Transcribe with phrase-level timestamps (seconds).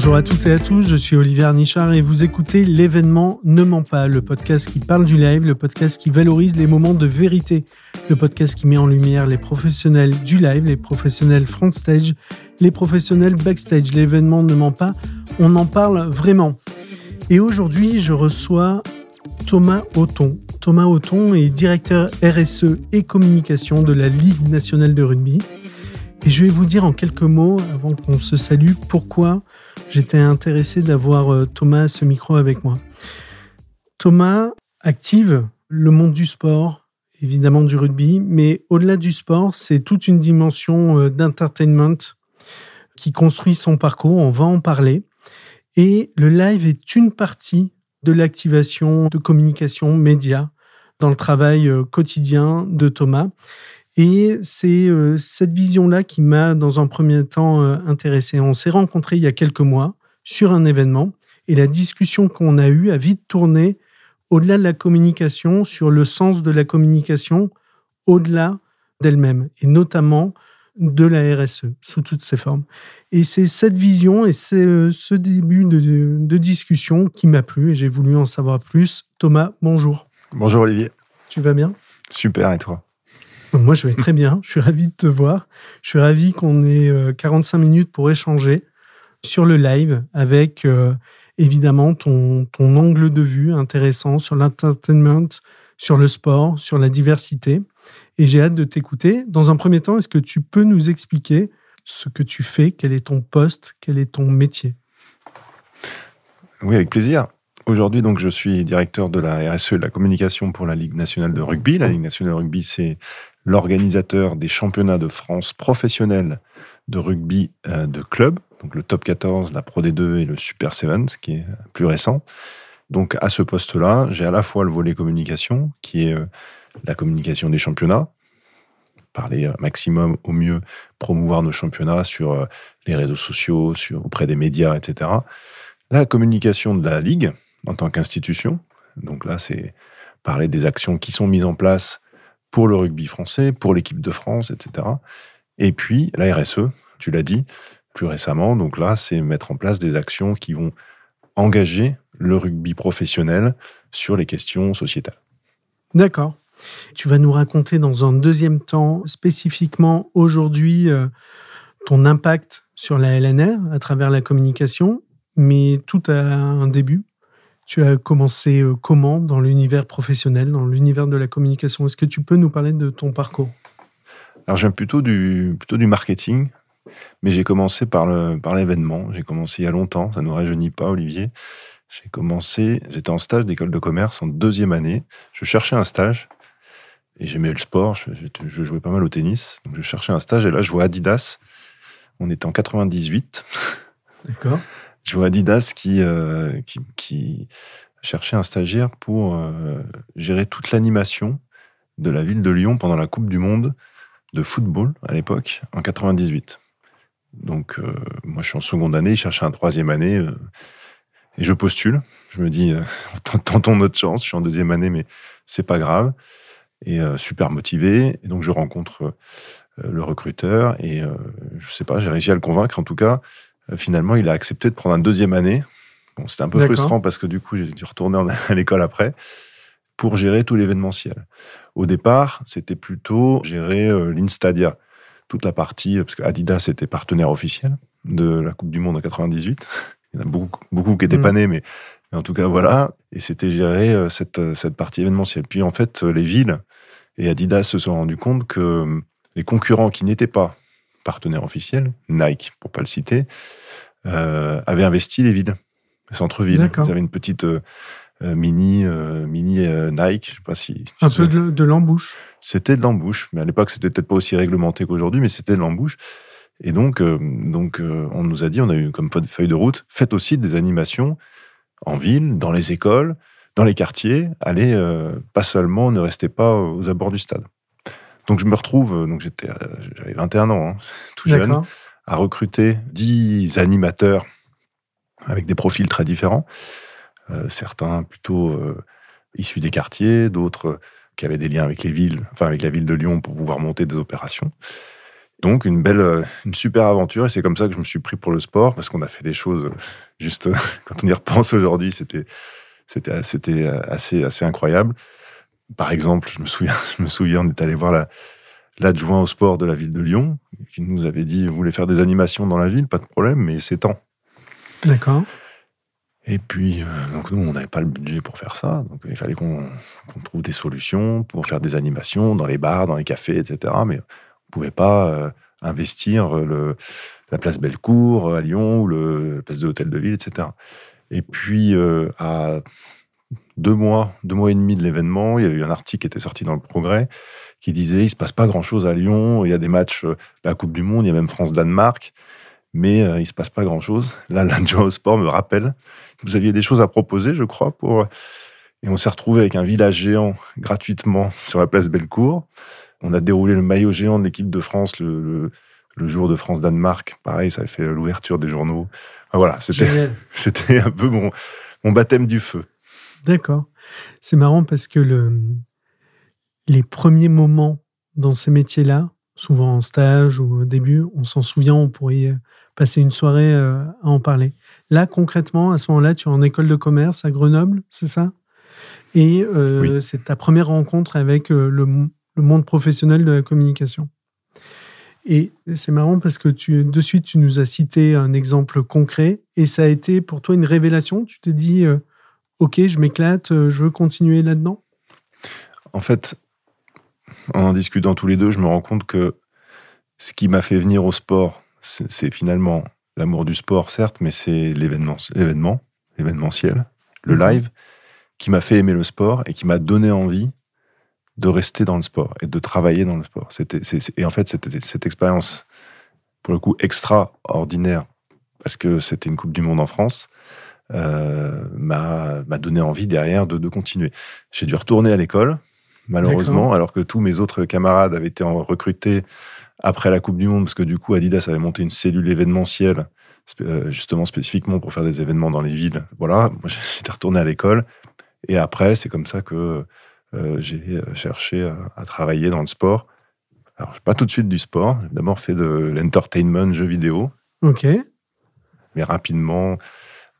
[0.00, 3.64] Bonjour à toutes et à tous, je suis Olivier Arnichard et vous écoutez l'événement Ne
[3.64, 7.04] ment pas, le podcast qui parle du live, le podcast qui valorise les moments de
[7.04, 7.66] vérité,
[8.08, 12.14] le podcast qui met en lumière les professionnels du live, les professionnels front stage,
[12.60, 13.92] les professionnels backstage.
[13.92, 14.94] L'événement Ne ment pas,
[15.38, 16.56] on en parle vraiment.
[17.28, 18.82] Et aujourd'hui, je reçois
[19.46, 20.38] Thomas Auton.
[20.62, 25.40] Thomas Auton est directeur RSE et communication de la Ligue nationale de rugby.
[26.24, 29.42] Et je vais vous dire en quelques mots, avant qu'on se salue, pourquoi
[29.88, 32.76] j'étais intéressé d'avoir euh, Thomas ce micro avec moi.
[33.98, 36.88] Thomas active le monde du sport,
[37.22, 41.96] évidemment du rugby, mais au-delà du sport, c'est toute une dimension euh, d'entertainment
[42.96, 45.04] qui construit son parcours, on va en parler.
[45.76, 47.72] Et le live est une partie
[48.02, 50.50] de l'activation de communication média
[50.98, 53.28] dans le travail euh, quotidien de Thomas.
[54.02, 58.40] Et c'est euh, cette vision-là qui m'a, dans un premier temps, euh, intéressé.
[58.40, 59.94] On s'est rencontrés il y a quelques mois
[60.24, 61.12] sur un événement
[61.48, 63.76] et la discussion qu'on a eue a vite tourné
[64.30, 67.50] au-delà de la communication, sur le sens de la communication,
[68.06, 68.58] au-delà
[69.02, 70.32] d'elle-même, et notamment
[70.76, 72.64] de la RSE sous toutes ses formes.
[73.12, 77.72] Et c'est cette vision et c'est euh, ce début de, de discussion qui m'a plu
[77.72, 79.04] et j'ai voulu en savoir plus.
[79.18, 80.08] Thomas, bonjour.
[80.32, 80.90] Bonjour Olivier.
[81.28, 81.74] Tu vas bien?
[82.08, 82.82] Super, et toi?
[83.52, 84.40] Moi, je vais très bien.
[84.42, 85.48] Je suis ravi de te voir.
[85.82, 88.64] Je suis ravi qu'on ait 45 euh, minutes pour échanger
[89.24, 90.94] sur le live avec euh,
[91.38, 95.28] évidemment ton, ton angle de vue intéressant sur l'entertainment,
[95.78, 97.62] sur le sport, sur la diversité.
[98.18, 99.24] Et j'ai hâte de t'écouter.
[99.26, 101.50] Dans un premier temps, est-ce que tu peux nous expliquer
[101.84, 102.72] ce que tu fais?
[102.72, 103.74] Quel est ton poste?
[103.80, 104.74] Quel est ton métier?
[106.62, 107.26] Oui, avec plaisir.
[107.66, 110.94] Aujourd'hui, donc, je suis directeur de la RSE et de la communication pour la Ligue
[110.94, 111.78] nationale de rugby.
[111.78, 112.98] La Ligue nationale de rugby, c'est
[113.44, 116.40] l'organisateur des championnats de France professionnels
[116.88, 120.74] de rugby euh, de club, donc le top 14, la Pro D2 et le Super
[120.74, 122.22] 7, qui est plus récent.
[122.90, 126.26] Donc à ce poste-là, j'ai à la fois le volet communication, qui est euh,
[126.84, 128.08] la communication des championnats,
[129.12, 130.60] parler euh, maximum au mieux,
[130.98, 132.46] promouvoir nos championnats sur
[132.86, 135.10] les réseaux sociaux, auprès des médias, etc.
[135.90, 137.32] La communication de la Ligue
[137.66, 138.58] en tant qu'institution,
[138.96, 139.74] donc là c'est
[140.22, 142.00] parler des actions qui sont mises en place
[142.50, 144.86] pour le rugby français, pour l'équipe de France, etc.
[145.58, 147.44] Et puis la RSE, tu l'as dit
[147.94, 150.72] plus récemment, donc là, c'est mettre en place des actions qui vont
[151.36, 153.54] engager le rugby professionnel
[153.90, 155.20] sur les questions sociétales.
[155.94, 156.36] D'accord.
[156.94, 161.06] Tu vas nous raconter dans un deuxième temps spécifiquement aujourd'hui euh,
[161.86, 165.02] ton impact sur la LNR à travers la communication,
[165.36, 167.02] mais tout a un début.
[167.70, 171.86] Tu as commencé euh, comment dans l'univers professionnel, dans l'univers de la communication?
[171.86, 173.48] Est-ce que tu peux nous parler de ton parcours?
[174.48, 176.48] Alors, viens plutôt du, plutôt du marketing,
[177.22, 179.12] mais j'ai commencé par, le, par l'événement.
[179.12, 181.30] J'ai commencé il y a longtemps, ça ne nous rajeunit pas, Olivier.
[181.88, 185.04] J'ai commencé, j'étais en stage d'école de commerce en deuxième année.
[185.32, 186.28] Je cherchais un stage
[187.20, 188.10] et j'aimais le sport, je,
[188.48, 189.60] je, jouais pas mal au tennis.
[189.64, 191.38] Donc je cherchais un stage et là je vois Adidas.
[192.18, 193.44] On était en 98.
[194.24, 194.58] D'accord
[195.04, 196.60] je vois Adidas qui, euh,
[196.96, 197.48] qui,
[198.02, 199.82] cherchait un stagiaire pour euh,
[200.16, 201.38] gérer toute l'animation
[201.98, 203.74] de la ville de Lyon pendant la Coupe du Monde
[204.32, 206.60] de football à l'époque, en 98.
[207.34, 207.92] Donc, euh,
[208.24, 210.26] moi, je suis en seconde année, il cherchait un troisième année,
[211.36, 212.00] et je postule.
[212.30, 212.72] Je me dis,
[213.44, 215.04] tentons notre chance, je suis en deuxième année, mais
[215.44, 216.14] c'est pas grave.
[216.86, 218.18] Et super motivé.
[218.22, 219.14] Et donc, je rencontre
[219.76, 221.02] le recruteur, et
[221.58, 222.78] je sais pas, j'ai réussi à le convaincre.
[222.78, 223.20] En tout cas,
[223.76, 225.62] finalement, il a accepté de prendre une deuxième année.
[226.16, 229.14] Bon, c'était un peu frustrant parce que du coup, j'ai dû retourner à l'école après
[229.96, 231.26] pour gérer tout l'événementiel.
[231.74, 234.78] Au départ, c'était plutôt gérer euh, l'Instadia,
[235.28, 239.00] toute la partie, parce que Adidas était partenaire officiel de la Coupe du Monde en
[239.00, 239.66] 98.
[240.12, 241.22] Il y en a beaucoup, beaucoup qui n'étaient mm.
[241.22, 241.62] pas nés, mais,
[242.12, 242.92] en tout cas, voilà.
[243.12, 245.44] Et c'était gérer euh, cette, cette partie événementielle.
[245.46, 246.58] Puis en fait, les villes
[247.18, 249.02] et Adidas se sont rendus compte que
[249.36, 250.56] les concurrents qui n'étaient pas
[251.04, 253.26] partenaires officiels, Nike pour pas le citer,
[254.06, 255.54] euh, avait investi les villes,
[256.10, 256.70] les centres-villes.
[256.76, 257.60] Ils avaient une petite euh,
[258.22, 260.84] euh, mini, mini Nike, je sais pas si.
[261.00, 262.16] Un peu de, l'embouche.
[262.40, 265.60] C'était de l'embouche, mais à l'époque c'était peut-être pas aussi réglementé qu'aujourd'hui, mais c'était de
[265.60, 265.96] l'embouche.
[266.62, 270.12] Et donc, donc on nous a dit, on a eu comme feuille de route, faites
[270.12, 271.16] aussi des animations
[271.86, 273.16] en ville, dans les écoles,
[273.56, 274.28] dans les quartiers.
[274.40, 274.76] Allez,
[275.32, 277.44] pas seulement, ne restez pas aux abords du stade.
[278.30, 279.48] Donc je me retrouve, donc j'étais,
[279.96, 280.76] j'avais 21 ans, hein,
[281.16, 281.64] tout jeune
[282.06, 284.24] à recruter 10 animateurs
[285.18, 286.46] avec des profils très différents.
[287.30, 288.84] Euh, certains plutôt euh,
[289.36, 290.78] issus des quartiers, d'autres
[291.16, 293.58] qui avaient des liens avec les villes, enfin avec la ville de Lyon pour pouvoir
[293.58, 294.52] monter des opérations.
[295.42, 298.14] Donc une belle, une super aventure et c'est comme ça que je me suis pris
[298.14, 299.72] pour le sport parce qu'on a fait des choses
[300.20, 300.48] juste
[300.84, 302.26] quand on y repense aujourd'hui, c'était
[302.86, 304.94] c'était c'était assez assez incroyable.
[305.76, 308.06] Par exemple, je me souviens, je me souviens, on est allé voir
[308.78, 310.38] l'adjoint au sport de la ville de Lyon
[310.72, 313.38] qui nous avait dit vous voulez faire des animations dans la ville, pas de problème,
[313.38, 314.00] mais c'est temps.
[314.84, 315.24] D'accord.
[316.26, 318.84] Et puis, euh, donc nous, on n'avait pas le budget pour faire ça.
[318.88, 319.68] Donc, il fallait qu'on
[320.24, 323.74] trouve des solutions pour faire des animations dans les bars, dans les cafés, etc.
[323.86, 325.30] Mais on ne pouvait pas euh,
[325.62, 326.76] investir le,
[327.30, 330.48] la place Bellecour à Lyon ou le, la place de l'hôtel de ville, etc.
[331.10, 332.60] Et puis, euh, à
[333.60, 336.06] deux mois, deux mois et demi de l'événement, il y a eu un article qui
[336.06, 337.08] était sorti dans le Progrès
[337.60, 340.04] qui disait il se passe pas grand chose à Lyon, il y a des matchs
[340.04, 342.14] de la Coupe du Monde, il y a même France-Danemark,
[342.72, 344.14] mais il se passe pas grand chose.
[344.30, 345.74] Là, l'adjoint au sport me rappelle
[346.22, 348.06] vous aviez des choses à proposer, je crois, pour.
[348.82, 352.46] Et on s'est retrouvé avec un village géant gratuitement sur la place Bellecour.
[353.02, 355.50] On a déroulé le maillot géant de l'équipe de France le,
[355.96, 357.18] le, jour de France-Danemark.
[357.22, 358.88] Pareil, ça a fait l'ouverture des journaux.
[359.32, 361.30] voilà, c'était, c'était un peu mon,
[361.82, 362.64] mon baptême du feu.
[363.24, 363.64] D'accord.
[364.20, 365.40] C'est marrant parce que le,
[366.68, 367.82] les premiers moments
[368.16, 372.36] dans ces métiers-là, souvent en stage ou au début, on s'en souvient, on pourrait
[372.76, 374.54] passer une soirée euh, à en parler.
[374.90, 378.32] Là, concrètement, à ce moment-là, tu es en école de commerce à Grenoble, c'est ça?
[379.14, 381.86] Et euh, c'est ta première rencontre avec euh, le,
[382.36, 384.08] monde professionnel de la communication.
[385.26, 389.42] Et c'est marrant parce que tu, de suite, tu nous as cité un exemple concret
[389.56, 391.24] et ça a été pour toi une révélation?
[391.24, 391.98] Tu t'es dit, euh,
[392.60, 394.82] OK, je m'éclate, je veux continuer là-dedans?
[395.92, 396.36] En fait,
[397.54, 399.34] en en discutant tous les deux, je me rends compte que
[400.18, 402.84] ce qui m'a fait venir au sport, c'est finalement
[403.16, 405.80] l'amour du sport, certes, mais c'est l'événement, l'événement,
[406.18, 406.84] l'événementiel,
[407.24, 407.40] le mhm.
[407.40, 407.70] live,
[408.38, 410.50] qui m'a fait aimer le sport et qui m'a donné envie
[411.38, 413.48] de rester dans le sport et de travailler dans le sport.
[413.50, 413.80] C'était,
[414.16, 415.66] et en fait, c'était cette expérience,
[416.42, 418.04] pour le coup, extraordinaire,
[418.62, 420.28] parce que c'était une Coupe du Monde en France,
[420.92, 424.12] euh, m'a, donné envie derrière de, de continuer.
[424.50, 425.58] J'ai dû retourner à l'école,
[426.08, 429.22] malheureusement, alors que tous mes autres camarades avaient été recrutés
[429.82, 433.06] après la Coupe du Monde, parce que du coup, Adidas avait monté une cellule événementielle,
[433.60, 436.04] euh, justement spécifiquement pour faire des événements dans les villes.
[436.18, 436.62] Voilà, moi
[436.96, 437.84] j'étais retourné à l'école.
[438.48, 439.84] Et après, c'est comme ça que
[440.34, 443.06] euh, j'ai cherché à, travailler dans le sport.
[443.76, 444.98] Alors, pas tout de suite du sport.
[445.02, 447.30] J'ai d'abord fait de l'entertainment, jeux vidéo.
[447.62, 447.86] Ok.
[448.94, 449.78] Mais rapidement,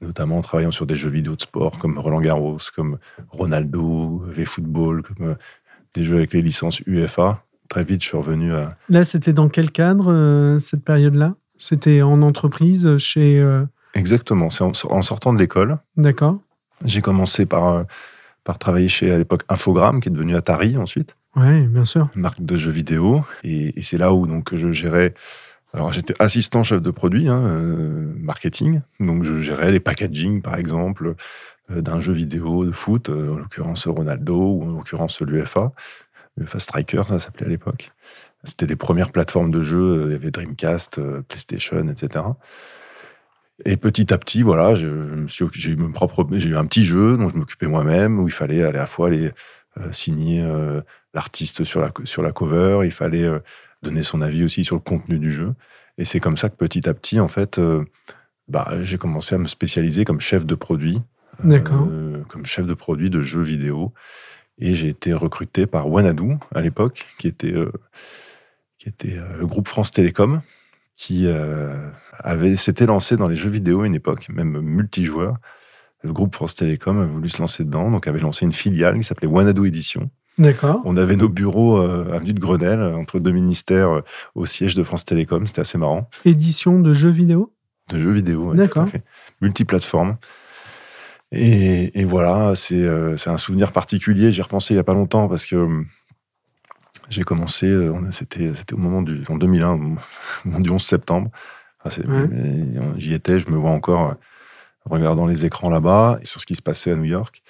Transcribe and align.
notamment 0.00 0.38
en 0.38 0.42
travaillant 0.42 0.70
sur 0.70 0.86
des 0.86 0.96
jeux 0.96 1.10
vidéo 1.10 1.36
de 1.36 1.40
sport 1.40 1.78
comme 1.78 1.98
Roland 1.98 2.20
Garros, 2.20 2.58
comme 2.74 2.98
Ronaldo, 3.28 4.22
V-Football, 4.26 5.02
comme 5.02 5.36
des 5.94 6.04
jeux 6.04 6.16
avec 6.16 6.32
les 6.32 6.42
licences 6.42 6.80
UFA 6.86 7.42
très 7.70 7.84
vite, 7.84 8.02
je 8.02 8.08
suis 8.08 8.16
revenu 8.18 8.52
à. 8.52 8.76
Là, 8.90 9.04
c'était 9.04 9.32
dans 9.32 9.48
quel 9.48 9.70
cadre, 9.70 10.12
euh, 10.12 10.58
cette 10.58 10.84
période-là? 10.84 11.36
C'était 11.56 12.02
en 12.02 12.20
entreprise, 12.20 12.98
chez. 12.98 13.40
Euh, 13.40 13.64
Exactement, 13.94 14.50
c'est 14.50 14.64
en, 14.64 15.02
sortant 15.02 15.32
de 15.32 15.38
l'école. 15.38 15.78
D'accord. 15.96 16.38
J'ai 16.84 17.00
commencé 17.00 17.46
par, 17.46 17.68
euh, 17.68 17.82
par 18.44 18.58
travailler 18.58 18.88
chez, 18.88 19.10
à 19.10 19.18
l'époque, 19.18 19.42
Infogrames, 19.48 20.00
qui 20.00 20.08
est 20.08 20.12
devenu 20.12 20.36
Atari 20.36 20.76
ensuite. 20.76 21.16
Oui, 21.36 21.62
bien 21.66 21.84
sûr. 21.84 22.08
Marque 22.14 22.42
de 22.42 22.56
jeux 22.56 22.70
vidéo. 22.70 23.24
Et, 23.44 23.80
c'est 23.82 23.98
là 23.98 24.12
où 24.12 24.26
donc, 24.26 24.54
je 24.54 24.72
gérais. 24.72 25.14
Alors, 25.72 25.92
j'étais 25.92 26.14
assistant 26.18 26.62
chef 26.62 26.82
de 26.82 26.90
produit, 26.90 27.28
hein, 27.28 27.42
marketing. 28.18 28.80
Donc, 28.98 29.22
je 29.22 29.40
gérais 29.40 29.70
les 29.70 29.80
packaging, 29.80 30.42
par 30.42 30.56
exemple, 30.56 31.14
d'un 31.68 32.00
jeu 32.00 32.12
vidéo 32.12 32.64
de 32.64 32.72
foot, 32.72 33.08
en 33.08 33.36
l'occurrence 33.36 33.86
Ronaldo 33.86 34.34
ou 34.34 34.64
en 34.64 34.76
l'occurrence 34.76 35.20
l'UFA. 35.20 35.72
Fast 36.46 36.64
Striker, 36.64 37.02
ça 37.08 37.18
s'appelait 37.18 37.46
à 37.46 37.48
l'époque. 37.48 37.92
C'était 38.44 38.66
les 38.66 38.76
premières 38.76 39.12
plateformes 39.12 39.50
de 39.50 39.62
jeux. 39.62 40.04
Il 40.06 40.12
y 40.12 40.14
avait 40.14 40.30
Dreamcast, 40.30 40.98
euh, 40.98 41.22
PlayStation, 41.22 41.86
etc. 41.88 42.24
Et 43.66 43.76
petit 43.76 44.12
à 44.12 44.18
petit, 44.18 44.42
voilà, 44.42 44.74
j'ai 44.74 44.86
eu 44.86 45.76
mon 45.76 45.92
propre, 45.92 46.26
eu 46.32 46.56
un 46.56 46.64
petit 46.64 46.84
jeu 46.84 47.18
dont 47.18 47.28
je 47.28 47.36
m'occupais 47.36 47.66
moi-même, 47.66 48.18
où 48.18 48.26
il 48.26 48.32
fallait 48.32 48.62
à 48.62 48.72
la 48.72 48.86
fois 48.86 49.08
aller 49.08 49.32
euh, 49.78 49.92
signer 49.92 50.42
euh, 50.42 50.80
l'artiste 51.12 51.64
sur 51.64 51.82
la, 51.82 51.92
sur 52.04 52.22
la 52.22 52.32
cover, 52.32 52.80
il 52.84 52.90
fallait 52.90 53.28
donner 53.82 54.02
son 54.02 54.20
avis 54.20 54.44
aussi 54.44 54.64
sur 54.64 54.76
le 54.76 54.80
contenu 54.80 55.18
du 55.18 55.32
jeu. 55.32 55.54
Et 55.98 56.04
c'est 56.04 56.20
comme 56.20 56.36
ça 56.36 56.48
que 56.48 56.56
petit 56.56 56.88
à 56.88 56.94
petit, 56.94 57.20
en 57.20 57.28
fait, 57.28 57.60
bah, 58.48 58.68
j'ai 58.82 58.98
commencé 58.98 59.34
à 59.34 59.38
me 59.38 59.48
spécialiser 59.48 60.04
comme 60.04 60.20
chef 60.20 60.46
de 60.46 60.54
produit. 60.54 61.02
D'accord. 61.44 61.88
comme 62.28 62.44
chef 62.44 62.66
de 62.66 62.74
produit 62.74 63.08
de 63.08 63.20
jeux 63.20 63.42
vidéo. 63.42 63.94
Et 64.60 64.74
j'ai 64.74 64.88
été 64.88 65.12
recruté 65.14 65.66
par 65.66 65.88
Wanadoo 65.88 66.34
à 66.54 66.60
l'époque, 66.60 67.06
qui 67.18 67.26
était, 67.26 67.54
euh, 67.54 67.72
qui 68.78 68.88
était 68.88 69.16
euh, 69.16 69.38
le 69.38 69.46
groupe 69.46 69.68
France 69.68 69.90
Télécom, 69.90 70.42
qui 70.96 71.26
euh, 71.26 71.90
avait 72.18 72.56
s'était 72.56 72.84
lancé 72.84 73.16
dans 73.16 73.26
les 73.26 73.36
jeux 73.36 73.48
vidéo 73.48 73.82
à 73.82 73.86
une 73.86 73.94
époque, 73.94 74.28
même 74.28 74.60
multijoueur. 74.60 75.38
Le 76.02 76.12
groupe 76.12 76.34
France 76.34 76.54
Télécom 76.54 77.00
a 77.00 77.06
voulu 77.06 77.30
se 77.30 77.40
lancer 77.40 77.64
dedans, 77.64 77.90
donc 77.90 78.06
avait 78.06 78.20
lancé 78.20 78.44
une 78.44 78.52
filiale 78.52 78.98
qui 78.98 79.04
s'appelait 79.04 79.28
Wanadoo 79.28 79.64
Édition. 79.64 80.10
D'accord. 80.38 80.80
On 80.84 80.96
avait 80.96 81.16
nos 81.16 81.28
bureaux 81.28 81.76
à 81.76 82.14
avenue 82.14 82.32
de 82.32 82.40
Grenelle, 82.40 82.80
entre 82.80 83.18
deux 83.18 83.32
ministères, 83.32 84.02
au 84.34 84.46
siège 84.46 84.74
de 84.74 84.82
France 84.82 85.04
Télécom. 85.04 85.46
C'était 85.46 85.60
assez 85.60 85.76
marrant. 85.76 86.08
Édition 86.24 86.80
de 86.80 86.92
jeux 86.92 87.10
vidéo? 87.10 87.52
De 87.90 88.00
jeux 88.00 88.12
vidéo, 88.12 88.50
oui. 88.50 88.56
D'accord. 88.56 88.86
Multiplateforme. 89.40 90.16
Et, 91.32 92.04
voilà, 92.04 92.54
euh, 92.72 93.16
c'est 93.16 93.30
un 93.30 93.36
souvenir 93.36 93.72
particulier. 93.72 94.32
J'y 94.32 94.42
repensé 94.42 94.74
il 94.74 94.76
n'y 94.76 94.80
a 94.80 94.84
pas 94.84 94.94
longtemps 94.94 95.28
parce 95.28 95.46
que 95.46 95.56
hum, 95.56 95.86
j'ai 97.08 97.22
commencé, 97.22 97.66
euh, 97.66 97.94
c'était 98.10 98.52
au 98.72 98.78
moment 98.78 99.02
du, 99.02 99.22
en 99.28 99.36
2001, 99.36 99.72
au 99.72 99.78
moment 100.44 100.60
du 100.60 100.70
11 100.70 100.82
septembre. 100.82 101.30
J'y 102.96 103.14
étais, 103.14 103.38
je 103.38 103.48
me 103.48 103.56
vois 103.56 103.70
encore 103.70 104.10
euh, 104.10 104.14
regardant 104.86 105.26
les 105.26 105.46
écrans 105.46 105.70
là-bas 105.70 106.18
et 106.20 106.26
sur 106.26 106.40
ce 106.40 106.46
qui 106.46 106.56
se 106.56 106.62
passait 106.62 106.90
à 106.90 106.96
New 106.96 107.04
York. 107.04 107.42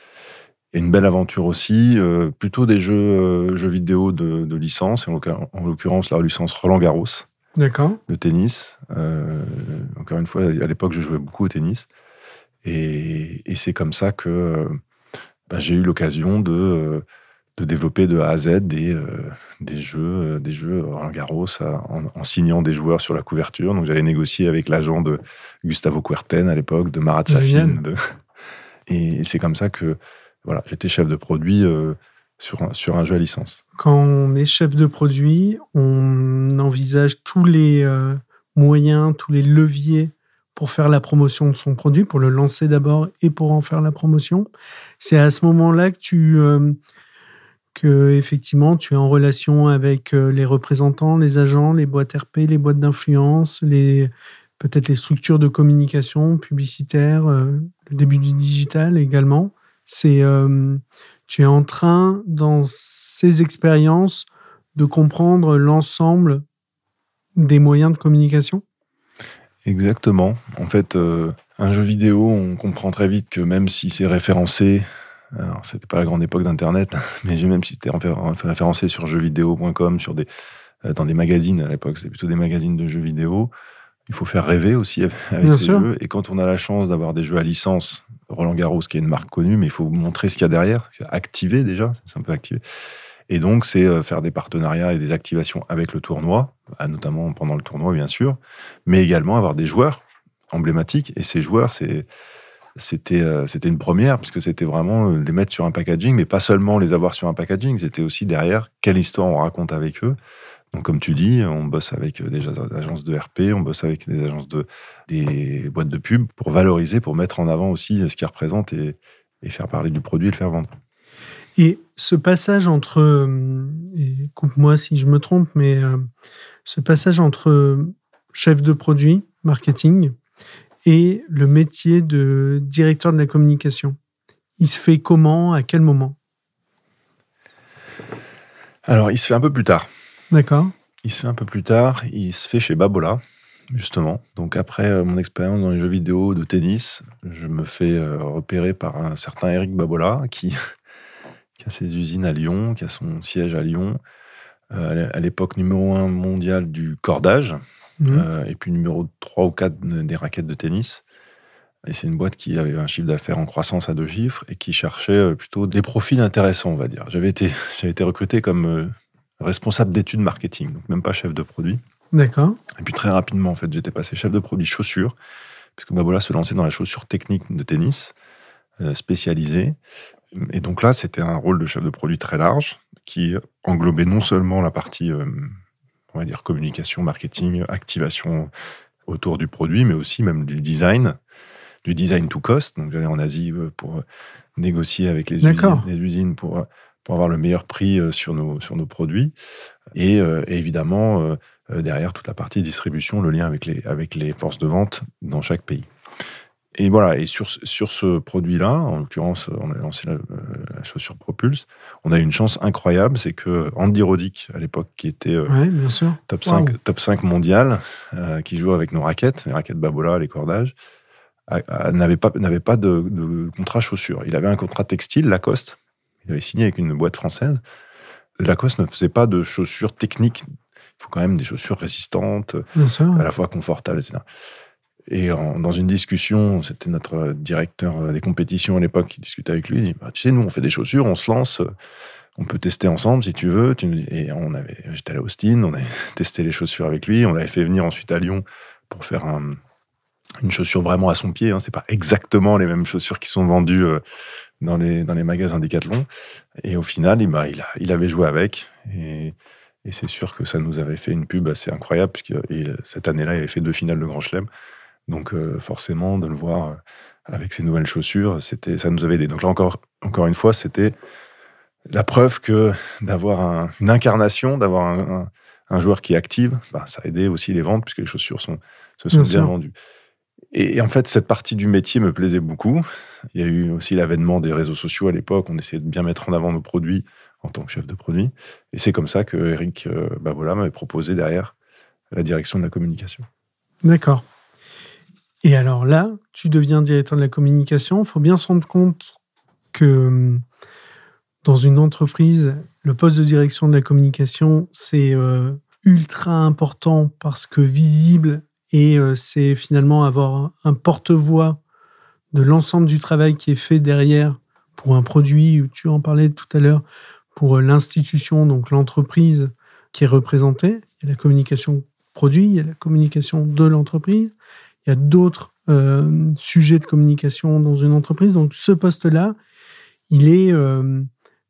Et 0.73 0.79
une 0.79 0.91
belle 0.91 1.05
aventure 1.05 1.47
aussi, 1.47 1.99
plutôt 2.39 2.65
des 2.65 2.81
jeux, 2.81 3.57
jeux 3.57 3.69
vidéo 3.69 4.13
de, 4.13 4.55
licence, 4.55 5.09
en 5.09 5.65
l'occurrence 5.65 6.11
la 6.11 6.21
licence 6.21 6.53
Roland 6.53 6.79
Garros. 6.79 7.07
D'accord. 7.57 7.97
Le 8.07 8.17
tennis. 8.17 8.79
encore 9.97 10.19
une 10.19 10.29
fois, 10.29 10.45
à 10.45 10.67
l'époque, 10.67 10.93
je 10.93 11.01
jouais 11.01 11.19
beaucoup 11.19 11.45
au 11.45 11.49
tennis. 11.49 11.89
Et, 12.65 13.43
c'est 13.55 13.73
comme 13.73 13.93
ça 13.93 14.13
que 14.13 14.69
bah, 15.49 15.59
j'ai 15.59 15.75
eu 15.75 15.83
l'occasion 15.83 16.41
de, 16.41 17.03
de, 17.57 17.65
développer 17.65 18.07
de 18.07 18.19
A 18.21 18.31
à 18.31 18.37
Z 18.37 18.61
des, 18.61 18.95
euh, 18.95 19.31
des 19.61 19.81
jeux, 19.81 20.41
des 20.41 20.53
jeux 20.53 20.83
Roland 20.85 21.11
Garros 21.11 21.47
en, 21.63 22.25
signant 22.25 22.63
des 22.63 22.73
joueurs 22.73 23.01
sur 23.01 23.15
la 23.15 23.23
couverture. 23.23 23.75
Donc 23.75 23.87
j'allais 23.87 24.03
négocier 24.03 24.49
avec 24.49 24.69
l'agent 24.69 25.01
de 25.01 25.21
Gustavo 25.65 26.03
Kuerten 26.03 26.49
à 26.49 26.55
l'époque, 26.55 26.91
de 26.91 27.01
Marat 27.01 27.25
Safin. 27.27 27.83
Et 28.87 29.25
c'est 29.25 29.39
comme 29.39 29.55
ça 29.55 29.69
que 29.69 29.97
voilà, 30.45 30.63
j'étais 30.67 30.89
chef 30.89 31.09
de 31.09 31.17
produit 31.17 31.65
euh, 31.65 31.95
sur 32.39 32.63
un, 32.63 32.73
sur 32.73 32.97
un 32.97 33.05
jeu 33.05 33.17
à 33.17 33.19
licence. 33.19 33.65
Quand 33.77 33.95
on 33.95 34.35
est 34.35 34.45
chef 34.45 34.75
de 34.75 34.87
produit, 34.87 35.59
on 35.75 36.59
envisage 36.59 37.23
tous 37.23 37.45
les 37.45 37.83
euh, 37.83 38.15
moyens, 38.57 39.15
tous 39.19 39.33
les 39.33 39.43
leviers 39.43 40.11
pour 40.55 40.71
faire 40.71 40.89
la 40.89 41.01
promotion 41.01 41.49
de 41.49 41.57
son 41.57 41.75
produit, 41.75 42.05
pour 42.05 42.21
le 42.21 42.29
lancer 42.29 42.69
d'abord 42.69 43.09
et 43.23 43.31
pour 43.31 43.53
en 43.53 43.61
faire 43.61 43.81
la 43.81 43.93
promotion. 43.93 44.47
C'est 44.99 45.19
à 45.19 45.31
ce 45.31 45.45
moment-là 45.47 45.91
que 45.91 45.99
tu 45.99 46.39
euh, 46.39 46.73
que 47.75 48.11
effectivement 48.11 48.77
tu 48.77 48.95
es 48.95 48.97
en 48.97 49.09
relation 49.09 49.69
avec 49.69 50.13
les 50.13 50.45
représentants, 50.45 51.17
les 51.17 51.39
agents, 51.39 51.73
les 51.73 51.87
boîtes 51.87 52.15
RP, 52.15 52.39
les 52.39 52.59
boîtes 52.59 52.81
d'influence, 52.81 53.63
les 53.63 54.11
peut-être 54.59 54.89
les 54.89 54.97
structures 54.97 55.39
de 55.39 55.49
communication 55.49 56.37
publicitaire, 56.37 57.25
le 57.27 57.63
début 57.93 58.19
du 58.19 58.35
digital 58.35 58.99
également. 58.99 59.55
C'est 59.93 60.23
tu 61.27 61.43
es 61.43 61.47
en 61.47 61.63
train, 61.63 62.23
dans 62.27 62.63
ces 62.65 63.41
expériences, 63.41 64.27
de 64.75 64.85
comprendre 64.85 65.57
l'ensemble 65.57 66.43
des 67.37 67.59
moyens 67.59 67.93
de 67.93 67.99
communication? 67.99 68.63
Exactement. 69.67 70.37
En 70.59 70.67
fait, 70.67 70.97
euh, 70.97 71.33
un 71.59 71.73
jeu 71.73 71.83
vidéo, 71.83 72.29
on 72.29 72.57
comprend 72.57 72.91
très 72.91 73.07
vite 73.07 73.29
que 73.31 73.41
même 73.41 73.69
si 73.69 73.91
c'est 73.91 74.07
référencé, 74.07 74.83
alors 75.39 75.65
c'était 75.65 75.87
pas 75.87 75.99
la 75.99 76.05
grande 76.05 76.23
époque 76.23 76.43
d'Internet, 76.43 76.91
mais 77.25 77.41
même 77.43 77.63
si 77.63 77.75
c'était 77.75 77.91
référencé 77.91 78.89
sur 78.89 79.07
jeuxvideo.com, 79.07 80.01
sur 80.01 80.15
des, 80.15 80.27
euh, 80.85 80.93
dans 80.93 81.05
des 81.05 81.15
magazines 81.15 81.61
à 81.61 81.69
l'époque, 81.69 81.99
c'était 81.99 82.11
plutôt 82.11 82.27
des 82.27 82.37
magazines 82.37 82.77
de 82.77 82.89
jeux 82.89 83.03
vidéo, 83.03 83.51
il 84.09 84.15
faut 84.15 84.25
faire 84.25 84.47
rêver 84.47 84.75
aussi 84.75 85.05
avec 85.31 85.55
ces 85.55 85.67
jeux. 85.67 85.97
Et 86.01 86.09
quand 86.09 86.31
on 86.31 86.39
a 86.39 86.47
la 86.47 86.57
chance 86.57 86.89
d'avoir 86.89 87.15
des 87.15 87.23
jeux 87.23 87.37
à 87.37 87.45
licence 87.45 88.03
Roland 88.31 88.55
Garros, 88.55 88.81
qui 88.81 88.97
est 88.97 89.01
une 89.01 89.07
marque 89.07 89.29
connue, 89.29 89.57
mais 89.57 89.67
il 89.67 89.73
faut 89.73 89.89
montrer 89.89 90.29
ce 90.29 90.37
qu'il 90.37 90.43
y 90.43 90.47
a 90.47 90.49
derrière, 90.49 90.91
activer 91.09 91.65
déjà, 91.65 91.93
c'est 92.05 92.19
un 92.19 92.23
peu 92.23 92.33
activé. 92.33 92.61
Et 93.29 93.39
donc, 93.39 93.65
c'est 93.65 93.87
euh, 93.87 94.03
faire 94.03 94.23
des 94.23 94.31
partenariats 94.31 94.93
et 94.93 94.99
des 94.99 95.13
activations 95.13 95.65
avec 95.69 95.93
le 95.93 96.01
tournoi, 96.01 96.55
notamment 96.89 97.33
pendant 97.33 97.55
le 97.55 97.63
tournoi, 97.63 97.93
bien 97.93 98.07
sûr, 98.07 98.37
mais 98.87 99.03
également 99.05 99.37
avoir 99.37 99.55
des 99.55 99.67
joueurs 99.67 100.03
emblématiques. 100.53 101.13
Et 101.17 101.23
ces 101.23 101.41
joueurs, 101.41 101.73
c'était 101.73 103.21
euh, 103.23 103.47
c'était 103.47 103.69
une 103.69 103.79
première 103.79 104.19
puisque 104.19 104.41
c'était 104.41 104.65
vraiment 104.65 105.11
euh, 105.11 105.23
les 105.25 105.33
mettre 105.33 105.53
sur 105.53 105.65
un 105.65 105.71
packaging 105.71 106.15
mais 106.15 106.25
pas 106.25 106.41
seulement 106.41 106.79
les 106.79 106.93
avoir 106.93 107.15
sur 107.15 107.27
un 107.27 107.35
packaging 107.35 107.79
c'était 107.79 108.03
aussi 108.03 108.27
derrière 108.27 108.71
quelle 108.81 108.97
histoire 108.97 109.27
on 109.27 109.39
raconte 109.39 109.73
avec 109.73 110.05
eux 110.05 110.17
donc, 110.73 110.85
comme 110.85 111.01
tu 111.01 111.15
dis, 111.15 111.43
on 111.45 111.65
bosse 111.65 111.93
avec 111.93 112.23
des 112.23 112.47
agences 112.47 113.03
de 113.03 113.17
RP, 113.17 113.53
on 113.55 113.61
bosse 113.61 113.83
avec 113.83 114.09
des 114.09 114.23
agences 114.23 114.47
de, 114.47 114.67
des 115.09 115.69
boîtes 115.69 115.89
de 115.89 115.99
pub 115.99 116.31
pour 116.37 116.53
valoriser, 116.53 117.01
pour 117.01 117.17
mettre 117.17 117.41
en 117.41 117.49
avant 117.49 117.71
aussi 117.71 118.09
ce 118.09 118.17
qu'ils 118.17 118.29
représentent 118.29 118.73
et, 118.73 118.97
faire 119.49 119.69
parler 119.69 119.91
du 119.91 120.01
produit 120.01 120.29
et 120.29 120.31
le 120.31 120.37
faire 120.37 120.51
vendre. 120.51 120.71
Et 121.59 121.81
ce 121.97 122.15
passage 122.15 122.69
entre, 122.69 123.01
euh, 123.01 123.67
coupe-moi 124.35 124.77
si 124.77 124.97
je 124.97 125.07
me 125.07 125.19
trompe, 125.19 125.49
mais 125.55 125.83
euh, 125.83 125.97
ce 126.65 126.81
passage 126.81 127.19
entre 127.19 127.85
chef 128.33 128.63
de 128.63 128.73
produit, 128.73 129.25
marketing, 129.43 130.13
et 130.87 131.25
le 131.29 131.47
métier 131.47 132.01
de 132.01 132.61
directeur 132.63 133.13
de 133.13 133.19
la 133.19 133.27
communication, 133.27 133.97
il 134.61 134.69
se 134.69 134.79
fait 134.79 134.99
comment, 135.01 135.53
à 135.53 135.63
quel 135.63 135.81
moment? 135.81 136.17
Alors, 138.85 139.11
il 139.11 139.19
se 139.19 139.27
fait 139.27 139.35
un 139.35 139.41
peu 139.41 139.53
plus 139.53 139.65
tard. 139.65 139.89
D'accord. 140.33 140.71
Il 141.03 141.11
se 141.11 141.23
fait 141.23 141.27
un 141.27 141.35
peu 141.35 141.45
plus 141.45 141.63
tard, 141.63 142.05
il 142.13 142.33
se 142.33 142.49
fait 142.49 142.61
chez 142.61 142.77
Babola, 142.77 143.21
justement. 143.75 144.23
Donc 144.37 144.57
après 144.57 144.89
euh, 144.91 145.05
mon 145.05 145.19
expérience 145.19 145.61
dans 145.61 145.71
les 145.71 145.81
jeux 145.81 145.89
vidéo 145.89 146.35
de 146.35 146.45
tennis, 146.45 147.03
je 147.29 147.49
me 147.49 147.65
fais 147.65 147.93
euh, 147.93 148.19
repérer 148.19 148.73
par 148.75 148.97
un 148.97 149.17
certain 149.17 149.49
Eric 149.49 149.75
Babola 149.75 150.23
qui, 150.31 150.55
a 151.67 151.71
ses 151.71 151.97
usines 151.97 152.25
à 152.25 152.33
Lyon, 152.33 152.75
qui 152.75 152.85
a 152.85 152.89
son 152.89 153.21
siège 153.23 153.55
à 153.55 153.63
Lyon, 153.63 153.99
euh, 154.73 155.11
à 155.13 155.21
l'époque 155.21 155.57
numéro 155.57 155.97
1 155.97 156.07
mondial 156.07 156.71
du 156.71 156.97
cordage, 157.01 157.57
mmh. 157.99 158.21
et 158.47 158.55
puis 158.55 158.71
numéro 158.71 159.09
3 159.19 159.47
ou 159.47 159.51
4 159.51 159.81
des 159.81 160.17
raquettes 160.17 160.47
de 160.47 160.55
tennis. 160.55 161.03
Et 161.87 161.93
c'est 161.93 162.07
une 162.07 162.17
boîte 162.17 162.37
qui 162.37 162.59
avait 162.59 162.79
un 162.79 162.87
chiffre 162.87 163.09
d'affaires 163.09 163.39
en 163.39 163.47
croissance 163.47 163.89
à 163.89 163.95
deux 163.95 164.07
chiffres 164.07 164.45
et 164.49 164.55
qui 164.55 164.73
cherchait 164.73 165.35
plutôt 165.35 165.67
des 165.67 165.83
profils 165.83 166.21
intéressants, 166.21 166.71
on 166.71 166.77
va 166.77 166.89
dire. 166.89 167.05
J'avais 167.09 167.31
été, 167.31 167.51
j'avais 167.81 167.91
été 167.91 168.05
recruté 168.05 168.41
comme 168.41 168.93
responsable 169.41 169.93
d'études 169.93 170.21
marketing, 170.21 170.73
donc 170.73 170.89
même 170.89 171.03
pas 171.03 171.13
chef 171.13 171.33
de 171.35 171.43
produit. 171.43 171.79
D'accord. 172.13 172.55
Et 172.79 172.83
puis 172.83 172.93
très 172.93 173.11
rapidement, 173.11 173.51
en 173.51 173.55
fait, 173.55 173.73
j'étais 173.73 173.91
passé 173.91 174.17
chef 174.17 174.33
de 174.33 174.39
produit 174.39 174.67
chaussures, 174.67 175.17
puisque 175.77 175.93
Babola 175.93 176.21
se 176.21 176.33
lançait 176.33 176.55
dans 176.55 176.65
les 176.65 176.71
chaussures 176.71 177.07
techniques 177.07 177.45
de 177.51 177.63
tennis, 177.63 178.15
euh, 178.81 178.95
spécialisées. 178.95 179.75
Et 180.53 180.61
donc 180.61 180.83
là, 180.83 180.93
c'était 180.93 181.23
un 181.23 181.37
rôle 181.37 181.59
de 181.59 181.67
chef 181.67 181.83
de 181.83 181.91
produit 181.91 182.19
très 182.19 182.39
large, 182.39 182.81
qui 183.05 183.35
englobait 183.65 184.05
non 184.05 184.21
seulement 184.21 184.61
la 184.61 184.71
partie, 184.71 185.11
euh, 185.11 185.25
on 186.15 186.19
va 186.19 186.25
dire, 186.25 186.43
communication, 186.43 187.03
marketing, 187.03 187.65
activation 187.69 188.51
autour 189.07 189.39
du 189.39 189.49
produit, 189.49 189.85
mais 189.85 189.95
aussi 189.95 190.23
même 190.23 190.45
du 190.45 190.61
design, 190.61 191.17
du 191.85 191.95
design 191.95 192.29
to 192.29 192.41
cost. 192.41 192.77
Donc 192.77 192.93
j'allais 192.93 193.07
en 193.07 193.19
Asie 193.19 193.53
euh, 193.53 193.71
pour 193.77 194.03
négocier 194.57 195.09
avec 195.09 195.31
les 195.31 195.39
usines, 195.39 195.83
les 195.87 195.97
usines 195.97 196.35
pour 196.35 196.67
pour 197.05 197.15
avoir 197.15 197.29
le 197.29 197.39
meilleur 197.39 197.65
prix 197.65 197.99
euh, 197.99 198.11
sur 198.11 198.35
nos, 198.35 198.61
sur 198.61 198.77
nos 198.77 198.87
produits. 198.87 199.33
Et, 199.95 200.21
euh, 200.21 200.45
évidemment, 200.47 201.37
euh, 201.71 201.83
derrière, 201.83 202.13
toute 202.13 202.29
la 202.29 202.35
partie 202.35 202.63
distribution, 202.63 203.21
le 203.21 203.31
lien 203.31 203.47
avec 203.47 203.67
les, 203.67 203.83
avec 203.85 204.15
les 204.15 204.33
forces 204.33 204.59
de 204.59 204.67
vente 204.67 205.03
dans 205.23 205.43
chaque 205.43 205.63
pays. 205.63 205.85
Et 206.77 206.89
voilà, 206.89 207.19
et 207.19 207.27
sur, 207.27 207.51
sur 207.51 207.91
ce 207.91 208.19
produit-là, 208.21 208.73
en 208.73 209.01
l'occurrence, 209.01 209.51
on 209.61 209.73
a 209.73 209.79
lancé 209.79 210.07
la, 210.07 210.19
chaussure 210.85 211.17
Propulse, 211.17 211.67
on 212.05 212.13
a 212.13 212.19
eu 212.19 212.23
une 212.23 212.31
chance 212.31 212.59
incroyable, 212.63 213.19
c'est 213.19 213.33
que 213.33 213.71
Andy 213.75 214.03
Roddick, 214.03 214.49
à 214.55 214.59
l'époque, 214.59 214.89
qui 214.97 215.09
était 215.09 215.37
bien 215.69 215.89
sûr. 215.89 216.15
Top, 216.29 216.45
5, 216.45 216.83
top 216.85 217.01
5 217.01 217.25
mondial, 217.25 217.81
qui 218.45 218.57
jouait 218.57 218.75
avec 218.75 218.93
nos 218.93 219.03
raquettes, 219.03 219.45
les 219.47 219.53
raquettes 219.53 219.81
Babola, 219.81 220.21
les 220.21 220.29
cordages, 220.29 220.77
n'avait 221.93 222.17
pas, 222.17 222.31
n'avait 222.37 222.61
pas 222.61 222.77
de, 222.77 223.05
de, 223.11 223.51
contrat 223.57 223.81
chaussure. 223.81 224.23
Il 224.27 224.37
avait 224.37 224.49
un 224.49 224.57
contrat 224.57 224.85
textile, 224.85 225.29
Lacoste, 225.29 225.80
il 226.25 226.33
avait 226.33 226.41
signé 226.41 226.65
avec 226.65 226.79
une 226.79 226.93
boîte 226.95 227.17
française. 227.17 227.61
Lacoste 228.39 228.79
ne 228.79 228.87
faisait 228.87 229.09
pas 229.09 229.27
de 229.27 229.43
chaussures 229.43 229.95
techniques. 229.95 230.45
Il 230.47 231.03
faut 231.05 231.09
quand 231.11 231.21
même 231.21 231.37
des 231.37 231.45
chaussures 231.45 231.79
résistantes, 231.79 232.57
à 232.77 233.23
la 233.23 233.31
fois 233.31 233.49
confortables, 233.49 234.01
etc. 234.01 234.19
Et 235.09 235.29
dans 235.29 235.73
une 235.73 235.87
discussion, 235.87 236.63
c'était 236.63 236.91
notre 236.91 237.33
directeur 237.33 238.13
des 238.13 238.21
compétitions 238.21 238.77
à 238.77 238.81
l'époque 238.81 239.09
qui 239.09 239.21
discutait 239.21 239.53
avec 239.53 239.69
lui. 239.69 239.79
Il 239.79 239.85
dit 239.85 239.95
bah, 240.01 240.11
Tu 240.13 240.21
sais, 240.21 240.31
nous, 240.31 240.43
on 240.43 240.51
fait 240.51 240.61
des 240.61 240.71
chaussures, 240.71 241.07
on 241.07 241.15
se 241.15 241.31
lance, 241.31 241.63
on 242.39 242.45
peut 242.45 242.59
tester 242.59 242.89
ensemble 242.89 243.25
si 243.25 243.33
tu 243.33 243.49
veux. 243.49 243.75
Et 244.11 244.31
on 244.33 244.55
avait, 244.55 244.79
j'étais 244.91 245.15
à 245.15 245.21
Austin, 245.21 245.63
on 245.65 245.75
avait 245.75 245.85
testé 246.15 246.43
les 246.43 246.53
chaussures 246.53 246.87
avec 246.87 247.07
lui. 247.07 247.25
On 247.27 247.33
l'avait 247.33 247.49
fait 247.49 247.65
venir 247.65 247.85
ensuite 247.85 248.13
à 248.13 248.19
Lyon 248.19 248.45
pour 248.89 249.05
faire 249.05 249.25
une 250.43 250.51
chaussure 250.51 250.83
vraiment 250.83 251.09
à 251.09 251.15
son 251.15 251.33
pied. 251.33 251.51
Hein. 251.51 251.61
C'est 251.61 251.75
pas 251.75 251.85
exactement 251.89 252.57
les 252.57 252.67
mêmes 252.67 252.87
chaussures 252.87 253.19
qui 253.19 253.29
sont 253.29 253.47
vendues 253.47 253.85
euh, 253.85 254.01
dans 254.61 254.77
les, 254.77 255.05
dans 255.05 255.15
les 255.15 255.25
magasins 255.25 255.61
Decathlon. 255.61 256.07
Et 256.65 256.77
au 256.77 256.83
final, 256.83 257.23
il, 257.23 257.29
il, 257.29 257.61
a, 257.61 257.67
il 257.79 257.93
avait 257.93 258.09
joué 258.09 258.27
avec. 258.27 258.67
Et, 258.95 259.35
et 259.85 259.93
c'est 259.93 260.09
sûr 260.09 260.35
que 260.35 260.45
ça 260.45 260.59
nous 260.59 260.79
avait 260.79 260.97
fait 260.97 261.13
une 261.13 261.27
pub 261.27 261.49
assez 261.49 261.71
incroyable, 261.71 262.13
puisque 262.13 262.35
cette 262.85 263.09
année-là, 263.09 263.35
il 263.35 263.39
avait 263.39 263.49
fait 263.49 263.61
deux 263.61 263.73
finales 263.73 263.99
de 263.99 264.07
Grand 264.07 264.21
Chelem. 264.21 264.47
Donc 265.09 265.35
euh, 265.35 265.59
forcément, 265.59 266.19
de 266.19 266.27
le 266.27 266.35
voir 266.35 266.69
euh, 266.69 266.75
avec 267.25 267.53
ses 267.53 267.63
nouvelles 267.63 267.87
chaussures, 267.87 268.43
c'était, 268.43 268.79
ça 268.79 268.91
nous 268.91 269.05
avait 269.05 269.15
aidé. 269.17 269.27
Donc 269.27 269.43
là, 269.43 269.49
encore, 269.49 269.81
encore 270.03 270.27
une 270.27 270.35
fois, 270.35 270.53
c'était 270.53 270.93
la 271.89 272.05
preuve 272.05 272.41
que 272.41 272.73
d'avoir 273.01 273.71
une 273.81 273.91
incarnation, 273.91 274.59
d'avoir 274.59 274.87
un, 274.87 275.31
un, 275.71 275.81
joueur 275.81 276.03
qui 276.03 276.15
active, 276.15 276.59
bah, 276.73 276.85
ça 276.87 277.01
a 277.03 277.09
aidé 277.09 277.29
aussi 277.29 277.55
les 277.55 277.63
ventes, 277.63 277.85
puisque 277.85 277.99
les 277.99 278.07
chaussures 278.07 278.41
sont, 278.41 278.59
se 278.99 279.09
sont 279.09 279.23
bien 279.23 279.45
vendues. 279.45 279.73
Et 280.53 280.81
en 280.81 280.89
fait, 280.89 281.07
cette 281.09 281.27
partie 281.27 281.57
du 281.57 281.67
métier 281.67 282.01
me 282.01 282.13
plaisait 282.13 282.41
beaucoup. 282.41 282.85
Il 283.35 283.41
y 283.41 283.45
a 283.45 283.47
eu 283.47 283.71
aussi 283.71 283.95
l'avènement 283.95 284.41
des 284.41 284.53
réseaux 284.53 284.75
sociaux 284.75 285.09
à 285.09 285.13
l'époque. 285.13 285.49
On 285.51 285.59
essayait 285.59 285.81
de 285.81 285.89
bien 285.89 286.03
mettre 286.03 286.29
en 286.29 286.33
avant 286.33 286.53
nos 286.53 286.61
produits 286.61 287.05
en 287.43 287.49
tant 287.49 287.63
que 287.63 287.71
chef 287.71 287.87
de 287.87 287.95
produit. 287.95 288.31
Et 288.73 288.79
c'est 288.79 288.93
comme 288.93 289.07
ça 289.07 289.25
que 289.25 289.37
Eric 289.37 289.87
euh, 289.87 290.09
Babola 290.21 290.55
m'avait 290.55 290.71
proposé 290.71 291.15
derrière 291.15 291.57
la 292.13 292.23
direction 292.23 292.59
de 292.59 292.65
la 292.65 292.71
communication. 292.71 293.25
D'accord. 293.83 294.25
Et 295.43 295.57
alors 295.57 295.87
là, 295.87 296.11
tu 296.33 296.49
deviens 296.49 296.83
directeur 296.83 297.17
de 297.17 297.23
la 297.23 297.29
communication. 297.29 298.03
Il 298.03 298.07
faut 298.07 298.21
bien 298.21 298.37
se 298.37 298.47
rendre 298.49 298.67
compte 298.67 299.15
que 299.73 300.07
hum, 300.07 300.41
dans 301.45 301.57
une 301.57 301.79
entreprise, 301.79 302.57
le 302.83 302.95
poste 302.95 303.17
de 303.17 303.25
direction 303.25 303.69
de 303.69 303.73
la 303.73 303.81
communication, 303.81 304.69
c'est 304.73 305.15
euh, 305.15 305.53
ultra 305.85 306.33
important 306.33 307.11
parce 307.19 307.47
que 307.47 307.61
visible 307.61 308.43
et 308.73 308.99
euh, 308.99 309.15
c'est 309.15 309.55
finalement 309.55 310.05
avoir 310.05 310.53
un 310.65 310.75
porte-voix 310.75 311.63
de 312.33 312.43
l'ensemble 312.43 312.87
du 312.87 312.99
travail 312.99 313.37
qui 313.37 313.51
est 313.51 313.57
fait 313.57 313.81
derrière 313.81 314.39
pour 314.77 314.97
un 314.97 315.03
produit, 315.03 315.63
tu 315.73 315.89
en 315.89 316.01
parlais 316.01 316.31
tout 316.31 316.47
à 316.57 316.61
l'heure, 316.61 316.83
pour 317.35 317.57
euh, 317.57 317.61
l'institution, 317.61 318.47
donc 318.47 318.71
l'entreprise 318.71 319.51
qui 319.93 320.05
est 320.05 320.07
représentée. 320.07 320.81
Il 321.03 321.07
y 321.07 321.07
a 321.07 321.13
la 321.13 321.17
communication 321.17 321.85
produit, 322.15 322.47
il 322.47 322.53
y 322.53 322.61
a 322.61 322.65
la 322.65 322.75
communication 322.75 323.45
de 323.45 323.65
l'entreprise, 323.65 324.31
il 324.87 324.91
y 324.91 324.93
a 324.93 324.97
d'autres 324.97 325.53
euh, 325.69 326.31
sujets 326.37 326.79
de 326.79 326.85
communication 326.85 327.61
dans 327.61 327.77
une 327.77 327.93
entreprise. 327.93 328.35
Donc 328.35 328.55
ce 328.55 328.73
poste-là, 328.73 329.35
il 330.09 330.29
est 330.29 330.53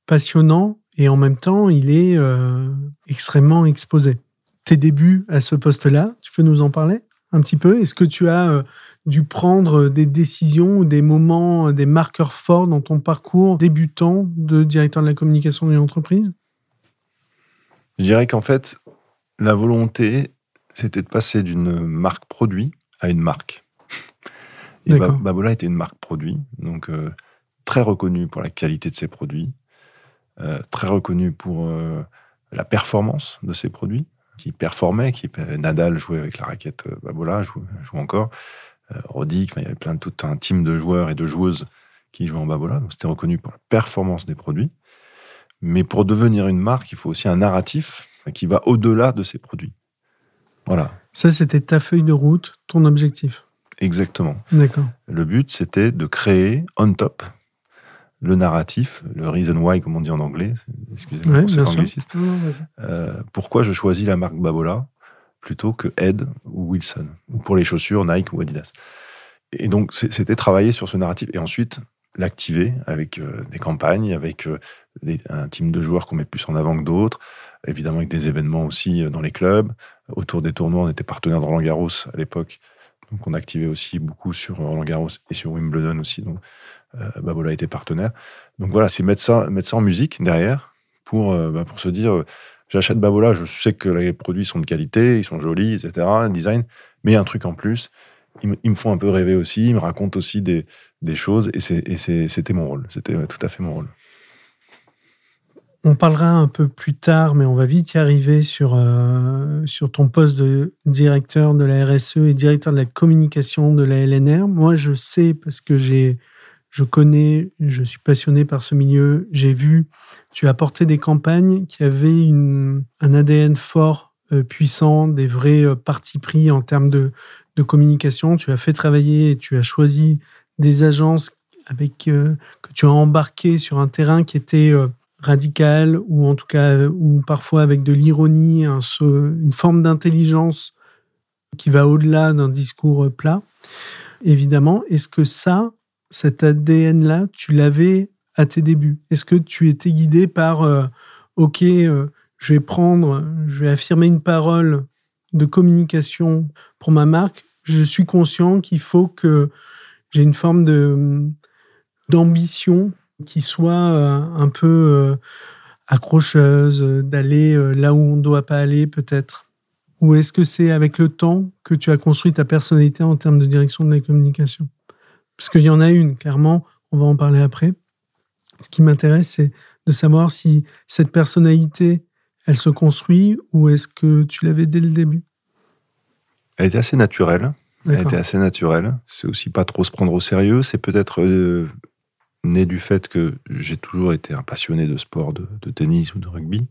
passionnant 0.07 0.79
et 0.99 1.09
en 1.09 1.17
même 1.17 1.39
temps, 1.39 1.71
il 1.71 1.89
est 1.89 2.19
extrêmement 3.07 3.65
exposé. 3.65 4.19
Tes 4.65 4.77
débuts 4.77 5.25
à 5.29 5.41
ce 5.41 5.55
poste-là, 5.55 6.15
tu 6.21 6.31
peux 6.33 6.43
nous 6.43 6.61
en 6.61 6.69
parler 6.69 7.01
un 7.33 7.41
petit 7.41 7.57
peu? 7.57 7.81
Est-ce 7.81 7.95
que 7.95 8.05
tu 8.05 8.29
as 8.29 8.63
dû 9.07 9.25
prendre 9.25 9.89
des 9.89 10.07
décisions, 10.07 10.85
des 10.85 11.03
moments, 11.03 11.73
des 11.73 11.87
marqueurs 11.87 12.33
forts 12.33 12.67
dans 12.67 12.81
ton 12.81 13.01
parcours 13.01 13.59
débutant 13.59 14.25
de 14.37 14.63
directeur 14.63 15.03
de 15.03 15.09
la 15.09 15.15
communication 15.15 15.69
d'une 15.69 15.79
entreprise? 15.79 16.33
Je 17.99 18.05
dirais 18.05 18.27
qu'en 18.27 18.41
fait, 18.41 18.77
la 19.39 19.55
volonté, 19.55 20.35
c'était 20.75 21.03
de 21.03 21.09
passer 21.09 21.43
d'une 21.43 21.81
marque 21.81 22.25
produit 22.27 22.73
à 23.01 23.11
une 23.11 23.21
marque. 23.21 23.65
Et 24.87 24.99
Babola 24.99 25.53
était 25.53 25.67
une 25.67 25.75
marque 25.75 25.99
produit, 25.99 26.39
donc 26.59 26.89
euh, 26.89 27.11
très 27.65 27.83
reconnue 27.83 28.27
pour 28.27 28.43
la 28.43 28.51
qualité 28.51 28.91
de 28.91 28.95
ses 28.95 29.09
produits, 29.09 29.53
euh, 30.41 30.61
très 30.71 30.89
reconnue 30.89 31.33
pour 31.33 31.67
euh, 31.67 32.03
la 32.53 32.65
performance 32.65 33.39
de 33.43 33.53
ses 33.53 33.69
produits, 33.69 34.07
qui 34.39 34.53
performait, 34.53 35.13
qui 35.13 35.31
Nadal 35.59 35.99
jouait 35.99 36.19
avec 36.19 36.39
la 36.39 36.47
raquette 36.47 36.85
Babola, 37.03 37.43
joue, 37.43 37.63
joue 37.83 37.99
encore. 37.99 38.31
Rodic, 39.09 39.53
il 39.57 39.63
y 39.63 39.67
avait 39.67 39.75
plein 39.75 39.95
de 39.95 39.99
tout 39.99 40.15
un 40.23 40.37
team 40.37 40.65
de 40.65 40.79
joueurs 40.79 41.11
et 41.11 41.15
de 41.15 41.27
joueuses 41.27 41.67
qui 42.13 42.27
jouaient 42.27 42.41
en 42.41 42.47
Babola. 42.47 42.81
Donc 42.81 42.93
c'était 42.93 43.07
reconnu 43.07 43.39
pour 43.39 43.53
la 43.53 43.59
performance 43.69 44.27
des 44.27 44.35
produits. 44.35 44.71
Mais 45.63 45.85
pour 45.85 46.05
devenir 46.05 46.49
une 46.49 46.59
marque, 46.59 46.91
il 46.93 46.97
faut 46.97 47.11
aussi 47.11 47.29
un 47.29 47.37
narratif 47.37 48.09
qui 48.35 48.47
va 48.47 48.67
au-delà 48.67 49.13
de 49.13 49.23
ces 49.23 49.39
produits. 49.39 49.73
Voilà. 50.67 50.93
Ça, 51.13 51.31
c'était 51.31 51.61
ta 51.61 51.81
feuille 51.81 52.03
de 52.03 52.13
route, 52.13 52.55
ton 52.67 52.85
objectif. 52.85 53.45
Exactement. 53.79 54.37
D'accord. 54.53 54.85
Le 55.07 55.25
but, 55.25 55.51
c'était 55.51 55.91
de 55.93 56.07
créer 56.07 56.65
on 56.77 56.93
top 56.93 57.23
le 58.23 58.35
narratif, 58.35 59.03
le 59.15 59.29
reason 59.29 59.57
why, 59.57 59.81
comme 59.81 59.97
on 59.97 60.01
dit 60.01 60.11
en 60.11 60.21
anglais. 60.21 60.53
Excusez-moi 60.93 61.45
c'est 61.49 62.03
euh, 62.81 63.23
pourquoi 63.33 63.63
je 63.63 63.73
choisis 63.73 64.07
la 64.07 64.17
marque 64.17 64.35
Babola? 64.35 64.87
Plutôt 65.41 65.73
que 65.73 65.89
Ed 65.97 66.27
ou 66.45 66.71
Wilson, 66.71 67.07
ou 67.33 67.39
pour 67.39 67.57
les 67.57 67.65
chaussures 67.65 68.05
Nike 68.05 68.33
ou 68.33 68.41
Adidas. 68.41 68.73
Et 69.53 69.69
donc, 69.69 69.93
c'était 69.93 70.37
travailler 70.37 70.73
sur 70.73 70.89
ce 70.89 70.97
narratif 70.97 71.29
et 71.33 71.39
ensuite 71.39 71.81
l'activer 72.17 72.75
avec 72.87 73.19
euh, 73.19 73.45
des 73.51 73.59
campagnes, 73.59 74.13
avec 74.13 74.47
euh, 74.47 74.59
un 75.29 75.49
team 75.49 75.73
de 75.73 75.83
joueurs 75.83 76.07
qu'on 76.07 76.17
met 76.17 76.25
plus 76.25 76.45
en 76.49 76.55
avant 76.55 76.79
que 76.79 76.85
d'autres, 76.85 77.19
évidemment 77.67 77.99
avec 77.99 78.09
des 78.09 78.29
événements 78.29 78.65
aussi 78.67 79.05
dans 79.11 79.21
les 79.21 79.31
clubs. 79.31 79.73
Autour 80.09 80.43
des 80.43 80.53
tournois, 80.53 80.85
on 80.85 80.89
était 80.89 81.05
partenaire 81.05 81.41
de 81.41 81.45
Roland 81.47 81.63
Garros 81.63 82.09
à 82.13 82.17
l'époque 82.17 82.61
donc 83.11 83.27
on 83.27 83.35
activait 83.35 83.67
aussi 83.67 83.99
beaucoup 83.99 84.33
sur 84.33 84.57
Roland 84.57 84.85
Garros 84.85 85.09
et 85.31 85.35
sur 85.35 85.53
Wimbledon 85.53 85.99
aussi. 85.99 86.23
Donc 86.23 86.39
euh, 86.97 87.09
Babola 87.21 87.53
était 87.53 87.67
partenaire. 87.67 88.11
Donc 88.59 88.71
voilà, 88.71 88.89
c'est 88.89 89.03
mettre 89.03 89.23
ça, 89.23 89.49
mettre 89.51 89.69
ça 89.69 89.77
en 89.77 89.81
musique 89.81 90.23
derrière 90.23 90.75
pour, 91.05 91.33
euh, 91.33 91.51
bah, 91.51 91.65
pour 91.65 91.81
se 91.81 91.89
dire 91.89 92.13
euh, 92.13 92.27
j'achète 92.71 92.99
Babola, 92.99 93.35
je 93.35 93.45
sais 93.45 93.75
que 93.75 93.89
les 93.91 94.13
produits 94.15 94.47
sont 94.47 94.61
de 94.61 94.67
qualité, 94.67 95.19
ils 95.19 95.25
sont 95.25 95.41
jolis, 95.41 95.75
etc. 95.75 96.07
Design, 96.31 96.65
mais 97.05 97.17
un 97.17 97.25
truc 97.25 97.45
en 97.45 97.53
plus. 97.53 97.91
Ils 98.43 98.71
me, 98.71 98.75
font 98.75 98.93
un 98.93 98.97
peu 98.97 99.11
rêver 99.11 99.35
aussi, 99.35 99.69
ils 99.69 99.75
me 99.75 99.81
racontent 99.81 100.17
aussi 100.17 100.41
des, 100.41 100.65
des 101.03 101.17
choses 101.17 101.51
et 101.53 101.61
c'était 101.61 102.53
mon 102.55 102.67
rôle. 102.67 102.87
C'était 102.89 103.15
tout 103.27 103.39
à 103.43 103.49
fait 103.49 103.63
mon 103.63 103.75
rôle. 103.75 103.89
On 105.83 105.95
parlera 105.95 106.33
un 106.33 106.47
peu 106.47 106.69
plus 106.69 106.95
tard, 106.95 107.35
mais 107.35 107.47
on 107.47 107.55
va 107.55 107.65
vite 107.65 107.95
y 107.95 107.99
arriver 107.99 108.43
sur, 108.43 108.75
euh, 108.75 109.63
sur 109.65 109.91
ton 109.91 110.09
poste 110.09 110.37
de 110.37 110.75
directeur 110.85 111.55
de 111.55 111.65
la 111.65 111.87
RSE 111.87 112.19
et 112.19 112.35
directeur 112.35 112.73
de 112.73 112.79
la 112.79 112.85
communication 112.85 113.75
de 113.75 113.83
la 113.83 114.07
LNR. 114.07 114.47
Moi, 114.47 114.75
je 114.75 114.93
sais 114.93 115.33
parce 115.33 115.63
que 115.63 115.79
j'ai, 115.79 116.19
je 116.71 116.85
connais, 116.85 117.51
je 117.59 117.83
suis 117.83 117.99
passionné 117.99 118.45
par 118.45 118.63
ce 118.63 118.75
milieu. 118.75 119.29
J'ai 119.33 119.53
vu, 119.53 119.89
tu 120.33 120.47
as 120.47 120.55
porté 120.55 120.87
des 120.87 120.99
campagnes 120.99 121.67
qui 121.67 121.83
avaient 121.83 122.25
une, 122.25 122.85
un 123.01 123.13
ADN 123.13 123.57
fort, 123.57 124.15
euh, 124.33 124.45
puissant, 124.45 125.09
des 125.09 125.27
vrais 125.27 125.65
euh, 125.65 125.75
partis 125.75 126.19
pris 126.19 126.51
en 126.51 126.63
termes 126.63 126.89
de, 126.89 127.11
de 127.57 127.63
communication. 127.63 128.37
Tu 128.37 128.53
as 128.53 128.57
fait 128.57 128.73
travailler 128.73 129.33
et 129.33 129.37
tu 129.37 129.57
as 129.57 129.63
choisi 129.63 130.21
des 130.59 130.85
agences 130.85 131.33
avec 131.67 131.99
que 131.99 132.37
tu 132.75 132.87
as 132.87 132.91
embarqué 132.91 133.59
sur 133.59 133.79
un 133.79 133.89
terrain 133.89 134.25
qui 134.25 134.37
était 134.37 134.73
radical 135.21 136.01
ou 136.09 136.27
en 136.27 136.35
tout 136.35 136.47
cas 136.47 136.89
ou 136.89 137.23
parfois 137.25 137.63
avec 137.63 137.85
de 137.85 137.93
l'ironie, 137.93 138.65
une 138.65 139.53
forme 139.53 139.83
d'intelligence 139.83 140.75
qui 141.59 141.71
va 141.71 141.87
au-delà 141.87 142.33
d'un 142.33 142.49
discours 142.49 143.09
plat. 143.13 143.43
Évidemment, 144.23 144.83
est-ce 144.89 145.09
que 145.09 145.23
ça, 145.23 145.71
cet 146.11 146.43
ADN-là, 146.43 147.29
tu 147.33 147.53
l'avais 147.53 148.11
à 148.35 148.47
tes 148.47 148.63
débuts 148.63 148.99
Est-ce 149.11 149.25
que 149.25 149.37
tu 149.37 149.69
étais 149.69 149.93
guidé 149.93 150.27
par 150.27 150.63
euh, 150.63 150.87
OK, 151.37 151.63
euh, 151.63 152.09
je 152.39 152.53
vais 152.53 152.61
prendre, 152.61 153.25
je 153.47 153.65
vais 153.65 153.71
affirmer 153.71 154.07
une 154.07 154.21
parole 154.21 154.87
de 155.33 155.45
communication 155.45 156.49
pour 156.79 156.91
ma 156.91 157.07
marque. 157.07 157.45
Je 157.63 157.83
suis 157.85 158.07
conscient 158.07 158.61
qu'il 158.61 158.81
faut 158.81 159.07
que 159.07 159.51
j'ai 160.11 160.23
une 160.23 160.35
forme 160.35 160.65
de 160.65 161.29
d'ambition 162.09 162.91
qui 163.25 163.43
soit 163.43 163.73
euh, 163.73 164.21
un 164.35 164.49
peu 164.49 165.17
accrocheuse, 165.87 166.83
d'aller 167.05 167.55
là 167.75 167.95
où 167.95 167.99
on 167.99 168.17
ne 168.17 168.23
doit 168.23 168.47
pas 168.47 168.59
aller 168.59 168.87
peut-être 168.87 169.51
Ou 170.01 170.15
est-ce 170.15 170.33
que 170.33 170.45
c'est 170.45 170.71
avec 170.71 170.99
le 170.99 171.09
temps 171.09 171.51
que 171.63 171.75
tu 171.75 171.91
as 171.91 171.97
construit 171.97 172.33
ta 172.33 172.45
personnalité 172.45 173.05
en 173.05 173.17
termes 173.17 173.39
de 173.39 173.47
direction 173.47 173.85
de 173.85 173.91
la 173.91 174.01
communication? 174.01 174.69
Parce 175.41 175.49
qu'il 175.49 175.63
y 175.63 175.71
en 175.71 175.81
a 175.81 175.91
une, 175.91 176.19
clairement, 176.19 176.67
on 176.93 176.99
va 176.99 177.07
en 177.07 177.17
parler 177.17 177.41
après. 177.41 177.73
Ce 178.61 178.69
qui 178.69 178.83
m'intéresse, 178.83 179.27
c'est 179.27 179.51
de 179.87 179.93
savoir 179.93 180.31
si 180.31 180.67
cette 180.87 181.11
personnalité, 181.11 182.05
elle 182.45 182.59
se 182.59 182.69
construit 182.69 183.39
ou 183.55 183.71
est-ce 183.71 183.89
que 183.89 184.25
tu 184.25 184.45
l'avais 184.45 184.67
dès 184.67 184.81
le 184.81 184.91
début? 184.91 185.23
Elle 186.59 186.67
était 186.67 186.77
assez 186.77 186.99
naturelle. 186.99 187.55
Elle 187.87 188.03
était 188.03 188.19
assez 188.19 188.37
naturelle. 188.37 188.99
C'est 189.07 189.27
aussi 189.27 189.49
pas 189.49 189.65
trop 189.65 189.83
se 189.83 189.91
prendre 189.91 190.13
au 190.13 190.21
sérieux. 190.21 190.61
C'est 190.61 190.77
peut-être 190.77 191.23
né 192.45 192.67
du 192.67 192.79
fait 192.79 193.09
que 193.09 193.39
j'ai 193.49 193.79
toujours 193.79 194.13
été 194.13 194.35
un 194.35 194.43
passionné 194.43 194.87
de 194.87 194.99
sport, 194.99 195.33
de, 195.33 195.71
tennis 195.71 196.15
ou 196.15 196.19
de 196.19 196.29
rugby, 196.29 196.69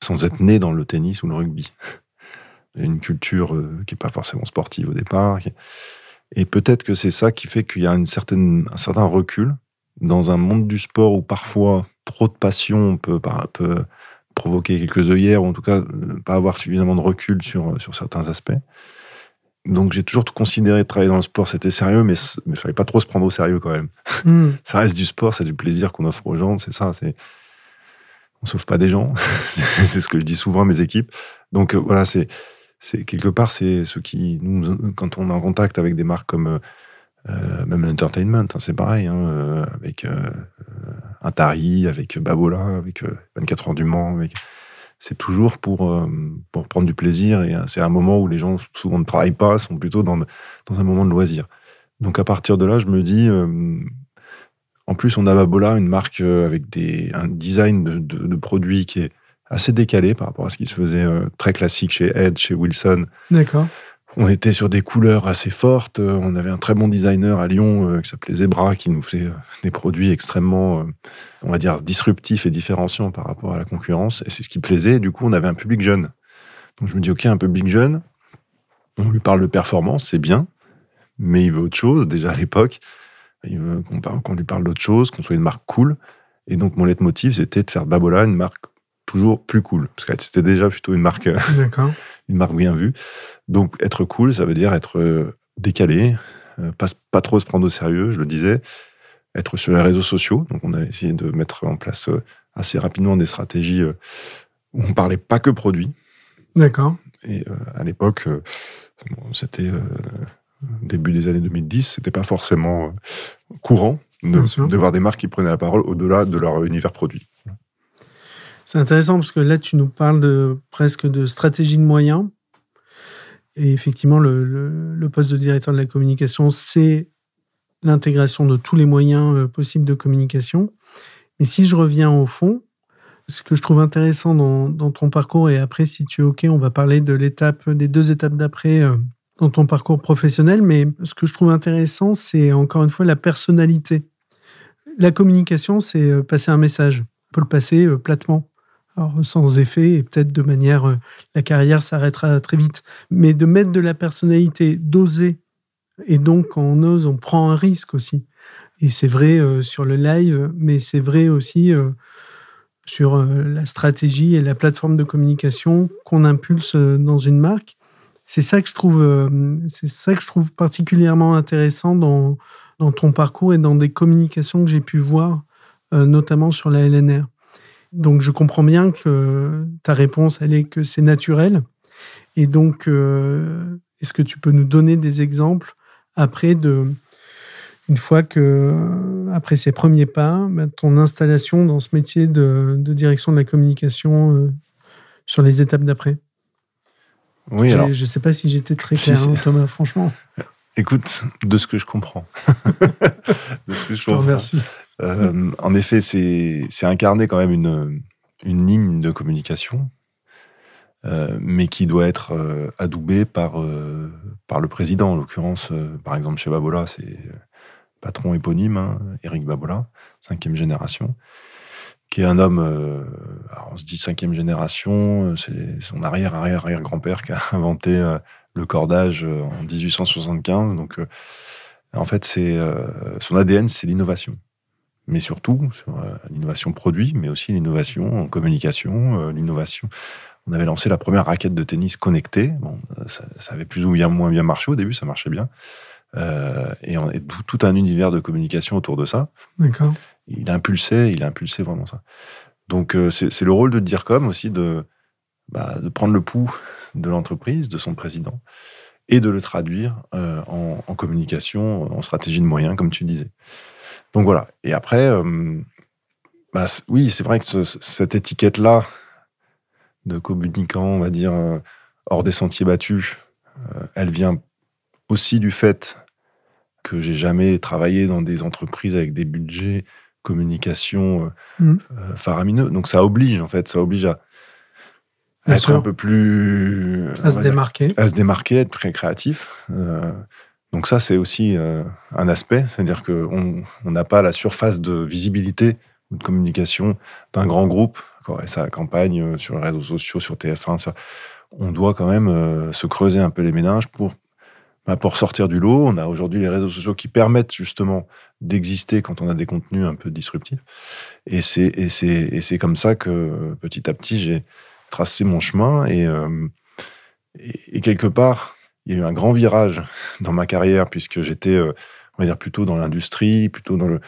sans 0.00 0.24
être 0.24 0.38
né 0.38 0.60
dans 0.60 0.70
le 0.70 0.84
tennis 0.84 1.24
ou 1.24 1.26
le 1.26 1.34
rugby. 1.34 1.72
Une 2.76 3.00
culture 3.00 3.56
euh, 3.56 3.82
qui 3.84 3.94
n'est 3.94 3.98
pas 3.98 4.10
forcément 4.10 4.44
sportive 4.44 4.90
au 4.90 4.94
départ. 4.94 5.40
Et 6.36 6.44
peut-être 6.44 6.84
que 6.84 6.94
c'est 6.94 7.10
ça 7.10 7.32
qui 7.32 7.46
fait 7.46 7.64
qu'il 7.64 7.82
y 7.82 7.86
a 7.86 7.94
une 7.94 8.06
certaine, 8.06 8.68
un 8.72 8.76
certain 8.76 9.04
recul 9.04 9.54
dans 10.00 10.30
un 10.30 10.36
monde 10.36 10.68
du 10.68 10.78
sport 10.78 11.12
où 11.12 11.22
parfois 11.22 11.86
trop 12.04 12.28
de 12.28 12.32
passion 12.32 12.96
peut, 12.96 13.20
peut 13.52 13.84
provoquer 14.34 14.78
quelques 14.78 15.10
œillères, 15.10 15.42
ou 15.42 15.46
en 15.46 15.52
tout 15.52 15.62
cas 15.62 15.78
euh, 15.78 16.20
pas 16.24 16.34
avoir 16.34 16.56
suffisamment 16.56 16.94
de 16.94 17.00
recul 17.00 17.42
sur, 17.42 17.80
sur 17.80 17.94
certains 17.94 18.28
aspects. 18.28 18.58
Donc 19.66 19.92
j'ai 19.92 20.02
toujours 20.02 20.24
considéré 20.24 20.84
travailler 20.84 21.10
dans 21.10 21.16
le 21.16 21.22
sport, 21.22 21.46
c'était 21.46 21.70
sérieux, 21.70 22.02
mais 22.02 22.14
il 22.46 22.56
fallait 22.56 22.74
pas 22.74 22.86
trop 22.86 23.00
se 23.00 23.06
prendre 23.06 23.26
au 23.26 23.30
sérieux 23.30 23.60
quand 23.60 23.70
même. 23.70 23.88
Hmm. 24.24 24.52
ça 24.64 24.78
reste 24.78 24.96
du 24.96 25.04
sport, 25.04 25.34
c'est 25.34 25.44
du 25.44 25.54
plaisir 25.54 25.92
qu'on 25.92 26.06
offre 26.06 26.26
aux 26.26 26.36
gens, 26.36 26.58
c'est 26.58 26.72
ça. 26.72 26.92
C'est 26.92 27.14
on 28.42 28.46
sauve 28.46 28.64
pas 28.64 28.78
des 28.78 28.88
gens, 28.88 29.12
c'est 29.48 30.00
ce 30.00 30.08
que 30.08 30.18
je 30.18 30.24
dis 30.24 30.36
souvent 30.36 30.62
à 30.62 30.64
mes 30.64 30.80
équipes. 30.80 31.12
Donc 31.52 31.74
euh, 31.74 31.78
voilà, 31.78 32.06
c'est 32.06 32.28
c'est 32.80 33.04
quelque 33.04 33.28
part 33.28 33.52
c'est 33.52 33.84
ce 33.84 33.98
qui 33.98 34.38
nous 34.42 34.92
quand 34.94 35.18
on 35.18 35.30
est 35.30 35.32
en 35.32 35.40
contact 35.40 35.78
avec 35.78 35.94
des 35.94 36.04
marques 36.04 36.26
comme 36.26 36.58
euh, 37.28 37.66
même 37.66 37.84
l'entertainment, 37.84 38.46
hein, 38.54 38.58
c'est 38.58 38.74
pareil, 38.74 39.06
hein, 39.06 39.14
euh, 39.14 39.66
avec 39.74 40.06
euh, 40.06 40.30
Atari, 41.20 41.86
avec 41.86 42.18
Babola, 42.18 42.76
avec 42.76 43.04
24 43.36 43.68
heures 43.68 43.74
du 43.74 43.84
Mans, 43.84 44.16
avec 44.16 44.32
c'est 45.00 45.16
toujours 45.16 45.58
pour, 45.58 45.90
euh, 45.90 46.06
pour 46.52 46.68
prendre 46.68 46.86
du 46.86 46.94
plaisir. 46.94 47.42
Et 47.42 47.54
euh, 47.54 47.64
c'est 47.66 47.80
un 47.80 47.88
moment 47.88 48.20
où 48.20 48.28
les 48.28 48.38
gens 48.38 48.56
souvent 48.74 49.00
ne 49.00 49.04
travaillent 49.04 49.32
pas, 49.32 49.58
sont 49.58 49.76
plutôt 49.76 50.04
dans, 50.04 50.18
dans 50.18 50.80
un 50.80 50.84
moment 50.84 51.04
de 51.04 51.10
loisir. 51.10 51.48
Donc 52.00 52.18
à 52.18 52.24
partir 52.24 52.58
de 52.58 52.66
là, 52.66 52.78
je 52.78 52.86
me 52.86 53.02
dis, 53.02 53.26
euh, 53.28 53.80
en 54.86 54.94
plus, 54.94 55.16
on 55.16 55.26
a 55.26 55.34
Babola, 55.34 55.78
une 55.78 55.88
marque 55.88 56.20
avec 56.20 56.68
des, 56.68 57.10
un 57.14 57.28
design 57.28 57.82
de, 57.84 57.98
de, 57.98 58.36
produits 58.36 58.86
qui 58.86 59.00
est 59.00 59.12
assez 59.50 59.72
décalé 59.72 60.14
par 60.14 60.28
rapport 60.28 60.46
à 60.46 60.50
ce 60.50 60.56
qui 60.56 60.66
se 60.66 60.74
faisait 60.74 61.04
très 61.36 61.52
classique 61.52 61.90
chez 61.90 62.10
Ed, 62.16 62.38
chez 62.38 62.54
Wilson. 62.54 63.06
D'accord. 63.30 63.66
On 64.16 64.28
était 64.28 64.52
sur 64.52 64.68
des 64.68 64.82
couleurs 64.82 65.28
assez 65.28 65.50
fortes. 65.50 66.00
On 66.00 66.34
avait 66.34 66.50
un 66.50 66.58
très 66.58 66.74
bon 66.74 66.88
designer 66.88 67.38
à 67.38 67.46
Lyon 67.46 67.88
euh, 67.88 68.00
qui 68.00 68.10
s'appelait 68.10 68.34
Zebra, 68.34 68.74
qui 68.74 68.90
nous 68.90 69.02
faisait 69.02 69.26
euh, 69.26 69.32
des 69.62 69.70
produits 69.70 70.10
extrêmement, 70.10 70.80
euh, 70.80 70.84
on 71.42 71.50
va 71.50 71.58
dire, 71.58 71.80
disruptifs 71.80 72.44
et 72.44 72.50
différenciants 72.50 73.12
par 73.12 73.26
rapport 73.26 73.52
à 73.52 73.58
la 73.58 73.64
concurrence. 73.64 74.24
Et 74.26 74.30
c'est 74.30 74.42
ce 74.42 74.48
qui 74.48 74.58
plaisait. 74.58 74.98
du 74.98 75.12
coup, 75.12 75.26
on 75.26 75.32
avait 75.32 75.46
un 75.46 75.54
public 75.54 75.80
jeune. 75.80 76.10
Donc 76.78 76.88
je 76.88 76.96
me 76.96 77.00
dis, 77.00 77.10
OK, 77.10 77.24
un 77.26 77.36
public 77.36 77.68
jeune, 77.68 78.02
on 78.98 79.10
lui 79.10 79.20
parle 79.20 79.40
de 79.40 79.46
performance, 79.46 80.08
c'est 80.08 80.18
bien, 80.18 80.48
mais 81.18 81.44
il 81.44 81.52
veut 81.52 81.60
autre 81.60 81.76
chose. 81.76 82.08
Déjà 82.08 82.30
à 82.30 82.34
l'époque, 82.34 82.80
il 83.44 83.60
veut 83.60 83.82
qu'on 84.24 84.34
lui 84.34 84.44
parle 84.44 84.64
d'autre 84.64 84.80
chose, 84.80 85.10
qu'on 85.10 85.22
soit 85.22 85.36
une 85.36 85.42
marque 85.42 85.62
cool. 85.66 85.96
Et 86.48 86.56
donc 86.56 86.76
mon 86.76 86.84
leitmotiv, 86.84 87.32
c'était 87.32 87.62
de 87.62 87.70
faire 87.70 87.84
de 87.84 87.90
Babola 87.90 88.24
une 88.24 88.34
marque 88.34 88.64
toujours 89.10 89.44
plus 89.44 89.60
cool. 89.62 89.88
Parce 89.96 90.04
que 90.06 90.12
c'était 90.22 90.42
déjà 90.42 90.70
plutôt 90.70 90.94
une 90.94 91.00
marque, 91.00 91.28
une 92.28 92.36
marque 92.36 92.54
bien 92.54 92.74
vue. 92.74 92.92
Donc 93.48 93.74
être 93.80 94.04
cool, 94.04 94.32
ça 94.32 94.44
veut 94.44 94.54
dire 94.54 94.72
être 94.72 94.98
euh, 94.98 95.36
décalé, 95.56 96.16
euh, 96.60 96.70
pas, 96.72 96.86
pas 97.10 97.20
trop 97.20 97.40
se 97.40 97.44
prendre 97.44 97.66
au 97.66 97.68
sérieux, 97.68 98.12
je 98.12 98.18
le 98.18 98.26
disais, 98.26 98.62
être 99.34 99.56
sur 99.56 99.72
les 99.72 99.80
réseaux 99.80 100.02
sociaux. 100.02 100.46
Donc 100.50 100.60
on 100.62 100.74
a 100.74 100.82
essayé 100.82 101.12
de 101.12 101.30
mettre 101.32 101.64
en 101.66 101.76
place 101.76 102.08
euh, 102.08 102.22
assez 102.54 102.78
rapidement 102.78 103.16
des 103.16 103.26
stratégies 103.26 103.82
où 103.82 103.94
on 104.74 104.92
parlait 104.92 105.16
pas 105.16 105.40
que 105.40 105.50
produits. 105.50 105.92
D'accord. 106.54 106.96
Et 107.24 107.44
à 107.74 107.84
l'époque, 107.84 108.28
c'était 109.32 109.70
début 110.82 111.12
des 111.12 111.28
années 111.28 111.40
2010, 111.40 111.82
c'était 111.82 112.10
pas 112.10 112.22
forcément 112.22 112.94
courant 113.60 114.00
de, 114.22 114.66
de, 114.66 114.76
voir 114.76 114.90
des 114.90 115.00
marques 115.00 115.20
qui 115.20 115.28
prenaient 115.28 115.50
la 115.50 115.58
parole 115.58 115.82
au-delà 115.82 116.24
de 116.24 116.38
leur 116.38 116.64
univers 116.64 116.92
produit. 116.92 117.29
C'est 118.72 118.78
intéressant 118.78 119.14
parce 119.14 119.32
que 119.32 119.40
là, 119.40 119.58
tu 119.58 119.74
nous 119.74 119.88
parles 119.88 120.20
de, 120.20 120.56
presque 120.70 121.04
de 121.04 121.26
stratégie 121.26 121.76
de 121.76 121.82
moyens. 121.82 122.28
Et 123.56 123.72
effectivement, 123.72 124.20
le, 124.20 125.08
poste 125.12 125.28
de 125.28 125.36
directeur 125.36 125.74
de 125.74 125.78
la 125.80 125.86
communication, 125.86 126.52
c'est 126.52 127.10
l'intégration 127.82 128.46
de 128.46 128.56
tous 128.56 128.76
les 128.76 128.86
moyens 128.86 129.34
euh, 129.34 129.48
possibles 129.48 129.84
de 129.84 129.94
communication. 129.94 130.72
Mais 131.40 131.46
si 131.46 131.66
je 131.66 131.74
reviens 131.74 132.12
au 132.12 132.26
fond, 132.26 132.62
ce 133.26 133.42
que 133.42 133.56
je 133.56 133.62
trouve 133.62 133.80
intéressant 133.80 134.36
dans, 134.36 134.92
ton 134.92 135.10
parcours, 135.10 135.50
et 135.50 135.58
après, 135.58 135.84
si 135.84 136.04
tu 136.04 136.20
es 136.20 136.24
OK, 136.24 136.46
on 136.48 136.56
va 136.56 136.70
parler 136.70 137.00
de 137.00 137.12
l'étape, 137.12 137.68
des 137.70 137.88
deux 137.88 138.12
étapes 138.12 138.36
d'après 138.36 138.82
euh, 138.82 138.94
dans 139.40 139.50
ton 139.50 139.66
parcours 139.66 140.00
professionnel. 140.00 140.62
Mais 140.62 140.86
ce 141.02 141.16
que 141.16 141.26
je 141.26 141.34
trouve 141.34 141.50
intéressant, 141.50 142.14
c'est 142.14 142.52
encore 142.52 142.84
une 142.84 142.90
fois 142.90 143.04
la 143.04 143.16
personnalité. 143.16 144.04
La 144.96 145.10
communication, 145.10 145.80
c'est 145.80 146.08
euh, 146.08 146.22
passer 146.22 146.52
un 146.52 146.56
message. 146.56 147.02
On 147.02 147.34
peut 147.34 147.40
le 147.40 147.48
passer 147.48 147.88
platement 147.98 148.49
sans 149.22 149.58
effet 149.58 149.92
et 149.92 150.02
peut-être 150.02 150.32
de 150.32 150.42
manière, 150.42 150.86
euh, 150.86 150.96
la 151.34 151.42
carrière 151.42 151.82
s'arrêtera 151.82 152.40
très 152.40 152.56
vite. 152.56 152.82
Mais 153.10 153.34
de 153.34 153.46
mettre 153.46 153.72
de 153.72 153.80
la 153.80 153.94
personnalité, 153.94 154.76
d'oser. 154.76 155.38
Et 156.06 156.18
donc, 156.18 156.48
quand 156.48 156.62
on 156.62 156.82
ose, 156.82 157.06
on 157.06 157.16
prend 157.16 157.50
un 157.50 157.56
risque 157.56 157.94
aussi. 157.94 158.24
Et 158.80 158.88
c'est 158.88 159.08
vrai 159.08 159.38
euh, 159.38 159.62
sur 159.62 159.84
le 159.84 159.96
live, 159.96 160.50
mais 160.54 160.78
c'est 160.78 161.00
vrai 161.00 161.28
aussi 161.28 161.72
euh, 161.72 161.90
sur 162.86 163.22
la 163.22 163.66
stratégie 163.66 164.34
et 164.34 164.42
la 164.42 164.54
plateforme 164.54 164.96
de 164.96 165.04
communication 165.04 165.88
qu'on 166.04 166.24
impulse 166.24 166.74
dans 166.74 167.18
une 167.18 167.38
marque. 167.38 167.76
C'est 168.26 168.42
ça 168.42 168.60
que 168.60 168.68
je 168.68 168.74
trouve, 168.74 169.30
c'est 169.68 169.86
ça 169.86 170.14
que 170.14 170.20
je 170.20 170.26
trouve 170.26 170.52
particulièrement 170.52 171.36
intéressant 171.36 171.94
dans 171.94 172.36
ton 172.96 173.12
parcours 173.12 173.54
et 173.54 173.58
dans 173.58 173.76
des 173.76 173.90
communications 173.90 174.64
que 174.64 174.70
j'ai 174.70 174.80
pu 174.80 174.98
voir, 174.98 175.42
notamment 175.92 176.50
sur 176.50 176.68
la 176.68 176.88
LNR. 176.88 177.26
Donc 177.92 178.20
je 178.20 178.30
comprends 178.30 178.62
bien 178.62 178.92
que 178.92 179.66
ta 179.82 179.94
réponse, 179.94 180.38
elle 180.40 180.54
est 180.54 180.64
que 180.64 180.84
c'est 180.84 181.02
naturel. 181.02 181.62
Et 182.36 182.46
donc, 182.46 182.86
euh, 182.86 183.76
est-ce 184.00 184.12
que 184.12 184.22
tu 184.22 184.38
peux 184.38 184.52
nous 184.52 184.64
donner 184.64 184.96
des 184.96 185.22
exemples 185.22 185.74
après 186.14 186.54
de, 186.54 186.86
une 187.88 187.96
fois 187.96 188.22
que, 188.22 189.26
après 189.32 189.56
ces 189.56 189.72
premiers 189.72 190.06
pas, 190.06 190.46
bah, 190.48 190.66
ton 190.68 190.96
installation 190.96 191.64
dans 191.64 191.80
ce 191.80 191.88
métier 191.92 192.26
de, 192.26 192.76
direction 192.78 193.32
de 193.32 193.36
la 193.36 193.44
communication 193.44 194.36
euh, 194.36 194.52
sur 195.26 195.42
les 195.42 195.60
étapes 195.60 195.82
d'après? 195.82 196.18
Oui, 197.50 197.72
alors. 197.72 197.92
Je 197.92 198.02
ne 198.02 198.06
sais 198.06 198.20
pas 198.20 198.32
si 198.32 198.48
j'étais 198.48 198.76
très 198.76 198.96
clair, 198.96 199.20
hein, 199.20 199.34
Thomas, 199.42 199.66
franchement. 199.66 200.12
Écoute, 200.76 201.24
de 201.44 201.58
ce 201.58 201.66
que 201.66 201.78
je 201.78 201.84
comprends. 201.84 202.24
de 203.66 203.74
ce 203.74 203.84
que 203.86 203.94
je, 203.96 204.04
te 204.04 204.10
remercie. 204.12 204.60
Euh, 205.02 205.52
en 205.58 205.74
effet, 205.74 206.00
c'est 206.00 206.68
incarner 206.82 207.26
quand 207.26 207.38
même 207.38 207.52
une, 207.52 208.02
ligne 208.44 209.00
de 209.00 209.10
communication, 209.10 209.90
euh, 211.04 211.36
mais 211.40 211.68
qui 211.68 211.86
doit 211.86 212.06
être 212.06 212.32
euh, 212.32 212.70
adoubée 212.78 213.24
par, 213.24 213.54
par 214.46 214.60
le 214.60 214.68
président. 214.68 215.12
En 215.12 215.16
l'occurrence, 215.16 215.72
par 216.04 216.16
exemple, 216.16 216.38
chez 216.38 216.50
Babola, 216.50 216.86
c'est 216.86 217.18
patron 218.00 218.34
éponyme, 218.34 218.76
hein, 218.76 218.98
Eric 219.22 219.44
Babola, 219.44 219.86
cinquième 220.20 220.56
génération, 220.56 221.14
qui 222.10 222.22
est 222.22 222.24
un 222.24 222.38
homme, 222.38 222.58
on 223.70 223.76
se 223.76 223.84
dit 223.84 223.98
cinquième 223.98 224.34
génération, 224.34 225.36
c'est 225.36 225.80
son 225.80 226.02
arrière-arrière-arrière-grand-père 226.02 227.22
qui 227.22 227.32
a 227.32 227.40
inventé 227.52 228.18
le 228.54 228.66
cordage 228.66 229.24
en 229.24 229.62
1875. 229.62 230.76
Donc, 230.76 230.98
en 231.92 232.04
fait, 232.04 232.24
son 232.24 233.36
ADN, 233.36 233.68
c'est 233.68 233.86
l'innovation 233.86 234.36
mais 235.06 235.20
surtout 235.20 235.70
sur 235.72 235.98
euh, 235.98 236.14
l'innovation 236.30 236.72
produit, 236.72 237.12
mais 237.14 237.28
aussi 237.28 237.52
l'innovation 237.52 238.20
en 238.20 238.26
communication, 238.26 239.20
euh, 239.20 239.32
l'innovation. 239.32 239.88
On 240.46 240.52
avait 240.52 240.64
lancé 240.64 240.88
la 240.88 240.98
première 240.98 241.26
raquette 241.26 241.54
de 241.54 241.62
tennis 241.62 241.96
connectée. 241.96 242.48
Bon, 242.48 242.78
euh, 242.98 243.04
ça, 243.06 243.52
avait 243.52 243.64
plus 243.64 243.84
ou 243.84 243.94
moins 244.08 244.30
bien 244.30 244.42
marché 244.42 244.70
au 244.70 244.76
début, 244.76 244.94
ça 244.94 245.06
marchait 245.06 245.30
bien. 245.30 245.48
et, 246.16 246.98
on, 246.98 247.10
tout, 247.46 247.58
un 247.62 247.74
univers 247.74 248.10
de 248.10 248.20
communication 248.20 248.76
autour 248.76 248.96
de 248.96 249.04
ça. 249.04 249.30
D'accord. 249.58 249.94
Il 250.26 250.50
a 250.50 250.54
impulsé, 250.54 251.12
il 251.12 251.22
a 251.22 251.28
impulsé 251.28 251.62
vraiment 251.62 251.86
ça. 251.86 252.02
Donc 252.68 252.96
c'est 253.10 253.42
le 253.42 253.52
rôle 253.52 253.70
de 253.70 253.80
Dircom 253.80 254.26
aussi 254.28 254.50
de, 254.50 254.84
bah, 255.48 255.78
de 255.80 255.88
prendre 255.88 256.14
le 256.14 256.20
pouls 256.20 256.52
de 256.94 257.08
l'entreprise, 257.08 257.68
de 257.68 257.78
son 257.78 257.94
président, 257.94 258.40
et 259.08 259.20
de 259.20 259.28
le 259.28 259.40
traduire 259.40 260.02
en, 260.12 260.82
en, 260.84 260.94
communication, 260.94 261.92
en 261.96 262.02
stratégie 262.02 262.40
de 262.40 262.44
moyens, 262.44 262.76
comme 262.76 262.90
tu 262.90 263.04
disais. 263.04 263.30
Donc 264.12 264.24
voilà. 264.24 264.48
Et 264.64 264.72
après, 264.72 265.06
euh, 265.06 265.60
bah, 266.52 266.66
oui, 266.88 267.10
c'est 267.10 267.24
vrai 267.24 267.38
que 267.38 267.64
cette 267.64 268.14
étiquette-là 268.14 268.84
de 270.06 270.18
communicant, 270.18 270.84
on 270.84 270.98
va 270.98 271.10
dire, 271.10 271.32
euh, 271.32 271.58
hors 272.06 272.24
des 272.24 272.32
sentiers 272.32 272.66
battus, 272.66 273.16
euh, 273.58 273.86
elle 273.94 274.10
vient 274.10 274.40
aussi 275.08 275.38
du 275.38 275.50
fait 275.50 275.96
que 276.82 277.00
j'ai 277.00 277.14
jamais 277.14 277.58
travaillé 277.58 278.06
dans 278.06 278.22
des 278.22 278.42
entreprises 278.42 278.96
avec 278.96 279.12
des 279.12 279.24
budgets 279.24 279.84
communication 280.22 281.32
mmh. 281.60 281.76
faramineux. 282.14 282.68
Donc 282.68 282.88
ça 282.88 283.02
oblige, 283.02 283.40
en 283.40 283.48
fait, 283.48 283.68
ça 283.68 283.80
oblige 283.80 284.04
à 284.04 284.20
être 285.46 285.72
un 285.72 285.80
peu 285.80 285.94
plus. 285.94 287.08
À 287.24 287.30
se 287.30 287.40
démarquer. 287.40 287.94
à 287.96 288.06
se 288.06 288.12
démarquer, 288.12 288.56
être 288.56 288.70
très 288.70 288.92
créatif. 288.92 289.66
Donc 290.72 290.86
ça, 290.86 291.00
c'est 291.00 291.16
aussi 291.16 291.56
euh, 291.56 291.82
un 292.14 292.28
aspect, 292.28 292.64
c'est-à-dire 292.68 293.02
qu'on 293.02 293.64
n'a 293.84 294.04
pas 294.04 294.22
la 294.22 294.32
surface 294.32 294.80
de 294.80 295.02
visibilité 295.02 295.76
ou 296.10 296.16
de 296.16 296.22
communication 296.22 296.96
d'un 297.32 297.46
grand 297.46 297.66
groupe, 297.66 297.98
et 298.44 298.46
sa 298.46 298.70
campagne 298.70 299.20
euh, 299.20 299.38
sur 299.38 299.56
les 299.58 299.64
réseaux 299.64 299.82
sociaux, 299.82 300.20
sur 300.20 300.36
TF1, 300.36 300.78
ça, 300.78 300.94
on 301.50 301.72
doit 301.72 301.94
quand 301.94 302.08
même 302.08 302.28
euh, 302.28 302.72
se 302.72 302.86
creuser 302.86 303.18
un 303.18 303.30
peu 303.30 303.42
les 303.42 303.50
méninges 303.50 303.88
pour, 303.88 304.14
bah, 304.86 304.96
pour 304.96 305.16
sortir 305.16 305.48
du 305.48 305.58
lot. 305.58 305.88
On 305.88 305.98
a 305.98 306.06
aujourd'hui 306.06 306.38
les 306.38 306.48
réseaux 306.48 306.68
sociaux 306.68 306.94
qui 306.94 307.08
permettent 307.08 307.52
justement 307.52 308.06
d'exister 308.40 309.02
quand 309.02 309.20
on 309.20 309.28
a 309.28 309.34
des 309.34 309.46
contenus 309.46 309.84
un 309.84 309.96
peu 309.96 310.12
disruptifs. 310.12 310.60
Et 311.26 311.40
c'est 311.40 312.58
comme 312.60 312.76
ça 312.76 312.94
que 312.94 313.56
petit 313.60 313.90
à 313.90 313.94
petit, 313.94 314.20
j'ai 314.20 314.44
tracé 314.90 315.24
mon 315.24 315.40
chemin 315.40 315.86
et, 315.86 316.06
et 317.38 317.80
quelque 317.80 318.06
part, 318.06 318.54
il 318.90 318.96
y 318.96 318.98
a 318.98 319.02
eu 319.02 319.06
un 319.06 319.12
grand 319.12 319.30
virage 319.30 319.82
dans 320.20 320.32
ma 320.32 320.46
carrière 320.46 320.90
puisque 320.90 321.20
j'étais, 321.20 321.54
euh, 321.54 321.72
on 322.18 322.22
va 322.22 322.26
dire, 322.26 322.36
plutôt 322.36 322.64
dans 322.64 322.76
l'industrie, 322.76 323.48
plutôt 323.48 323.76
dans 323.76 323.86
le, 323.86 324.00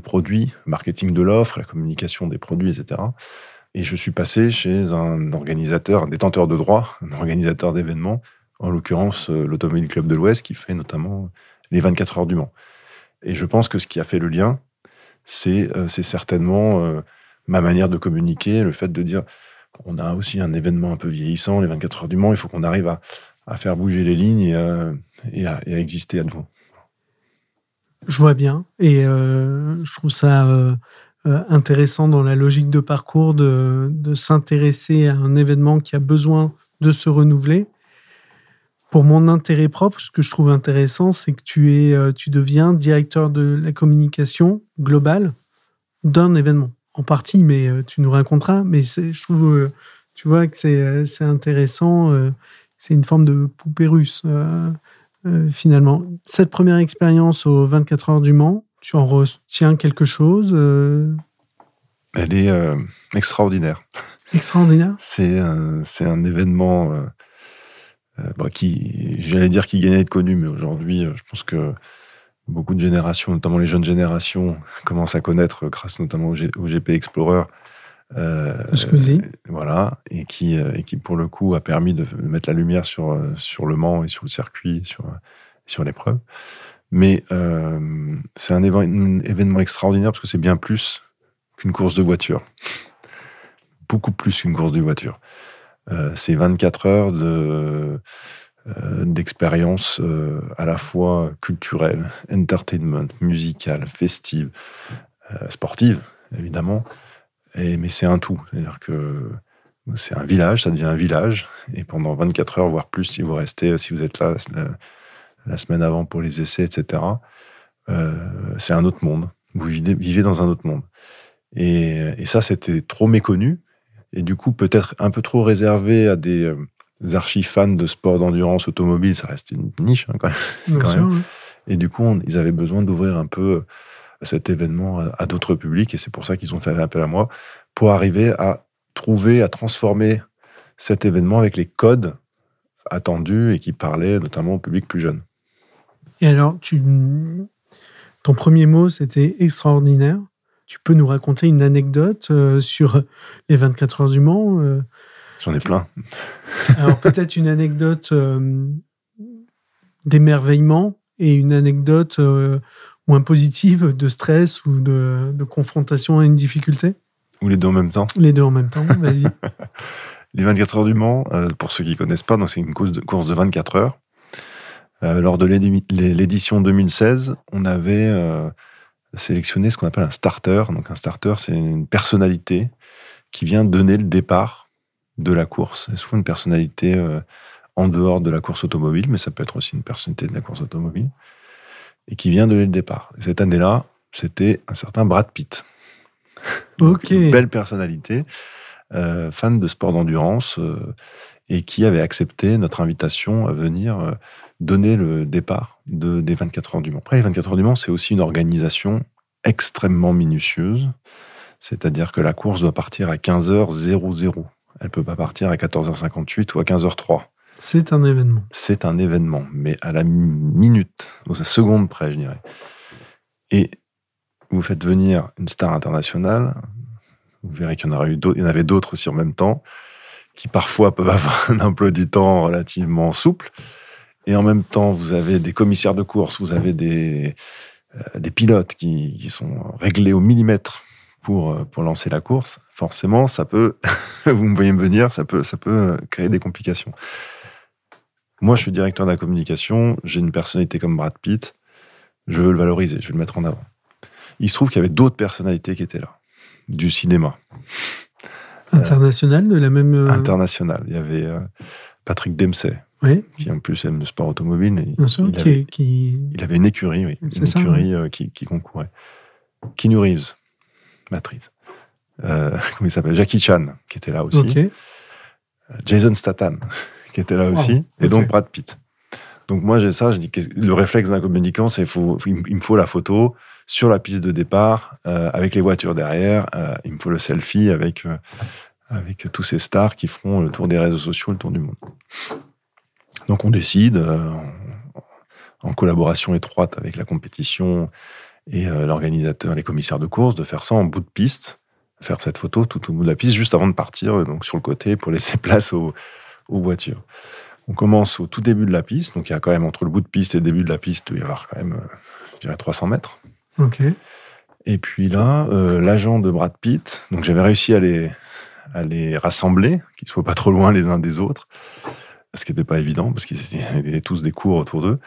produit, 0.00 0.54
le 0.64 0.70
marketing 0.70 1.12
de 1.12 1.20
l'offre, 1.20 1.58
la 1.58 1.64
communication 1.66 2.26
des 2.26 2.38
produits, 2.38 2.70
etc. 2.70 3.02
Et 3.74 3.84
je 3.84 3.94
suis 3.96 4.12
passé 4.12 4.50
chez 4.50 4.94
un 4.94 5.34
organisateur, 5.34 6.04
un 6.04 6.08
détenteur 6.08 6.48
de 6.48 6.56
droits, 6.56 6.96
un 7.02 7.12
organisateur 7.12 7.74
d'événements, 7.74 8.22
en 8.60 8.70
l'occurrence 8.70 9.28
euh, 9.28 9.44
l'Automobile 9.44 9.88
Club 9.88 10.06
de 10.06 10.14
l'Ouest, 10.14 10.42
qui 10.42 10.54
fait 10.54 10.74
notamment 10.74 11.28
les 11.70 11.80
24 11.80 12.18
heures 12.18 12.26
du 12.26 12.34
Mans. 12.34 12.52
Et 13.22 13.34
je 13.34 13.44
pense 13.44 13.68
que 13.68 13.78
ce 13.78 13.86
qui 13.86 14.00
a 14.00 14.04
fait 14.04 14.18
le 14.18 14.28
lien, 14.28 14.58
c'est 15.22 15.70
euh, 15.76 15.86
certainement 15.86 17.02
ma 17.46 17.60
manière 17.60 17.90
de 17.90 17.98
communiquer, 17.98 18.62
le 18.62 18.72
fait 18.72 18.90
de 18.90 19.02
dire 19.02 19.22
on 19.84 19.98
a 19.98 20.14
aussi 20.14 20.40
un 20.40 20.52
événement 20.52 20.92
un 20.92 20.96
peu 20.96 21.08
vieillissant, 21.08 21.60
les 21.60 21.66
24 21.66 22.02
heures 22.02 22.08
du 22.08 22.16
Mans, 22.16 22.32
il 22.32 22.36
faut 22.36 22.48
qu'on 22.48 22.64
arrive 22.64 22.88
à, 22.88 23.00
à 23.46 23.56
faire 23.56 23.76
bouger 23.76 24.04
les 24.04 24.14
lignes 24.14 24.40
et, 24.40 24.54
euh, 24.54 24.92
à, 25.44 25.60
exister 25.66 26.20
à 26.20 26.24
nouveau. 26.24 26.46
Je 28.06 28.18
vois 28.18 28.34
bien. 28.34 28.64
Et 28.78 29.04
euh, 29.04 29.84
je 29.84 29.94
trouve 29.94 30.10
ça 30.10 30.46
euh, 30.46 30.76
intéressant 31.24 32.08
dans 32.08 32.22
la 32.22 32.34
logique 32.34 32.70
de 32.70 32.80
parcours 32.80 33.34
de, 33.34 34.14
s'intéresser 34.14 35.08
à 35.08 35.16
un 35.16 35.36
événement 35.36 35.80
qui 35.80 35.96
a 35.96 36.00
besoin 36.00 36.54
de 36.80 36.90
se 36.92 37.08
renouveler. 37.08 37.66
Pour 38.90 39.04
mon 39.04 39.28
intérêt 39.28 39.68
propre, 39.68 40.00
ce 40.00 40.10
que 40.10 40.22
je 40.22 40.30
trouve 40.30 40.50
intéressant, 40.50 41.12
c'est 41.12 41.32
que 41.32 41.42
tu, 41.44 41.72
es, 41.74 42.12
tu 42.14 42.30
deviens 42.30 42.72
directeur 42.72 43.30
de 43.30 43.60
la 43.62 43.70
communication 43.70 44.62
globale 44.80 45.34
d'un 46.02 46.34
événement. 46.34 46.72
En 46.94 47.04
partie, 47.04 47.44
mais 47.44 47.68
tu 47.84 48.00
nous 48.00 48.10
raconteras. 48.10 48.64
Mais 48.64 48.82
je 48.82 49.22
trouve, 49.22 49.70
tu 50.14 50.26
vois, 50.26 50.48
que 50.48 50.56
c'est 51.06 51.24
intéressant 51.24 52.32
c'est 52.80 52.94
une 52.94 53.04
forme 53.04 53.26
de 53.26 53.44
poupée 53.44 53.86
russe, 53.86 54.22
euh, 54.24 54.72
euh, 55.26 55.50
finalement. 55.50 56.02
Cette 56.24 56.48
première 56.48 56.78
expérience 56.78 57.44
aux 57.44 57.66
24 57.66 58.08
heures 58.08 58.20
du 58.22 58.32
Mans, 58.32 58.64
tu 58.80 58.96
en 58.96 59.04
retiens 59.04 59.76
quelque 59.76 60.06
chose 60.06 60.52
euh? 60.54 61.14
Elle 62.14 62.32
est 62.34 62.50
extraordinaire. 63.14 63.82
Extraordinaire? 64.32 64.94
C'est 64.98 65.38
un, 65.38 65.82
un 66.00 66.24
événement 66.24 66.92
qui, 68.52 69.20
j'allais 69.20 69.48
dire, 69.48 69.66
qui 69.66 69.78
gagnait 69.78 69.96
à 69.96 70.00
être 70.00 70.10
connu, 70.10 70.34
mais 70.34 70.48
aujourd'hui, 70.48 71.04
je 71.04 71.22
pense 71.30 71.44
que 71.44 71.72
beaucoup 72.48 72.74
de 72.74 72.80
générations, 72.80 73.32
notamment 73.32 73.58
les 73.58 73.66
jeunes 73.66 73.84
générations, 73.84 74.56
commencent 74.84 75.14
à 75.14 75.20
connaître, 75.20 75.68
grâce 75.68 76.00
notamment 76.00 76.30
au, 76.30 76.34
GP 76.34 76.88
Explorer, 76.88 77.44
Squeezie. 78.74 79.22
Voilà, 79.48 79.98
et 80.10 80.24
qui, 80.24 80.58
euh, 80.58 80.72
et 80.74 80.82
qui, 80.82 80.96
pour 80.96 81.16
le 81.16 81.28
coup, 81.28 81.54
a 81.54 81.60
permis 81.60 81.94
de 81.94 82.04
mettre 82.22 82.48
la 82.48 82.54
lumière 82.54 82.84
sur, 82.84 83.12
euh, 83.12 83.32
sur 83.36 83.66
le 83.66 83.76
Mans 83.76 84.04
et 84.04 84.08
sur 84.08 84.24
le 84.24 84.28
circuit, 84.28 84.82
sur, 84.84 85.04
sur 85.66 85.84
l'épreuve. 85.84 86.18
Mais 86.90 87.22
euh, 87.30 88.16
c'est 88.34 88.54
un, 88.54 88.62
événement 88.62 89.60
extraordinaire 89.60 90.10
parce 90.10 90.20
que 90.20 90.26
c'est 90.26 90.38
bien 90.38 90.56
plus 90.56 91.02
qu'une 91.56 91.72
course 91.72 91.94
de 91.94 92.02
voiture. 92.02 92.42
Beaucoup 93.88 94.12
plus 94.12 94.40
qu'une 94.40 94.54
course 94.54 94.72
de 94.72 94.80
voiture. 94.80 95.20
Euh, 95.92 96.12
c'est 96.14 96.34
24 96.34 96.86
heures 96.86 97.12
de, 97.12 98.00
euh, 98.66 99.04
d'expérience 99.06 100.00
euh, 100.00 100.42
à 100.58 100.66
la 100.66 100.76
fois 100.76 101.32
culturelle, 101.40 102.10
entertainment, 102.30 103.08
musicale, 103.22 103.86
festive, 103.88 104.50
euh, 105.30 105.48
sportive, 105.48 106.00
évidemment. 106.36 106.84
Et, 107.54 107.76
mais 107.76 107.88
c'est 107.88 108.06
un 108.06 108.18
tout. 108.18 108.40
C'est-à-dire 108.50 108.78
que 108.80 109.30
c'est 109.96 110.16
un 110.16 110.24
village, 110.24 110.62
ça 110.64 110.70
devient 110.70 110.84
un 110.84 110.96
village. 110.96 111.48
Et 111.74 111.84
pendant 111.84 112.14
24 112.14 112.58
heures, 112.58 112.68
voire 112.70 112.86
plus, 112.88 113.04
si 113.04 113.22
vous 113.22 113.34
restez, 113.34 113.76
si 113.78 113.92
vous 113.94 114.02
êtes 114.02 114.18
là 114.20 114.34
la, 114.54 114.68
la 115.46 115.56
semaine 115.56 115.82
avant 115.82 116.04
pour 116.04 116.20
les 116.22 116.40
essais, 116.40 116.64
etc., 116.64 117.02
euh, 117.88 118.14
c'est 118.58 118.72
un 118.72 118.84
autre 118.84 119.04
monde. 119.04 119.28
Vous 119.54 119.66
vivez, 119.66 119.94
vivez 119.94 120.22
dans 120.22 120.42
un 120.42 120.46
autre 120.46 120.66
monde. 120.66 120.82
Et, 121.56 121.96
et 122.18 122.26
ça, 122.26 122.40
c'était 122.42 122.82
trop 122.82 123.06
méconnu. 123.08 123.60
Et 124.12 124.22
du 124.22 124.36
coup, 124.36 124.52
peut-être 124.52 124.94
un 124.98 125.10
peu 125.10 125.22
trop 125.22 125.42
réservé 125.42 126.08
à 126.08 126.16
des, 126.16 126.44
euh, 126.44 126.56
des 127.00 127.14
archi-fans 127.16 127.68
de 127.68 127.86
sport 127.86 128.18
d'endurance 128.18 128.68
automobile. 128.68 129.14
Ça 129.16 129.26
reste 129.28 129.50
une 129.50 129.72
niche, 129.80 130.06
hein, 130.08 130.14
quand 130.20 130.28
même. 130.28 130.36
Quand. 130.80 130.88
Et 131.66 131.76
du 131.76 131.88
coup, 131.88 132.04
on- 132.04 132.20
ils 132.26 132.38
avaient 132.38 132.52
besoin 132.52 132.82
d'ouvrir 132.82 133.16
un 133.16 133.26
peu 133.26 133.64
cet 134.22 134.50
événement 134.50 135.00
à, 135.00 135.12
à 135.18 135.26
d'autres 135.26 135.54
publics. 135.54 135.94
Et 135.94 135.96
c'est 135.96 136.12
pour 136.12 136.26
ça 136.26 136.36
qu'ils 136.36 136.54
ont 136.54 136.60
fait 136.60 136.76
appel 136.78 137.02
à 137.02 137.06
moi, 137.06 137.28
pour 137.74 137.90
arriver 137.90 138.32
à 138.38 138.64
trouver, 138.94 139.42
à 139.42 139.48
transformer 139.48 140.22
cet 140.76 141.04
événement 141.04 141.38
avec 141.38 141.56
les 141.56 141.66
codes 141.66 142.16
attendus 142.90 143.52
et 143.52 143.58
qui 143.58 143.72
parlaient 143.72 144.18
notamment 144.18 144.54
au 144.54 144.58
public 144.58 144.86
plus 144.88 145.00
jeune. 145.00 145.22
Et 146.20 146.26
alors, 146.26 146.58
tu... 146.60 146.82
ton 148.22 148.34
premier 148.34 148.66
mot, 148.66 148.88
c'était 148.88 149.36
extraordinaire. 149.38 150.18
Tu 150.66 150.78
peux 150.82 150.94
nous 150.94 151.06
raconter 151.06 151.48
une 151.48 151.62
anecdote 151.62 152.28
euh, 152.30 152.60
sur 152.60 153.02
les 153.48 153.56
24 153.56 154.02
heures 154.02 154.10
du 154.10 154.20
Mans 154.20 154.60
euh, 154.60 154.80
J'en 155.42 155.54
ai 155.54 155.58
plein. 155.58 155.86
Alors, 156.76 157.00
peut-être 157.00 157.36
une 157.36 157.48
anecdote 157.48 158.10
euh, 158.12 158.68
d'émerveillement 160.04 160.98
et 161.18 161.34
une 161.34 161.52
anecdote 161.52 162.18
moins 163.10 163.22
positive 163.22 163.94
de 163.96 164.08
stress 164.08 164.64
ou 164.64 164.80
de, 164.80 165.32
de 165.34 165.44
confrontation 165.44 166.20
à 166.20 166.24
une 166.24 166.36
difficulté? 166.36 166.94
Ou 167.42 167.48
les 167.48 167.56
deux 167.56 167.68
en 167.68 167.72
même 167.72 167.90
temps? 167.90 168.06
Les 168.16 168.32
deux 168.32 168.42
en 168.42 168.52
même 168.52 168.68
temps, 168.70 168.84
vas-y. 168.84 169.24
Les 170.34 170.44
24 170.44 170.76
heures 170.78 170.84
du 170.84 170.94
Mans, 170.94 171.24
euh, 171.32 171.48
pour 171.58 171.72
ceux 171.72 171.82
qui 171.82 171.96
connaissent 171.96 172.22
pas, 172.22 172.36
donc 172.36 172.50
c'est 172.50 172.60
une 172.60 172.72
course 172.72 172.92
de, 172.92 173.00
course 173.00 173.26
de 173.26 173.34
24 173.34 173.74
heures. 173.76 173.98
Euh, 175.02 175.20
lors 175.20 175.38
de 175.38 175.46
l'édi- 175.46 175.84
l'é- 175.90 176.14
l'édition 176.14 176.60
2016, 176.60 177.34
on 177.50 177.64
avait 177.64 178.06
euh, 178.06 178.48
sélectionné 179.14 179.72
ce 179.72 179.76
qu'on 179.76 179.88
appelle 179.88 180.04
un 180.04 180.10
starter. 180.10 180.64
Donc 180.68 180.92
un 180.92 180.94
starter, 180.94 181.34
c'est 181.38 181.56
une 181.56 181.88
personnalité 181.88 182.70
qui 183.32 183.44
vient 183.44 183.64
donner 183.64 183.96
le 183.96 184.04
départ 184.04 184.70
de 185.18 185.32
la 185.32 185.46
course. 185.46 185.88
C'est 185.90 185.96
souvent 185.96 186.18
une 186.18 186.24
personnalité 186.24 186.94
en 187.74 187.88
dehors 187.88 188.20
de 188.20 188.30
la 188.30 188.40
course 188.40 188.62
automobile, 188.62 189.06
mais 189.08 189.18
ça 189.18 189.32
peut 189.32 189.42
être 189.42 189.56
aussi 189.56 189.74
une 189.74 189.82
personnalité 189.82 190.28
de 190.28 190.34
la 190.34 190.40
course 190.40 190.60
automobile, 190.60 191.08
et 192.10 192.16
qui 192.16 192.30
vient 192.30 192.46
donner 192.46 192.62
le 192.62 192.66
départ. 192.68 193.12
Et 193.18 193.22
cette 193.22 193.40
année-là, 193.40 193.84
c'était 194.12 194.60
un 194.68 194.74
certain 194.74 195.04
Brad 195.04 195.30
Pitt. 195.32 195.64
Une 197.14 197.30
belle 197.30 197.48
personnalité, 197.48 198.24
euh, 198.92 199.30
fan 199.30 199.60
de 199.60 199.68
sport 199.68 199.92
d'endurance, 199.92 200.58
euh, 200.58 200.94
et 201.48 201.62
qui 201.62 201.84
avait 201.84 202.00
accepté 202.00 202.58
notre 202.58 202.80
invitation 202.80 203.46
à 203.46 203.52
venir 203.52 203.98
euh, 204.00 204.12
donner 204.60 204.96
le 204.96 205.26
départ 205.26 205.80
de, 205.86 206.20
des 206.20 206.34
24 206.34 206.76
heures 206.76 206.82
du 206.82 206.90
Mans. 206.90 206.98
Après, 206.98 207.16
les 207.16 207.22
24 207.22 207.50
heures 207.50 207.56
du 207.56 207.62
Mans, 207.62 207.76
c'est 207.76 207.90
aussi 207.90 208.14
une 208.14 208.20
organisation 208.20 209.02
extrêmement 209.44 210.12
minutieuse. 210.12 210.88
C'est-à-dire 211.60 212.12
que 212.12 212.20
la 212.20 212.32
course 212.32 212.60
doit 212.60 212.72
partir 212.72 213.10
à 213.10 213.16
15h00. 213.16 214.44
Elle 214.80 214.90
peut 214.90 215.04
pas 215.04 215.16
partir 215.16 215.50
à 215.50 215.56
14h58 215.56 216.56
ou 216.56 216.60
à 216.60 216.62
15h03. 216.62 217.22
C'est 217.62 217.92
un 217.92 218.02
événement. 218.04 218.42
C'est 218.52 218.86
un 218.86 218.96
événement, 218.96 219.44
mais 219.52 219.76
à 219.82 219.92
la 219.92 220.02
minute, 220.02 221.06
aux 221.28 221.34
secondes 221.34 221.90
près, 221.90 222.10
je 222.10 222.16
dirais. 222.16 222.40
Et 223.50 223.70
vous 224.48 224.62
faites 224.62 224.82
venir 224.82 225.28
une 225.38 225.46
star 225.46 225.74
internationale, 225.74 226.54
vous 227.42 227.54
verrez 227.54 227.76
qu'il 227.76 227.90
y 227.90 227.92
en, 227.92 227.96
aura 227.96 228.08
eu 228.08 228.18
avait 228.46 228.64
d'autres 228.64 228.94
aussi 228.94 229.10
en 229.10 229.12
même 229.12 229.34
temps, 229.34 229.62
qui 230.34 230.48
parfois 230.48 230.94
peuvent 230.94 231.10
avoir 231.10 231.50
un 231.50 231.60
emploi 231.60 231.90
du 231.90 232.08
temps 232.08 232.44
relativement 232.44 233.12
souple. 233.12 233.50
Et 234.26 234.34
en 234.34 234.42
même 234.42 234.64
temps, 234.64 234.92
vous 234.92 235.12
avez 235.12 235.38
des 235.38 235.52
commissaires 235.52 235.94
de 235.94 236.02
course, 236.02 236.40
vous 236.40 236.52
avez 236.52 236.72
des, 236.72 237.36
euh, 237.94 238.20
des 238.20 238.30
pilotes 238.30 238.74
qui, 238.74 239.18
qui 239.20 239.28
sont 239.28 239.76
réglés 239.78 240.14
au 240.14 240.20
millimètre 240.20 240.82
pour, 241.20 241.52
euh, 241.52 241.64
pour 241.66 241.82
lancer 241.82 242.08
la 242.08 242.22
course. 242.22 242.58
Forcément, 242.72 243.26
ça 243.26 243.44
peut, 243.44 243.76
vous 244.24 244.44
me 244.44 244.56
voyez 244.56 244.72
me 244.72 244.80
venir, 244.80 245.12
ça 245.12 245.26
peut, 245.26 245.42
ça 245.42 245.58
peut 245.58 245.98
créer 246.08 246.30
des 246.30 246.38
complications. 246.38 246.92
Moi, 248.40 248.56
je 248.56 248.62
suis 248.62 248.72
directeur 248.72 249.06
de 249.06 249.10
la 249.10 249.16
communication, 249.16 249.96
j'ai 250.04 250.20
une 250.20 250.32
personnalité 250.32 250.78
comme 250.78 250.96
Brad 250.96 251.12
Pitt, 251.20 251.54
je 252.26 252.40
veux 252.40 252.52
le 252.52 252.58
valoriser, 252.58 252.98
je 253.00 253.08
veux 253.08 253.12
le 253.14 253.18
mettre 253.18 253.36
en 253.38 253.44
avant. 253.44 253.60
Il 254.38 254.48
se 254.48 254.54
trouve 254.54 254.68
qu'il 254.70 254.76
y 254.76 254.84
avait 254.84 254.88
d'autres 254.88 255.16
personnalités 255.16 255.74
qui 255.76 255.82
étaient 255.82 255.98
là, 256.00 256.18
du 256.68 256.90
cinéma 256.90 257.36
International 258.72 259.48
de 259.48 259.56
la 259.56 259.68
même. 259.68 259.94
euh, 259.94 260.08
international. 260.10 260.84
Il 260.86 260.92
y 260.94 260.96
avait 260.96 261.24
euh, 261.26 261.40
Patrick 262.04 262.36
Dempsey, 262.36 262.80
Oui, 263.02 263.24
qui 263.36 263.50
en 263.50 263.58
plus 263.58 263.84
aime 263.84 263.98
le 263.98 264.04
sport 264.04 264.28
automobile. 264.28 264.78
et 264.78 264.94
bien 264.96 265.06
sûr. 265.08 265.26
il, 265.28 265.32
qui, 265.32 265.40
avait, 265.40 265.64
qui- 265.64 266.18
il 266.34 266.42
avait 266.44 266.56
une 266.56 266.66
écurie, 266.66 267.04
oui, 267.04 267.18
une 267.20 267.32
ça, 267.32 267.58
écurie 267.60 267.94
euh, 267.94 268.08
qui, 268.08 268.30
qui 268.30 268.44
concourait. 268.44 268.90
Keanu 269.76 269.98
Reeves, 269.98 270.34
Matrice. 271.10 271.50
Euh, 272.22 272.50
comment 272.78 272.86
il 272.86 272.90
s'appelle? 272.90 273.14
Jackie 273.14 273.40
Chan, 273.40 273.66
qui 273.88 273.98
était 273.98 274.12
là 274.12 274.24
aussi. 274.24 274.38
Jason 275.84 276.14
Statham, 276.14 276.60
qui 277.12 277.20
était 277.20 277.36
là 277.36 277.50
aussi, 277.50 277.84
Oh, 277.84 278.04
et 278.04 278.08
donc. 278.08 278.28
Brad 278.28 278.48
Pitt. 278.48 278.78
Donc 279.50 279.64
moi 279.64 279.80
j'ai 279.80 279.90
ça, 279.90 280.12
je 280.12 280.18
dis 280.18 280.30
le 280.54 280.72
réflexe 280.72 281.10
d'un 281.10 281.20
communicant, 281.20 281.68
c'est 281.68 281.84
faut, 281.84 282.18
il 282.24 282.54
me 282.54 282.60
faut 282.60 282.76
la 282.76 282.86
photo 282.86 283.34
sur 283.66 283.88
la 283.88 283.98
piste 283.98 284.20
de 284.20 284.30
départ 284.30 284.94
euh, 285.08 285.28
avec 285.32 285.56
les 285.56 285.60
voitures 285.60 285.96
derrière. 285.96 286.46
euh, 286.54 286.76
il 286.84 286.92
me 286.92 286.98
faut 287.00 287.10
le 287.10 287.18
selfie 287.18 287.68
avec 287.68 288.06
euh, 288.06 288.16
avec 288.88 289.26
tous 289.32 289.42
ces 289.42 289.58
stars 289.58 289.96
qui 289.96 290.06
feront 290.06 290.40
le 290.40 290.50
tour 290.50 290.68
des 290.68 290.78
réseaux 290.78 290.98
sociaux, 290.98 291.32
le 291.32 291.38
tour 291.38 291.50
du 291.50 291.58
monde. 291.58 291.74
Donc 293.26 293.44
on 293.44 293.50
décide 293.50 293.96
euh, 293.96 294.30
en, 295.62 295.72
collaboration 295.72 296.32
étroite 296.32 296.78
avec 296.78 296.94
la 296.94 297.04
compétition 297.04 297.88
et 298.46 298.66
l'organisateur, 298.66 299.56
les 299.56 299.64
commissaires 299.64 299.98
de 299.98 300.06
course, 300.06 300.36
de 300.36 300.44
faire 300.44 300.64
ça 300.64 300.76
en 300.76 300.84
bout 300.84 301.00
de 301.00 301.10
piste, 301.12 301.60
faire 302.00 302.22
cette 302.22 302.38
photo 302.38 302.66
tout 302.66 302.90
au 302.90 302.94
bout 302.94 303.02
de 303.02 303.08
la 303.08 303.16
piste 303.16 303.34
juste 303.34 303.54
avant 303.54 303.66
de 303.68 303.72
partir, 303.72 304.24
donc 304.24 304.44
sur 304.44 304.56
le 304.56 304.62
côté 304.62 304.96
pour 304.96 305.10
laisser 305.10 305.36
place 305.48 305.72
aux, 305.72 305.92
aux 306.50 306.60
voitures. 306.60 307.02
On 307.68 307.72
commence 307.72 308.20
au 308.20 308.26
tout 308.26 308.40
début 308.40 308.66
de 308.66 308.72
la 308.72 308.82
piste, 308.82 309.14
donc 309.14 309.30
il 309.30 309.32
y 309.32 309.36
a 309.36 309.40
quand 309.40 309.52
même 309.52 309.64
entre 309.64 309.84
le 309.84 309.90
bout 309.90 310.00
de 310.00 310.08
piste 310.08 310.34
et 310.34 310.38
le 310.38 310.44
début 310.44 310.64
de 310.64 310.68
la 310.68 310.78
piste, 310.78 311.08
il 311.12 311.18
y 311.18 311.22
avoir 311.22 311.48
quand 311.48 311.56
même, 311.56 311.74
euh, 311.74 311.96
je 312.34 312.40
dirais, 312.40 312.56
300 312.56 312.88
mètres. 312.88 313.20
Ok. 313.58 313.80
Et 314.66 314.78
puis 314.78 315.08
là, 315.08 315.46
euh, 315.50 315.80
l'agent 315.80 316.18
de 316.18 316.30
Brad 316.30 316.52
Pitt, 316.60 317.02
donc 317.10 317.24
j'avais 317.24 317.42
réussi 317.42 317.74
à 317.74 317.80
les, 317.80 318.10
à 318.74 318.82
les 318.82 319.16
rassembler, 319.16 319.80
qu'ils 319.96 320.06
ne 320.06 320.10
soient 320.10 320.24
pas 320.24 320.34
trop 320.34 320.50
loin 320.50 320.72
les 320.72 320.86
uns 320.86 320.98
des 320.98 321.18
autres, 321.18 321.48
ce 322.34 322.44
qui 322.44 322.52
n'était 322.52 322.64
pas 322.64 322.78
évident, 322.78 323.12
parce 323.12 323.24
qu'ils 323.26 323.38
étaient, 323.40 324.00
tous 324.00 324.22
des 324.22 324.32
cours 324.32 324.56
autour 324.56 324.82
d'eux, 324.82 324.98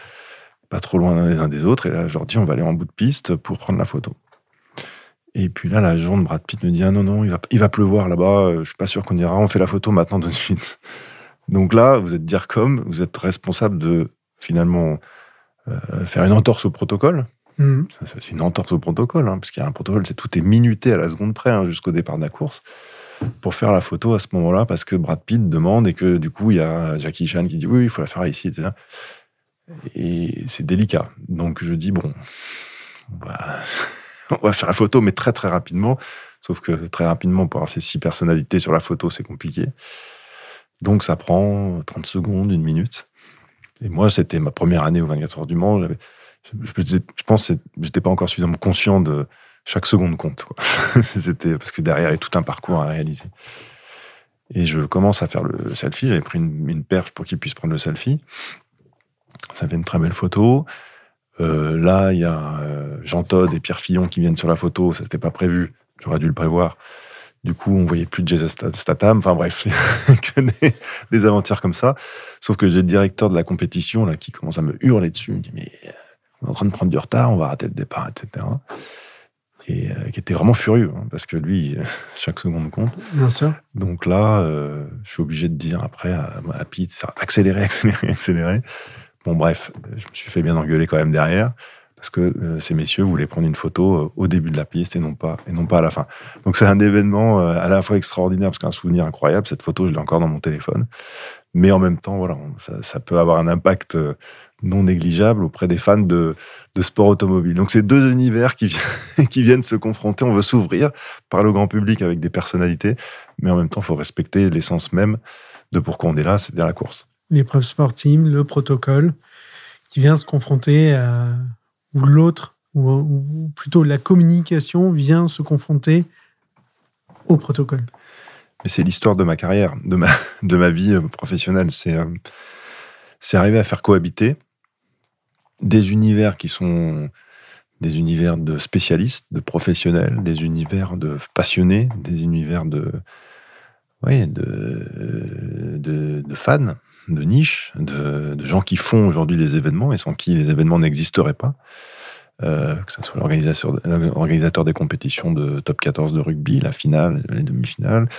pas 0.69 0.79
trop 0.79 0.97
loin 0.97 1.27
les 1.27 1.39
uns 1.39 1.47
des 1.47 1.65
autres. 1.65 1.85
Et 1.85 1.91
là, 1.91 2.07
je 2.07 2.13
leur 2.13 2.25
dis, 2.25 2.37
on 2.37 2.45
va 2.45 2.53
aller 2.53 2.63
en 2.63 2.73
bout 2.73 2.85
de 2.85 2.91
piste 2.91 3.35
pour 3.35 3.57
prendre 3.57 3.79
la 3.79 3.85
photo. 3.85 4.15
Et 5.35 5.49
puis 5.49 5.69
là, 5.69 5.81
l'agent 5.81 6.17
de 6.17 6.23
Brad 6.23 6.43
Pitt 6.45 6.63
me 6.63 6.71
dit, 6.71 6.83
ah 6.83 6.91
non, 6.91 7.03
non, 7.03 7.23
il 7.23 7.31
va, 7.31 7.39
il 7.51 7.59
va 7.59 7.69
pleuvoir 7.69 8.07
là-bas, 8.07 8.45
euh, 8.45 8.59
je 8.59 8.69
suis 8.69 8.75
pas 8.75 8.87
sûr 8.87 9.03
qu'on 9.03 9.17
ira, 9.17 9.37
on 9.37 9.47
fait 9.47 9.59
la 9.59 9.67
photo 9.67 9.91
maintenant 9.91 10.19
de 10.19 10.29
suite. 10.29 10.79
Donc 11.47 11.73
là, 11.73 11.97
vous 11.97 12.13
êtes 12.13 12.25
dire 12.25 12.47
comme, 12.47 12.83
vous 12.87 13.01
êtes 13.01 13.15
responsable 13.17 13.77
de 13.77 14.09
finalement 14.39 14.99
euh, 15.67 16.05
faire 16.05 16.23
une 16.23 16.33
entorse 16.33 16.65
au 16.65 16.71
protocole. 16.71 17.25
Mhm. 17.57 17.87
Ça, 18.03 18.15
C'est 18.19 18.31
une 18.31 18.41
entorse 18.41 18.71
au 18.71 18.79
protocole, 18.79 19.27
hein, 19.27 19.37
parce 19.37 19.51
qu'il 19.51 19.61
y 19.61 19.65
a 19.65 19.69
un 19.69 19.71
protocole, 19.71 20.05
c'est 20.05 20.13
tout 20.13 20.37
est 20.37 20.41
minuté 20.41 20.93
à 20.93 20.97
la 20.97 21.09
seconde 21.09 21.33
près 21.33 21.51
hein, 21.51 21.65
jusqu'au 21.65 21.91
départ 21.91 22.17
de 22.17 22.23
la 22.23 22.29
course 22.29 22.61
pour 23.41 23.55
faire 23.55 23.71
la 23.71 23.81
photo 23.81 24.13
à 24.13 24.19
ce 24.19 24.27
moment-là, 24.33 24.65
parce 24.65 24.83
que 24.83 24.95
Brad 24.95 25.21
Pitt 25.23 25.49
demande 25.49 25.87
et 25.87 25.93
que 25.93 26.17
du 26.17 26.29
coup 26.29 26.51
il 26.51 26.57
y 26.57 26.61
a 26.61 26.97
Jackie 26.97 27.27
Chan 27.27 27.43
qui 27.43 27.57
dit 27.57 27.67
oui, 27.67 27.83
il 27.83 27.89
faut 27.89 28.01
la 28.01 28.07
faire 28.07 28.25
ici, 28.25 28.49
etc. 28.49 28.69
Et 29.95 30.43
c'est 30.47 30.65
délicat. 30.65 31.09
Donc 31.29 31.63
je 31.63 31.73
dis 31.73 31.91
bon, 31.91 32.13
on 34.31 34.37
va 34.41 34.53
faire 34.53 34.67
la 34.67 34.73
photo, 34.73 35.01
mais 35.01 35.11
très 35.11 35.31
très 35.31 35.47
rapidement. 35.49 35.97
Sauf 36.41 36.59
que 36.59 36.73
très 36.87 37.05
rapidement, 37.05 37.47
pour 37.47 37.59
avoir 37.59 37.69
ces 37.69 37.79
six 37.79 37.99
personnalités 37.99 38.59
sur 38.59 38.73
la 38.73 38.81
photo, 38.81 39.09
c'est 39.09 39.23
compliqué. 39.23 39.67
Donc 40.83 41.03
ça 41.03 41.15
prend 41.15 41.81
30 41.81 42.05
secondes, 42.05 42.51
une 42.51 42.63
minute. 42.63 43.07
Et 43.81 43.89
moi, 43.89 44.09
c'était 44.09 44.39
ma 44.39 44.51
première 44.51 44.83
année 44.83 45.01
au 45.01 45.07
24 45.07 45.39
heures 45.39 45.47
du 45.47 45.55
Mans. 45.55 45.81
Je 45.81 47.23
pense 47.25 47.47
que 47.47 47.53
j'étais 47.81 48.01
pas 48.01 48.09
encore 48.09 48.29
suffisamment 48.29 48.57
conscient 48.57 49.01
de, 49.01 49.27
chaque 49.65 49.85
seconde 49.85 50.17
compte. 50.17 50.45
C'était 51.17 51.57
parce 51.57 51.71
que 51.71 51.81
derrière 51.81 52.09
il 52.09 52.13
y 52.13 52.15
a 52.15 52.17
tout 52.17 52.37
un 52.37 52.43
parcours 52.43 52.81
à 52.81 52.87
réaliser. 52.87 53.25
Et 54.53 54.65
je 54.65 54.81
commence 54.81 55.23
à 55.23 55.27
faire 55.27 55.43
le 55.43 55.73
selfie. 55.73 56.07
J'avais 56.07 56.21
pris 56.21 56.37
une, 56.37 56.83
perche 56.83 57.11
pour 57.11 57.25
qu'il 57.25 57.39
puisse 57.39 57.53
prendre 57.53 57.71
le 57.71 57.77
selfie. 57.77 58.19
Ça 59.53 59.67
fait 59.67 59.75
une 59.75 59.83
très 59.83 59.99
belle 59.99 60.13
photo. 60.13 60.65
Euh, 61.39 61.77
là, 61.77 62.11
il 62.11 62.19
y 62.19 62.25
a 62.25 62.59
euh, 62.59 62.99
Jean 63.03 63.23
Todd 63.23 63.53
et 63.53 63.59
Pierre 63.59 63.79
Fillon 63.79 64.07
qui 64.07 64.19
viennent 64.19 64.37
sur 64.37 64.47
la 64.47 64.55
photo. 64.55 64.93
Ça 64.93 65.03
n'était 65.03 65.17
pas 65.17 65.31
prévu. 65.31 65.73
J'aurais 66.03 66.19
dû 66.19 66.27
le 66.27 66.33
prévoir. 66.33 66.77
Du 67.43 67.53
coup, 67.53 67.71
on 67.71 67.85
voyait 67.85 68.05
plus 68.05 68.23
de 68.23 68.27
Jason 68.27 68.47
Statham. 68.47 69.17
Enfin 69.17 69.35
bref, 69.35 69.67
que 70.35 70.41
des, 71.11 71.25
aventures 71.25 71.61
comme 71.61 71.73
ça. 71.73 71.95
Sauf 72.39 72.55
que 72.55 72.69
j'ai 72.69 72.77
le 72.77 72.83
directeur 72.83 73.29
de 73.29 73.35
la 73.35 73.43
compétition 73.43 74.05
là 74.05 74.15
qui 74.15 74.31
commence 74.31 74.57
à 74.57 74.61
me 74.61 74.77
hurler 74.81 75.09
dessus. 75.09 75.31
Il 75.31 75.37
me 75.37 75.41
dit 75.41 75.51
mais 75.53 75.69
on 76.41 76.47
est 76.47 76.49
en 76.49 76.53
train 76.53 76.65
de 76.65 76.71
prendre 76.71 76.91
du 76.91 76.97
retard, 76.97 77.31
on 77.31 77.37
va 77.37 77.47
rater 77.47 77.67
le 77.67 77.73
départ, 77.73 78.09
etc 78.09 78.45
et 79.67 79.91
euh, 79.91 80.09
qui 80.09 80.19
était 80.19 80.33
vraiment 80.33 80.53
furieux, 80.53 80.91
hein, 80.95 81.05
parce 81.09 81.25
que 81.25 81.37
lui, 81.37 81.77
chaque 82.15 82.39
seconde 82.39 82.69
compte. 82.69 82.93
Bien 83.13 83.29
sûr. 83.29 83.53
Donc 83.75 84.05
là, 84.05 84.41
euh, 84.41 84.85
je 85.03 85.11
suis 85.11 85.21
obligé 85.21 85.49
de 85.49 85.55
dire 85.55 85.83
après 85.83 86.11
à, 86.11 86.41
à 86.53 86.65
Pete, 86.65 87.05
accélérer, 87.21 87.61
accélérer, 87.63 88.09
accélérer. 88.09 88.61
Bon, 89.25 89.35
bref, 89.35 89.71
je 89.95 90.05
me 90.05 90.13
suis 90.13 90.29
fait 90.29 90.41
bien 90.41 90.57
engueuler 90.57 90.85
quand 90.85 90.97
même 90.97 91.11
derrière, 91.11 91.53
parce 92.03 92.09
que 92.09 92.19
euh, 92.37 92.59
ces 92.59 92.73
messieurs 92.73 93.05
voulaient 93.05 93.27
prendre 93.27 93.47
une 93.47 93.55
photo 93.55 94.11
au 94.17 94.27
début 94.27 94.51
de 94.51 94.57
la 94.57 94.65
piste 94.65 94.97
et 94.97 94.99
non 94.99 95.15
pas, 95.15 95.37
et 95.47 95.53
non 95.53 95.65
pas 95.65 95.77
à 95.77 95.81
la 95.81 95.89
fin. 95.89 96.05
Donc 96.43 96.57
c'est 96.57 96.65
un 96.65 96.77
événement 96.81 97.39
à 97.39 97.69
la 97.69 97.81
fois 97.81 97.95
extraordinaire, 97.95 98.49
parce 98.49 98.57
qu'un 98.57 98.71
souvenir 98.71 99.05
incroyable. 99.05 99.47
Cette 99.47 99.61
photo, 99.61 99.87
je 99.87 99.93
l'ai 99.93 99.97
encore 99.97 100.19
dans 100.19 100.27
mon 100.27 100.41
téléphone. 100.41 100.87
Mais 101.53 101.71
en 101.71 101.79
même 101.79 101.97
temps, 101.97 102.17
voilà, 102.17 102.37
ça, 102.81 102.99
peut 102.99 103.19
avoir 103.19 103.37
un 103.37 103.47
impact 103.47 103.95
non 104.63 104.83
négligeable 104.83 105.45
auprès 105.45 105.69
des 105.69 105.77
fans 105.77 105.97
de, 105.97 106.35
sport 106.81 107.07
automobile. 107.07 107.53
Donc 107.53 107.71
c'est 107.71 107.83
deux 107.83 108.11
univers 108.11 108.55
qui, 108.55 108.75
qui 109.29 109.41
viennent 109.41 109.63
se 109.63 109.77
confronter. 109.77 110.25
On 110.25 110.33
veut 110.33 110.41
s'ouvrir 110.41 110.91
par 111.29 111.41
le 111.41 111.53
grand 111.53 111.69
public 111.69 112.01
avec 112.01 112.19
des 112.19 112.29
personnalités, 112.29 112.97
mais 113.41 113.49
en 113.49 113.55
même 113.55 113.69
temps, 113.69 113.79
il 113.79 113.85
faut 113.85 113.95
respecter 113.95 114.49
l'essence 114.49 114.91
même 114.91 115.19
de 115.71 115.79
pourquoi 115.79 116.09
on 116.09 116.17
est 116.17 116.23
là, 116.23 116.37
c'est-à-dire 116.37 116.65
la 116.65 116.73
course. 116.73 117.07
L'épreuve 117.29 117.61
sportive, 117.61 118.23
le 118.23 118.43
protocole, 118.43 119.13
qui 119.89 119.99
vient 119.99 120.15
se 120.15 120.25
confronter 120.25 120.93
à 120.93 121.29
ou 121.93 122.05
l'autre, 122.05 122.55
ou, 122.73 123.51
plutôt 123.55 123.83
la 123.83 123.97
communication 123.97 124.91
vient 124.91 125.27
se 125.27 125.41
confronter 125.41 126.05
au 127.27 127.37
protocole. 127.37 127.85
Mais 128.63 128.69
c'est 128.69 128.83
l'histoire 128.83 129.15
de 129.15 129.23
ma 129.23 129.35
carrière, 129.35 129.75
de 129.83 129.95
ma, 129.95 130.07
de 130.43 130.57
ma 130.57 130.69
vie 130.69 130.99
professionnelle. 131.11 131.71
C'est 131.71 131.93
euh, 131.93 132.05
arriver 133.33 133.59
à 133.59 133.63
faire 133.63 133.81
cohabiter 133.81 134.35
des 135.61 135.91
univers 135.91 136.37
qui 136.37 136.49
sont 136.49 137.09
des 137.81 137.97
univers 137.97 138.37
de 138.37 138.57
spécialistes, 138.57 139.27
de 139.31 139.41
professionnels, 139.41 140.23
des 140.23 140.41
univers 140.41 140.95
de 140.95 141.17
passionnés, 141.33 141.89
des 141.97 142.23
univers 142.23 142.65
de, 142.65 142.91
oui, 144.05 144.27
de, 144.27 145.77
de, 145.77 146.35
fans, 146.35 146.75
de 147.07 147.23
niches, 147.23 147.73
de, 147.75 148.35
gens 148.43 148.61
qui 148.61 148.75
font 148.75 149.07
aujourd'hui 149.07 149.37
des 149.37 149.55
événements 149.55 149.93
et 149.93 149.97
sans 149.97 150.13
qui 150.13 150.35
les 150.35 150.49
événements 150.49 150.79
n'existeraient 150.79 151.33
pas. 151.33 151.55
Euh, 152.41 152.75
que 152.75 152.91
ce 152.91 153.03
soit 153.03 153.19
l'organisateur 153.21 154.65
des 154.65 154.73
compétitions 154.73 155.31
de 155.31 155.59
top 155.59 155.79
14 155.79 156.13
de 156.13 156.19
rugby, 156.19 156.59
la 156.59 156.71
finale, 156.71 157.23
les 157.29 157.43
demi-finales, 157.43 158.09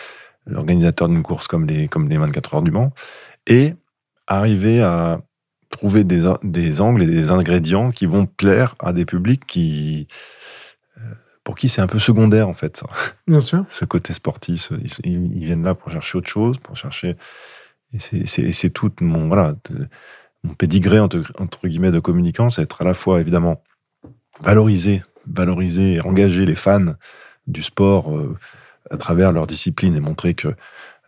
l'organisateur 0.46 1.08
d'une 1.08 1.22
course 1.22 1.48
comme 1.48 1.66
les, 1.66 1.88
comme 1.88 2.08
les 2.08 2.16
24 2.16 2.54
heures 2.54 2.62
du 2.62 2.70
Mans, 2.70 2.92
et 3.46 3.74
arriver 4.26 4.82
à 4.82 5.20
trouver 5.70 6.04
des, 6.04 6.22
des, 6.44 6.80
angles 6.80 7.02
et 7.02 7.06
des 7.06 7.30
ingrédients 7.32 7.90
qui 7.90 8.06
vont 8.06 8.26
plaire 8.26 8.76
à 8.78 8.92
des 8.92 9.04
publics 9.04 9.44
qui 9.46 10.06
euh, 10.98 11.00
pour 11.42 11.56
qui 11.56 11.68
c'est 11.68 11.82
un 11.82 11.86
peu 11.86 11.98
secondaire 11.98 12.48
en 12.48 12.54
fait. 12.54 12.76
Ça. 12.76 12.86
Bien 13.26 13.40
sûr. 13.40 13.64
Ce 13.68 13.84
côté 13.84 14.12
sportif, 14.12 14.70
ils, 15.02 15.44
viennent 15.44 15.64
là 15.64 15.74
pour 15.74 15.90
chercher 15.90 16.18
autre 16.18 16.28
chose, 16.28 16.58
pour 16.58 16.76
chercher. 16.76 17.16
Et 17.94 18.26
c'est 18.26 18.70
tout 18.70 18.92
mon 19.00 19.28
voilà 19.28 19.54
pédigré 20.58 21.00
entre, 21.00 21.22
guillemets 21.64 21.92
de 21.92 22.00
communicant, 22.00 22.50
c'est 22.50 22.62
être 22.62 22.82
à 22.82 22.84
la 22.84 22.94
fois 22.94 23.20
évidemment 23.20 23.62
valoriser, 24.40 25.02
valoriser 25.26 25.94
et 25.94 26.00
engager 26.00 26.44
les 26.44 26.54
fans 26.54 26.94
du 27.46 27.62
sport 27.62 28.14
euh, 28.14 28.36
à 28.90 28.96
travers 28.96 29.32
leur 29.32 29.46
discipline 29.46 29.96
et 29.96 30.00
montrer 30.00 30.34
que 30.34 30.48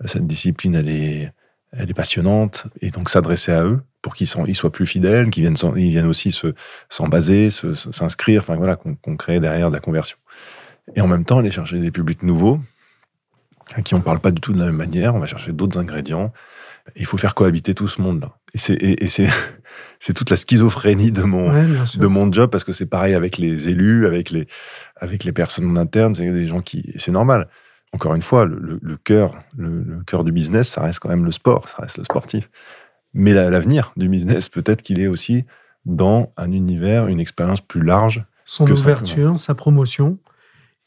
cette 0.05 0.27
discipline 0.27 0.75
elle 0.75 0.88
est 0.88 1.33
elle 1.72 1.90
est 1.90 1.94
passionnante, 1.94 2.68
et 2.81 2.90
donc 2.90 3.11
s'adresser 3.11 3.53
à 3.53 3.64
eux 3.64 3.81
pour 4.01 4.14
qu'ils 4.14 4.29
soient 4.29 4.72
plus 4.72 4.87
fidèles, 4.87 5.31
qu'ils 5.31 5.42
viennent, 5.42 5.57
ils 5.77 5.90
viennent 5.90 6.07
aussi 6.07 6.35
s'en 6.88 7.09
baser, 7.09 7.51
s'inscrire, 7.51 8.40
enfin 8.40 8.57
voilà, 8.57 8.77
qu'on 8.77 9.16
crée 9.16 9.40
derrière 9.40 9.68
de 9.68 9.75
la 9.75 9.81
conversion. 9.81 10.16
Et 10.94 11.01
en 11.01 11.09
même 11.09 11.25
temps, 11.25 11.38
aller 11.38 11.51
chercher 11.51 11.81
des 11.81 11.90
publics 11.90 12.22
nouveaux, 12.22 12.61
à 13.75 13.83
qui 13.83 13.94
on 13.94 13.99
ne 13.99 14.03
parle 14.03 14.20
pas 14.20 14.31
du 14.31 14.40
tout 14.40 14.53
de 14.53 14.61
la 14.61 14.66
même 14.66 14.77
manière, 14.77 15.16
on 15.16 15.18
va 15.18 15.27
chercher 15.27 15.53
d'autres 15.53 15.79
ingrédients. 15.79 16.33
Il 16.94 17.07
faut 17.07 17.16
faire 17.16 17.35
cohabiter 17.35 17.75
tout 17.75 17.88
ce 17.88 18.01
monde-là. 18.01 18.37
Et 18.55 18.59
c'est, 18.59 18.75
et, 18.75 19.09
c'est, 19.99 20.12
toute 20.14 20.31
la 20.31 20.37
schizophrénie 20.37 21.11
de 21.11 21.22
mon, 21.22 21.51
de 21.53 22.07
mon 22.07 22.33
job, 22.33 22.51
parce 22.51 22.64
que 22.64 22.72
c'est 22.72 22.87
pareil 22.87 23.14
avec 23.14 23.38
les 23.38 23.68
élus, 23.68 24.07
avec 24.07 24.31
les, 24.31 24.46
avec 24.96 25.25
les 25.25 25.33
personnes 25.33 25.70
en 25.70 25.77
interne, 25.77 26.14
c'est 26.14 26.31
des 26.31 26.46
gens 26.46 26.61
qui, 26.61 26.92
c'est 26.96 27.12
normal 27.12 27.49
encore 27.96 28.14
une 28.14 28.22
fois, 28.22 28.44
le, 28.44 28.96
cœur, 29.03 29.35
le, 29.57 30.03
cœur 30.07 30.22
du 30.22 30.33
business, 30.33 30.68
ça 30.68 30.83
reste 30.83 31.01
quand 31.01 31.09
même 31.09 31.25
le 31.25 31.33
sport, 31.33 31.68
ça 31.68 31.79
reste 31.81 31.99
le 31.99 32.05
sportif. 32.05 32.51
Mais 33.14 33.33
l'avenir 33.33 33.92
du 33.96 34.09
business, 34.09 34.49
peut-être 34.49 34.83
qu'il 34.83 35.01
est 35.01 35.07
aussi 35.07 35.44
dans 35.87 36.33
un 36.37 36.53
univers, 36.53 37.09
une 37.09 37.20
expérience 37.20 37.61
plus 37.61 37.83
large. 37.83 38.25
Son 38.44 38.70
ouverture, 38.70 39.40
sa 39.40 39.55
promotion. 39.55 40.18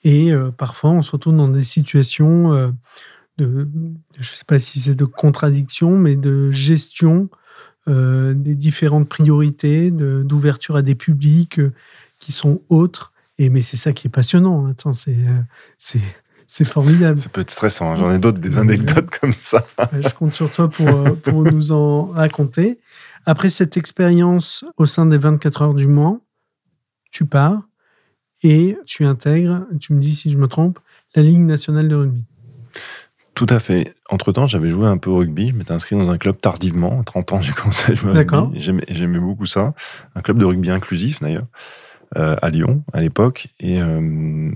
Et 0.03 0.31
euh, 0.31 0.51
parfois, 0.51 0.91
on 0.91 1.01
se 1.01 1.11
retrouve 1.11 1.35
dans 1.35 1.47
des 1.47 1.63
situations 1.63 2.53
euh, 2.53 2.69
de, 3.39 3.67
je 4.13 4.19
ne 4.19 4.35
sais 4.37 4.45
pas 4.45 4.59
si 4.59 4.79
c'est 4.79 4.95
de 4.95 5.05
contradiction, 5.05 5.97
mais 5.97 6.15
de 6.15 6.51
gestion 6.51 7.29
euh, 7.87 8.33
des 8.33 8.55
différentes 8.55 9.09
priorités, 9.09 9.91
d'ouverture 9.91 10.75
à 10.75 10.81
des 10.81 10.95
publics 10.95 11.59
qui 12.19 12.31
sont 12.31 12.61
autres. 12.69 13.13
Et 13.37 13.49
mais 13.49 13.61
c'est 13.61 13.77
ça 13.77 13.93
qui 13.93 14.07
est 14.07 14.11
passionnant. 14.11 14.67
Attends, 14.67 14.93
c'est 14.93 15.15
c'est 16.51 16.65
formidable. 16.65 17.19
Ça 17.19 17.29
peut 17.29 17.41
être 17.41 17.51
stressant. 17.51 17.91
Hein. 17.91 17.95
J'en 17.95 18.11
ai 18.11 18.17
d'autres, 18.17 18.39
des 18.39 18.57
anecdotes 18.57 19.11
comme 19.21 19.31
ça. 19.33 19.67
Je 19.93 20.09
compte 20.09 20.33
sur 20.33 20.51
toi 20.51 20.67
pour, 20.67 20.89
euh, 20.89 21.13
pour 21.13 21.43
nous 21.43 21.71
en 21.71 22.07
raconter. 22.07 22.79
Après 23.25 23.49
cette 23.49 23.77
expérience 23.77 24.65
au 24.77 24.87
sein 24.87 25.05
des 25.05 25.19
24 25.19 25.61
heures 25.61 25.73
du 25.75 25.87
Mans, 25.87 26.21
tu 27.11 27.25
pars 27.25 27.61
et 28.41 28.77
tu 28.85 29.05
intègres, 29.05 29.65
tu 29.79 29.93
me 29.93 29.99
dis 29.99 30.15
si 30.15 30.31
je 30.31 30.37
me 30.37 30.47
trompe, 30.47 30.79
la 31.15 31.21
Ligue 31.21 31.39
nationale 31.39 31.87
de 31.87 31.95
rugby. 31.95 32.23
Tout 33.39 33.47
à 33.47 33.59
fait. 33.59 33.93
Entre-temps, 34.09 34.47
j'avais 34.47 34.69
joué 34.69 34.85
un 34.85 34.97
peu 34.97 35.09
au 35.09 35.15
rugby. 35.15 35.51
Je 35.51 35.53
m'étais 35.53 35.71
inscrit 35.71 35.95
dans 35.95 36.11
un 36.11 36.17
club 36.17 36.41
tardivement. 36.41 36.99
À 36.99 37.03
30 37.05 37.31
ans, 37.31 37.41
j'ai 37.41 37.53
commencé 37.53 37.93
à 37.93 37.95
jouer 37.95 38.11
au 38.11 38.13
rugby. 38.13 38.59
J'aimais 38.59 39.19
beaucoup 39.19 39.45
ça. 39.45 39.73
Un 40.13 40.19
club 40.19 40.39
de 40.39 40.43
rugby 40.43 40.69
inclusif, 40.69 41.21
d'ailleurs, 41.21 41.45
euh, 42.17 42.35
à 42.41 42.49
Lyon, 42.49 42.83
à 42.91 42.99
l'époque. 42.99 43.47
Et 43.61 43.81
euh, 43.81 44.51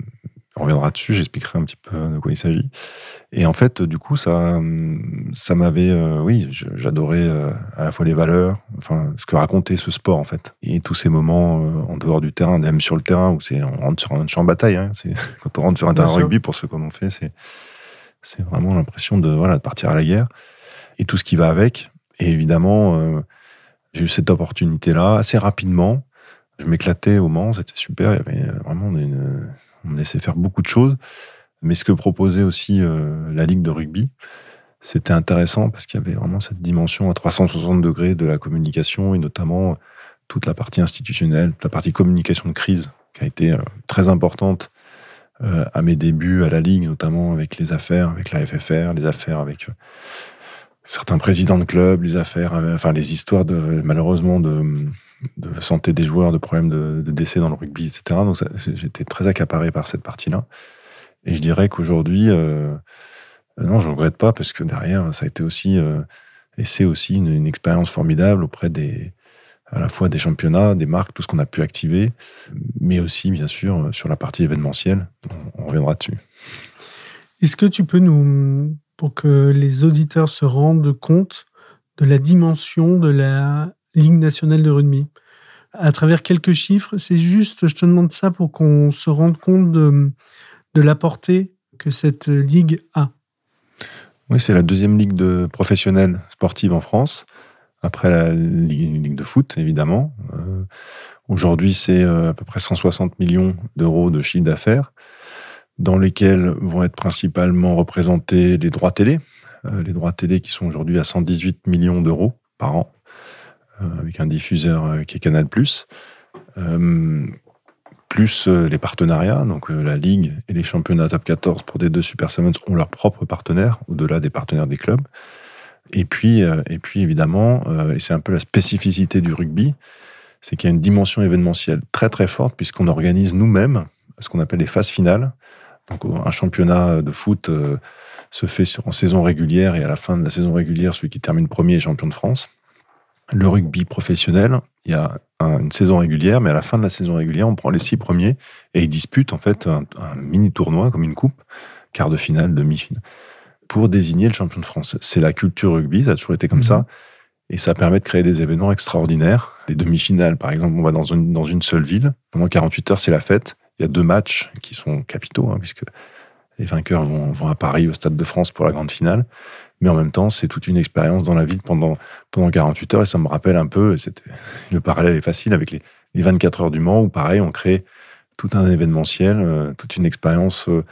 on 0.55 0.63
reviendra 0.63 0.91
dessus, 0.91 1.13
j'expliquerai 1.13 1.59
un 1.59 1.63
petit 1.63 1.77
peu 1.77 1.97
de 1.97 2.19
quoi 2.19 2.31
il 2.31 2.35
s'agit. 2.35 2.69
Et 3.31 3.45
en 3.45 3.53
fait, 3.53 3.81
du 3.81 3.97
coup, 3.97 4.17
ça, 4.17 4.59
ça 5.33 5.55
m'avait, 5.55 5.89
euh, 5.89 6.19
oui, 6.19 6.47
j'adorais 6.51 7.25
euh, 7.25 7.51
à 7.75 7.85
la 7.85 7.91
fois 7.91 8.05
les 8.05 8.13
valeurs, 8.13 8.57
enfin, 8.77 9.13
ce 9.17 9.25
que 9.25 9.35
racontait 9.35 9.77
ce 9.77 9.91
sport, 9.91 10.17
en 10.17 10.23
fait. 10.23 10.55
Et 10.61 10.79
tous 10.81 10.93
ces 10.93 11.09
moments 11.09 11.61
euh, 11.61 11.91
en 11.91 11.97
dehors 11.97 12.21
du 12.21 12.33
terrain, 12.33 12.59
même 12.59 12.81
sur 12.81 12.95
le 12.95 13.01
terrain, 13.01 13.31
où 13.31 13.41
c'est, 13.41 13.63
on 13.63 13.77
rentre 13.77 14.03
sur 14.03 14.11
un 14.11 14.27
champ 14.27 14.43
de 14.43 14.47
bataille, 14.47 14.75
hein, 14.75 14.91
c'est, 14.93 15.13
quand 15.41 15.57
on 15.57 15.61
rentre 15.61 15.77
sur 15.79 15.87
un 15.87 15.93
terrain 15.93 16.13
de 16.13 16.21
rugby, 16.21 16.39
pour 16.39 16.53
ceux 16.53 16.67
qu'on 16.67 16.85
en 16.85 16.91
fait, 16.91 17.09
c'est, 17.09 17.31
c'est 18.23 18.43
vraiment 18.43 18.73
l'impression 18.73 19.17
de, 19.17 19.29
voilà, 19.29 19.55
de 19.55 19.61
partir 19.61 19.89
à 19.89 19.95
la 19.95 20.03
guerre. 20.03 20.27
Et 20.97 21.05
tout 21.05 21.17
ce 21.17 21.23
qui 21.23 21.35
va 21.35 21.49
avec. 21.49 21.91
Et 22.19 22.29
évidemment, 22.29 23.23
j'ai 23.93 24.03
eu 24.03 24.07
cette 24.07 24.29
opportunité-là 24.29 25.15
assez 25.15 25.37
rapidement. 25.37 26.03
Je 26.59 26.65
m'éclatais 26.65 27.17
au 27.17 27.27
Mans, 27.27 27.53
c'était 27.53 27.73
super. 27.75 28.13
Il 28.13 28.17
y 28.17 28.19
avait 28.19 28.51
vraiment 28.59 28.89
une, 28.89 29.49
on 29.85 29.89
me 29.89 29.97
laissait 29.97 30.19
faire 30.19 30.35
beaucoup 30.35 30.61
de 30.61 30.67
choses. 30.67 30.95
Mais 31.61 31.75
ce 31.75 31.83
que 31.83 31.91
proposait 31.91 32.43
aussi 32.43 32.81
euh, 32.81 33.31
la 33.33 33.45
Ligue 33.45 33.61
de 33.61 33.69
rugby, 33.69 34.09
c'était 34.81 35.13
intéressant 35.13 35.69
parce 35.69 35.85
qu'il 35.85 35.99
y 35.99 36.03
avait 36.03 36.15
vraiment 36.15 36.41
cette 36.41 36.61
dimension 36.61 37.09
à 37.09 37.13
360 37.13 37.81
degrés 37.81 38.15
de 38.15 38.25
la 38.25 38.37
communication 38.37 39.15
et 39.15 39.17
notamment 39.17 39.77
toute 40.27 40.45
la 40.45 40.53
partie 40.53 40.81
institutionnelle, 40.81 41.53
la 41.63 41.69
partie 41.69 41.93
communication 41.93 42.49
de 42.49 42.53
crise 42.53 42.91
qui 43.13 43.23
a 43.23 43.27
été 43.27 43.51
euh, 43.53 43.57
très 43.87 44.09
importante 44.09 44.71
euh, 45.41 45.65
à 45.73 45.81
mes 45.81 45.95
débuts 45.95 46.43
à 46.43 46.49
la 46.49 46.61
Ligue, 46.61 46.83
notamment 46.83 47.33
avec 47.33 47.57
les 47.57 47.73
affaires 47.73 48.09
avec 48.09 48.31
la 48.31 48.45
FFR, 48.45 48.93
les 48.93 49.05
affaires 49.05 49.39
avec 49.39 49.67
certains 50.85 51.17
présidents 51.17 51.57
de 51.57 51.65
clubs, 51.65 52.03
les 52.03 52.15
affaires, 52.15 52.53
enfin 52.53 52.91
les 52.91 53.13
histoires 53.13 53.45
de 53.45 53.81
malheureusement 53.83 54.39
de 54.39 54.87
santé 55.61 55.93
des 55.93 56.03
joueurs, 56.03 56.31
de 56.31 56.37
problèmes 56.37 56.69
de, 56.69 57.11
décès 57.11 57.39
dans 57.39 57.49
le 57.49 57.55
rugby, 57.55 57.87
etc. 57.87 58.21
Donc 58.23 58.37
j'étais 58.75 59.05
très 59.05 59.27
accaparé 59.27 59.71
par 59.71 59.87
cette 59.87 60.03
partie-là. 60.03 60.45
Et 61.25 61.35
je 61.35 61.39
dirais 61.39 61.69
qu'aujourd'hui, 61.69 62.29
euh, 62.29 62.75
non, 63.57 63.79
je 63.79 63.87
ne 63.87 63.93
regrette 63.93 64.17
pas 64.17 64.33
parce 64.33 64.53
que 64.53 64.63
derrière, 64.63 65.13
ça 65.13 65.25
a 65.25 65.27
été 65.27 65.43
aussi, 65.43 65.77
euh, 65.77 66.01
et 66.57 66.65
c'est 66.65 66.85
aussi 66.85 67.15
une, 67.15 67.47
expérience 67.47 67.89
formidable 67.89 68.43
auprès 68.43 68.69
des, 68.69 69.13
à 69.73 69.79
la 69.79 69.89
fois 69.89 70.07
des 70.07 70.19
championnats, 70.19 70.75
des 70.75 70.85
marques, 70.85 71.13
tout 71.13 71.23
ce 71.23 71.27
qu'on 71.27 71.39
a 71.39 71.45
pu 71.45 71.61
activer, 71.61 72.11
mais 72.79 72.99
aussi, 72.99 73.31
bien 73.31 73.47
sûr, 73.47 73.89
sur 73.91 74.07
la 74.07 74.15
partie 74.15 74.43
événementielle. 74.43 75.07
On, 75.57 75.65
reviendra 75.65 75.95
dessus. 75.95 76.17
Est-ce 77.41 77.55
que 77.55 77.65
tu 77.65 77.83
peux 77.83 77.99
nous, 77.99 78.77
pour 78.97 79.13
que 79.15 79.49
les 79.49 79.83
auditeurs 79.83 80.29
se 80.29 80.45
rendent 80.45 80.93
compte 80.93 81.45
de 81.97 82.05
la 82.05 82.19
dimension 82.19 82.97
de 82.97 83.09
la 83.09 83.73
Ligue 83.95 84.13
nationale 84.13 84.63
de 84.63 84.69
rugby? 84.69 85.07
À 85.73 85.91
travers 85.91 86.21
quelques 86.21 86.53
chiffres. 86.53 86.97
C'est 86.97 87.17
juste, 87.17 87.67
je 87.67 87.73
te 87.73 87.85
demande 87.85 88.11
ça 88.11 88.29
pour 88.29 88.51
qu'on 88.51 88.91
se 88.91 89.09
rende 89.09 89.39
compte 89.39 89.71
de, 89.71 90.11
de 90.75 90.81
la 90.81 90.93
portée 90.93 91.55
que 91.79 91.89
cette 91.89 92.27
ligue 92.27 92.81
a. 92.93 93.09
Oui, 94.29 94.39
c'est 94.39 94.53
la 94.53 94.61
deuxième 94.61 94.99
ligue 94.99 95.13
de 95.13 95.47
professionnels 95.51 96.21
sportive 96.29 96.73
en 96.73 96.81
France, 96.81 97.25
après 97.83 98.09
la 98.09 98.29
ligue, 98.31 99.13
de 99.13 99.23
foot, 99.23 99.55
évidemment. 99.57 100.15
Euh, 100.33 100.63
aujourd'hui, 101.27 101.73
c'est 101.73 102.01
euh, 102.01 102.29
à 102.29 102.33
peu 102.33 102.45
près 102.45 102.59
160 102.59 103.19
millions 103.19 103.55
d'euros 103.75 104.09
de 104.09 104.21
chiffre 104.21 104.45
d'affaires, 104.45 104.93
dans 105.77 105.97
lesquels 105.97 106.55
vont 106.61 106.83
être 106.83 106.95
principalement 106.95 107.75
représentés 107.75 108.57
les 108.57 108.69
droits 108.69 108.91
télé, 108.91 109.19
euh, 109.65 109.83
les 109.83 109.91
droits 109.91 110.13
télé 110.13 110.39
qui 110.39 110.51
sont 110.51 110.65
aujourd'hui 110.65 110.97
à 110.97 111.03
118 111.03 111.67
millions 111.67 112.01
d'euros 112.01 112.33
par 112.57 112.75
an. 112.75 112.91
Avec 113.99 114.21
un 114.21 114.27
diffuseur 114.27 115.05
qui 115.05 115.17
est 115.17 115.19
Canal+. 115.19 115.45
Plus 118.07 118.47
les 118.47 118.77
partenariats, 118.77 119.43
donc 119.43 119.69
la 119.69 119.97
Ligue 119.97 120.35
et 120.47 120.53
les 120.53 120.63
championnats 120.63 121.09
top 121.09 121.25
14 121.25 121.63
pour 121.63 121.79
des 121.79 121.89
deux 121.89 122.03
Super 122.03 122.29
Sevens 122.29 122.53
ont 122.67 122.75
leurs 122.75 122.87
propres 122.87 123.25
partenaires, 123.25 123.79
au-delà 123.89 124.21
des 124.21 124.29
partenaires 124.29 124.67
des 124.67 124.77
clubs. 124.77 125.01
Et 125.93 126.05
puis, 126.05 126.41
et 126.41 126.79
puis 126.79 127.01
évidemment, 127.03 127.63
et 127.95 127.99
c'est 127.99 128.13
un 128.13 128.19
peu 128.19 128.31
la 128.31 128.39
spécificité 128.39 129.21
du 129.21 129.33
rugby, 129.33 129.75
c'est 130.41 130.55
qu'il 130.55 130.69
y 130.69 130.71
a 130.71 130.75
une 130.75 130.81
dimension 130.81 131.21
événementielle 131.21 131.81
très 131.91 132.09
très 132.09 132.27
forte 132.27 132.55
puisqu'on 132.55 132.87
organise 132.87 133.33
nous-mêmes 133.33 133.85
ce 134.19 134.27
qu'on 134.27 134.39
appelle 134.39 134.59
les 134.59 134.67
phases 134.67 134.89
finales. 134.89 135.33
Donc 135.89 136.01
un 136.25 136.31
championnat 136.31 137.01
de 137.01 137.11
foot 137.11 137.49
se 138.31 138.45
fait 138.47 138.65
en 138.85 138.91
saison 138.91 139.21
régulière 139.21 139.75
et 139.75 139.83
à 139.83 139.87
la 139.87 139.95
fin 139.95 140.17
de 140.17 140.23
la 140.23 140.29
saison 140.29 140.53
régulière, 140.53 140.95
celui 140.95 141.09
qui 141.09 141.19
termine 141.19 141.47
premier 141.47 141.75
est 141.75 141.79
champion 141.79 142.07
de 142.07 142.13
France 142.13 142.49
le 143.31 143.47
rugby 143.47 143.85
professionnel, 143.85 144.59
il 144.85 144.91
y 144.91 144.95
a 144.95 145.17
une 145.39 145.71
saison 145.71 145.97
régulière, 145.97 146.41
mais 146.41 146.49
à 146.49 146.53
la 146.53 146.61
fin 146.61 146.77
de 146.77 146.83
la 146.83 146.89
saison 146.89 147.15
régulière, 147.15 147.47
on 147.47 147.55
prend 147.55 147.69
les 147.69 147.79
six 147.79 147.97
premiers 147.97 148.37
et 148.73 148.83
ils 148.83 148.89
disputent 148.89 149.33
en 149.33 149.37
fait 149.37 149.67
un, 149.67 149.85
mini 150.15 150.51
tournoi 150.51 150.91
comme 150.91 151.03
une 151.03 151.15
coupe, 151.15 151.41
quart 151.91 152.09
de 152.09 152.17
finale, 152.17 152.53
demi-finale, 152.53 153.03
pour 153.73 153.89
désigner 153.89 154.27
le 154.27 154.35
champion 154.35 154.61
de 154.61 154.67
France. 154.67 154.95
C'est 155.01 155.19
la 155.19 155.33
culture 155.33 155.73
rugby, 155.73 156.03
ça 156.03 156.11
a 156.11 156.15
toujours 156.15 156.35
été 156.35 156.47
comme 156.47 156.61
ça, 156.61 156.77
mhm. 156.77 156.85
et 157.49 157.57
ça 157.57 157.73
permet 157.73 157.99
de 157.99 158.03
créer 158.03 158.21
des 158.21 158.43
événements 158.43 158.71
extraordinaires. 158.71 159.53
Les 159.67 159.73
demi-finales, 159.73 160.37
par 160.37 160.51
exemple, 160.51 160.75
on 160.77 160.83
va 160.83 160.91
dans 160.91 161.03
une, 161.03 161.33
dans 161.33 161.47
une 161.47 161.63
seule 161.63 161.81
ville. 161.81 162.13
Pendant 162.29 162.47
48 162.47 162.91
heures, 162.91 162.99
c'est 162.99 163.09
la 163.09 163.19
fête. 163.19 163.55
Il 163.79 163.81
y 163.81 163.85
a 163.85 163.87
deux 163.87 164.03
matchs 164.03 164.51
qui 164.61 164.75
sont 164.75 165.01
capitaux, 165.01 165.49
hein, 165.49 165.57
puisque 165.59 165.81
les 166.59 166.65
vainqueurs 166.65 167.03
vont, 167.03 167.31
vont 167.31 167.47
à 167.47 167.55
Paris, 167.55 167.87
au 167.87 167.93
Stade 167.93 168.15
de 168.15 168.23
France, 168.23 168.51
pour 168.51 168.63
la 168.63 168.71
grande 168.71 168.91
finale 168.91 169.25
mais 169.81 169.89
en 169.89 169.95
même 169.95 170.11
temps, 170.11 170.29
c'est 170.29 170.47
toute 170.47 170.67
une 170.67 170.77
expérience 170.77 171.23
dans 171.23 171.33
la 171.33 171.43
ville 171.43 171.61
pendant, 171.61 171.97
pendant 172.31 172.49
48 172.49 172.93
heures, 172.93 173.01
et 173.01 173.05
ça 173.05 173.17
me 173.17 173.27
rappelle 173.27 173.57
un 173.57 173.67
peu, 173.67 173.97
c'était, 173.97 174.31
le 174.71 174.79
parallèle 174.79 175.17
est 175.17 175.21
facile 175.21 175.51
avec 175.53 175.71
les, 175.71 175.81
24 176.15 176.61
heures 176.61 176.71
du 176.71 176.79
Mans, 176.79 177.01
où 177.01 177.09
pareil, 177.09 177.41
on 177.41 177.51
crée 177.51 177.83
tout 178.37 178.49
un 178.53 178.69
événementiel, 178.69 179.41
euh, 179.41 179.73
toute 179.73 179.97
une 179.97 180.05
expérience 180.05 180.69
euh, 180.69 180.85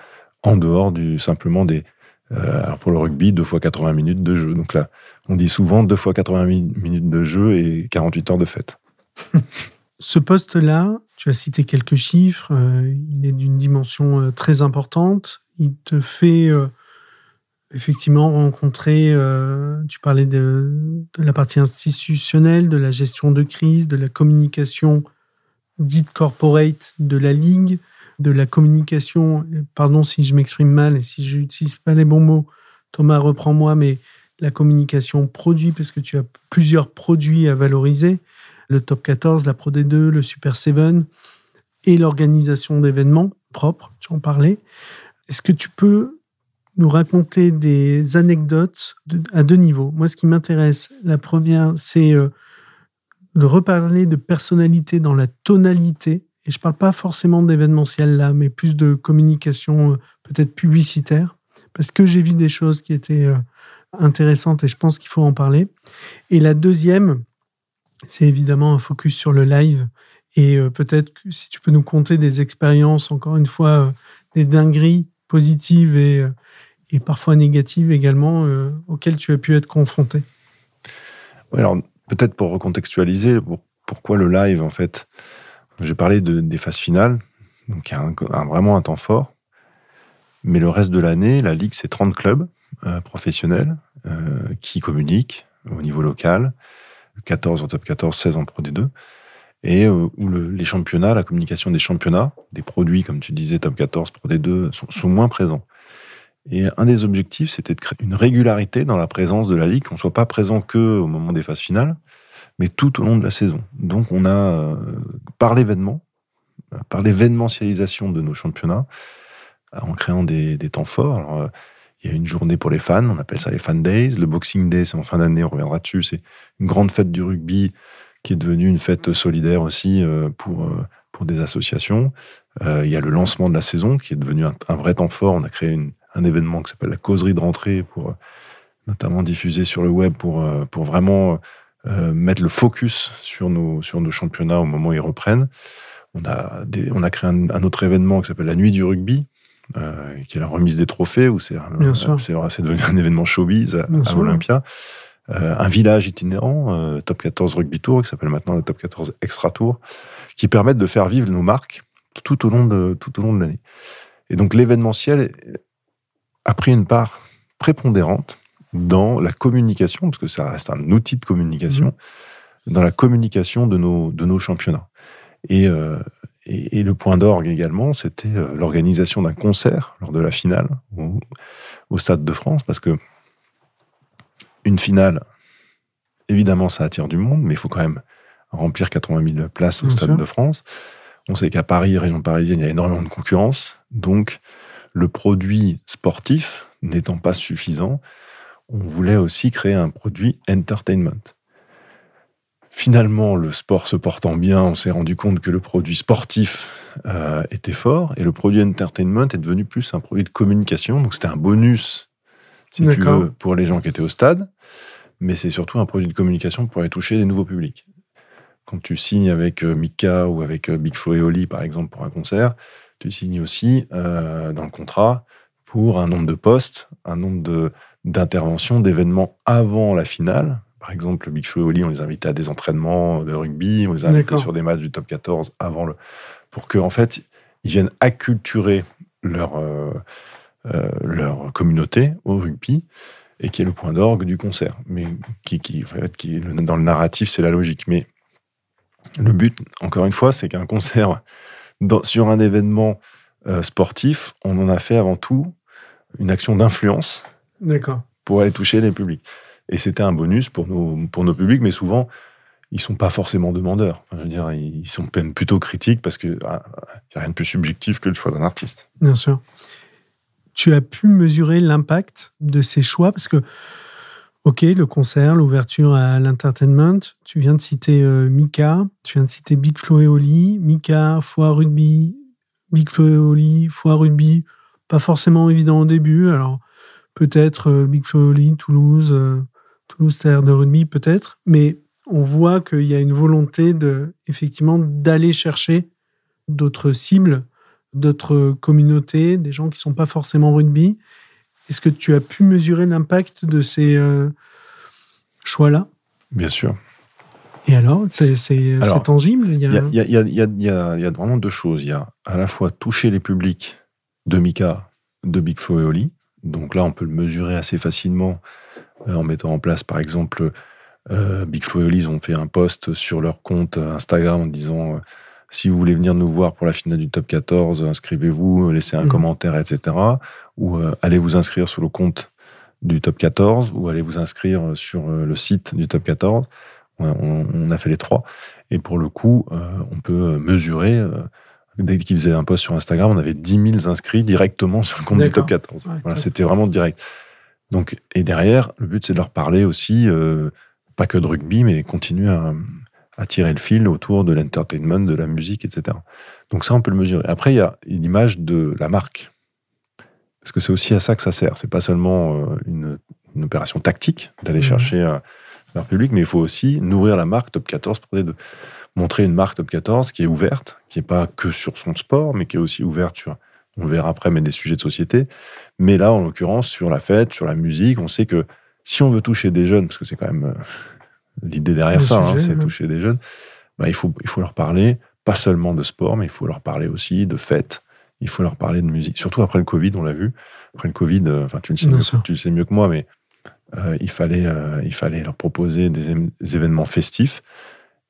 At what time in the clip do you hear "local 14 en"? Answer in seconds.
96.01-97.67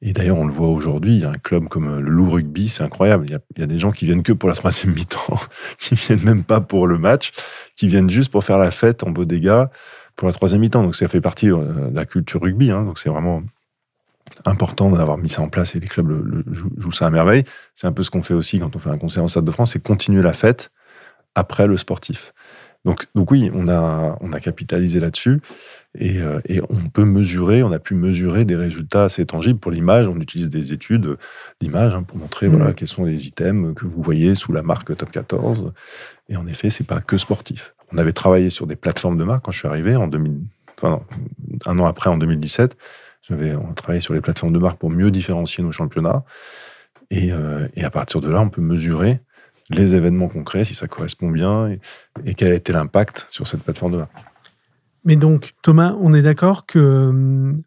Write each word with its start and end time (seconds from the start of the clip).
Et 0.04 0.14
d'ailleurs, 0.14 0.38
on 0.38 0.45
le 0.45 0.54
voit 0.54 0.68
aujourd'hui, 0.68 1.24
un 1.26 1.34
club 1.34 1.68
comme 1.68 1.88
euh, 1.88 2.02
le 2.02 2.10
Loup 2.10 2.30
Rugby, 2.30 2.70
c'est 2.70 2.84
incroyable. 2.84 3.26
Il 3.28 3.60
y, 3.60 3.64
a, 3.64 3.68
des 3.68 3.78
gens 3.78 3.91
qui 3.91 4.06
viennent 4.06 4.24
que 4.24 4.34
pour 4.34 4.49
la 4.49 4.56
troisième 4.56 4.93
mi-temps, 4.95 5.39
qui 5.78 5.95
viennent 5.95 6.24
même 6.24 6.43
pas 6.43 6.60
pour 6.60 6.88
le 6.88 6.97
match, 6.97 7.32
qui 7.76 7.88
viennent 7.88 8.10
juste 8.10 8.32
pour 8.32 8.43
faire 8.43 8.58
la 8.58 8.72
fête 8.72 9.04
en 9.04 9.12
beau 9.12 9.26
pour 10.16 10.28
la 10.28 10.34
troisième 10.34 10.62
mi-temps. 10.62 10.84
Donc 10.84 10.95
ça 10.95 11.08
fait 11.08 11.22
partie 11.22 11.52
euh, 11.52 11.89
de 11.89 11.95
la 11.95 12.06
culture 12.06 12.41
rugby. 12.41 12.72
Hein. 12.72 12.84
donc 12.84 12.97
c'est 12.97 13.10
vraiment 13.10 13.43
important 14.45 14.89
d'avoir 14.89 15.18
mis 15.18 15.30
ça 15.30 15.41
en 15.41 15.49
place 15.49 15.76
et 15.76 15.80
les 15.80 15.88
clubs 15.88 16.10
le, 16.10 16.45
jouent, 16.52 16.91
ça 16.91 17.08
à 17.08 17.10
merveille. 17.10 17.43
C'est 17.74 17.88
un 17.88 17.91
peu 17.91 18.04
ce 18.04 18.10
qu'on 18.10 18.24
fait 18.24 18.34
aussi 18.34 18.60
quand 18.60 18.76
on 18.76 18.80
fait 18.80 18.89
un 18.89 18.97
concert 18.97 19.24
en 19.24 19.28
Stade 19.28 19.45
de 19.45 19.52
France, 19.52 19.74
c'est 19.74 19.84
continuer 19.84 20.22
la 20.22 20.34
fête 20.34 20.72
après 21.36 21.68
le 21.68 21.78
sportif. 21.78 22.34
Donc, 22.84 23.06
donc 23.14 23.30
oui, 23.30 23.52
on 23.54 23.68
a, 23.68 24.18
on 24.22 24.34
a 24.34 24.40
capitalisé 24.40 25.00
là-dessus. 25.00 25.40
Euh, 26.02 26.40
et, 26.48 26.62
on 26.62 26.90
peut 26.90 27.06
mesurer, 27.06 27.64
on 27.64 27.72
a 27.72 27.80
pu 27.80 27.96
mesurer 27.96 28.46
des 28.46 28.56
résultats 28.56 29.04
assez 29.04 29.26
tangibles 29.26 29.60
pour 29.60 29.72
l'image. 29.72 30.08
On 30.08 30.20
utilise 30.20 30.50
des 30.50 30.74
études 30.74 31.18
d'image 31.60 31.94
hein, 31.94 32.04
pour 32.04 32.18
montrer 32.18 32.48
voilà, 32.48 32.72
mmh. 32.72 32.74
quels 32.74 32.88
sont 32.88 33.04
les 33.04 33.28
items 33.28 33.76
que 33.76 33.86
vous 33.86 34.02
voyez 34.02 34.36
sous 34.36 34.52
la 34.52 34.64
marque 34.64 34.96
Top 34.96 35.12
14. 35.12 35.74
Et 36.30 36.38
en 36.38 36.48
effet, 36.48 36.70
c'est 36.70 36.86
pas 36.86 37.02
que 37.02 37.18
sportif. 37.18 37.76
On 37.94 37.98
avait 37.98 38.14
travaillé 38.14 38.50
sur 38.50 38.68
des 38.68 38.76
plateformes 38.76 39.18
de 39.18 39.24
marque 39.24 39.46
quand 39.46 39.52
je 39.52 39.60
suis 39.60 39.68
arrivé 39.68 39.96
en 39.96 40.08
2000, 40.08 40.40
enfin 40.78 41.02
un 41.66 41.80
an 41.80 41.86
après, 41.86 42.10
en 42.10 42.18
2017. 42.18 42.78
J'avais, 43.22 43.54
on 43.54 43.70
a 43.70 43.74
travaillé 43.74 44.02
sur 44.02 44.14
les 44.14 44.22
plateformes 44.22 44.54
de 44.54 44.60
marque 44.60 44.80
pour 44.80 44.90
mieux 44.90 45.12
différencier 45.12 45.64
nos 45.64 45.72
championnats. 45.72 46.24
Et, 47.12 47.32
euh, 47.32 47.68
et 47.76 47.84
à 47.84 47.92
partir 47.92 48.22
de 48.22 48.30
là, 48.30 48.42
on 48.42 48.50
peut 48.50 48.62
mesurer 48.62 49.20
les 49.76 49.96
événements 49.96 50.28
concrets, 50.28 50.64
si 50.64 50.76
ça 50.76 50.88
correspond 50.88 51.30
bien, 51.30 51.70
et, 52.26 52.34
quel 52.36 52.52
a 52.52 52.56
été 52.56 52.74
l'impact 52.74 53.28
sur 53.30 53.48
cette 53.48 53.64
plateforme 53.64 53.94
de 53.94 53.98
marque. 53.98 54.12
Mais 55.04 55.16
donc, 55.16 55.54
Thomas, 55.62 55.96
on 56.00 56.14
est 56.14 56.22
d'accord 56.22 56.66
que 56.66 56.80
hum, 56.80 57.64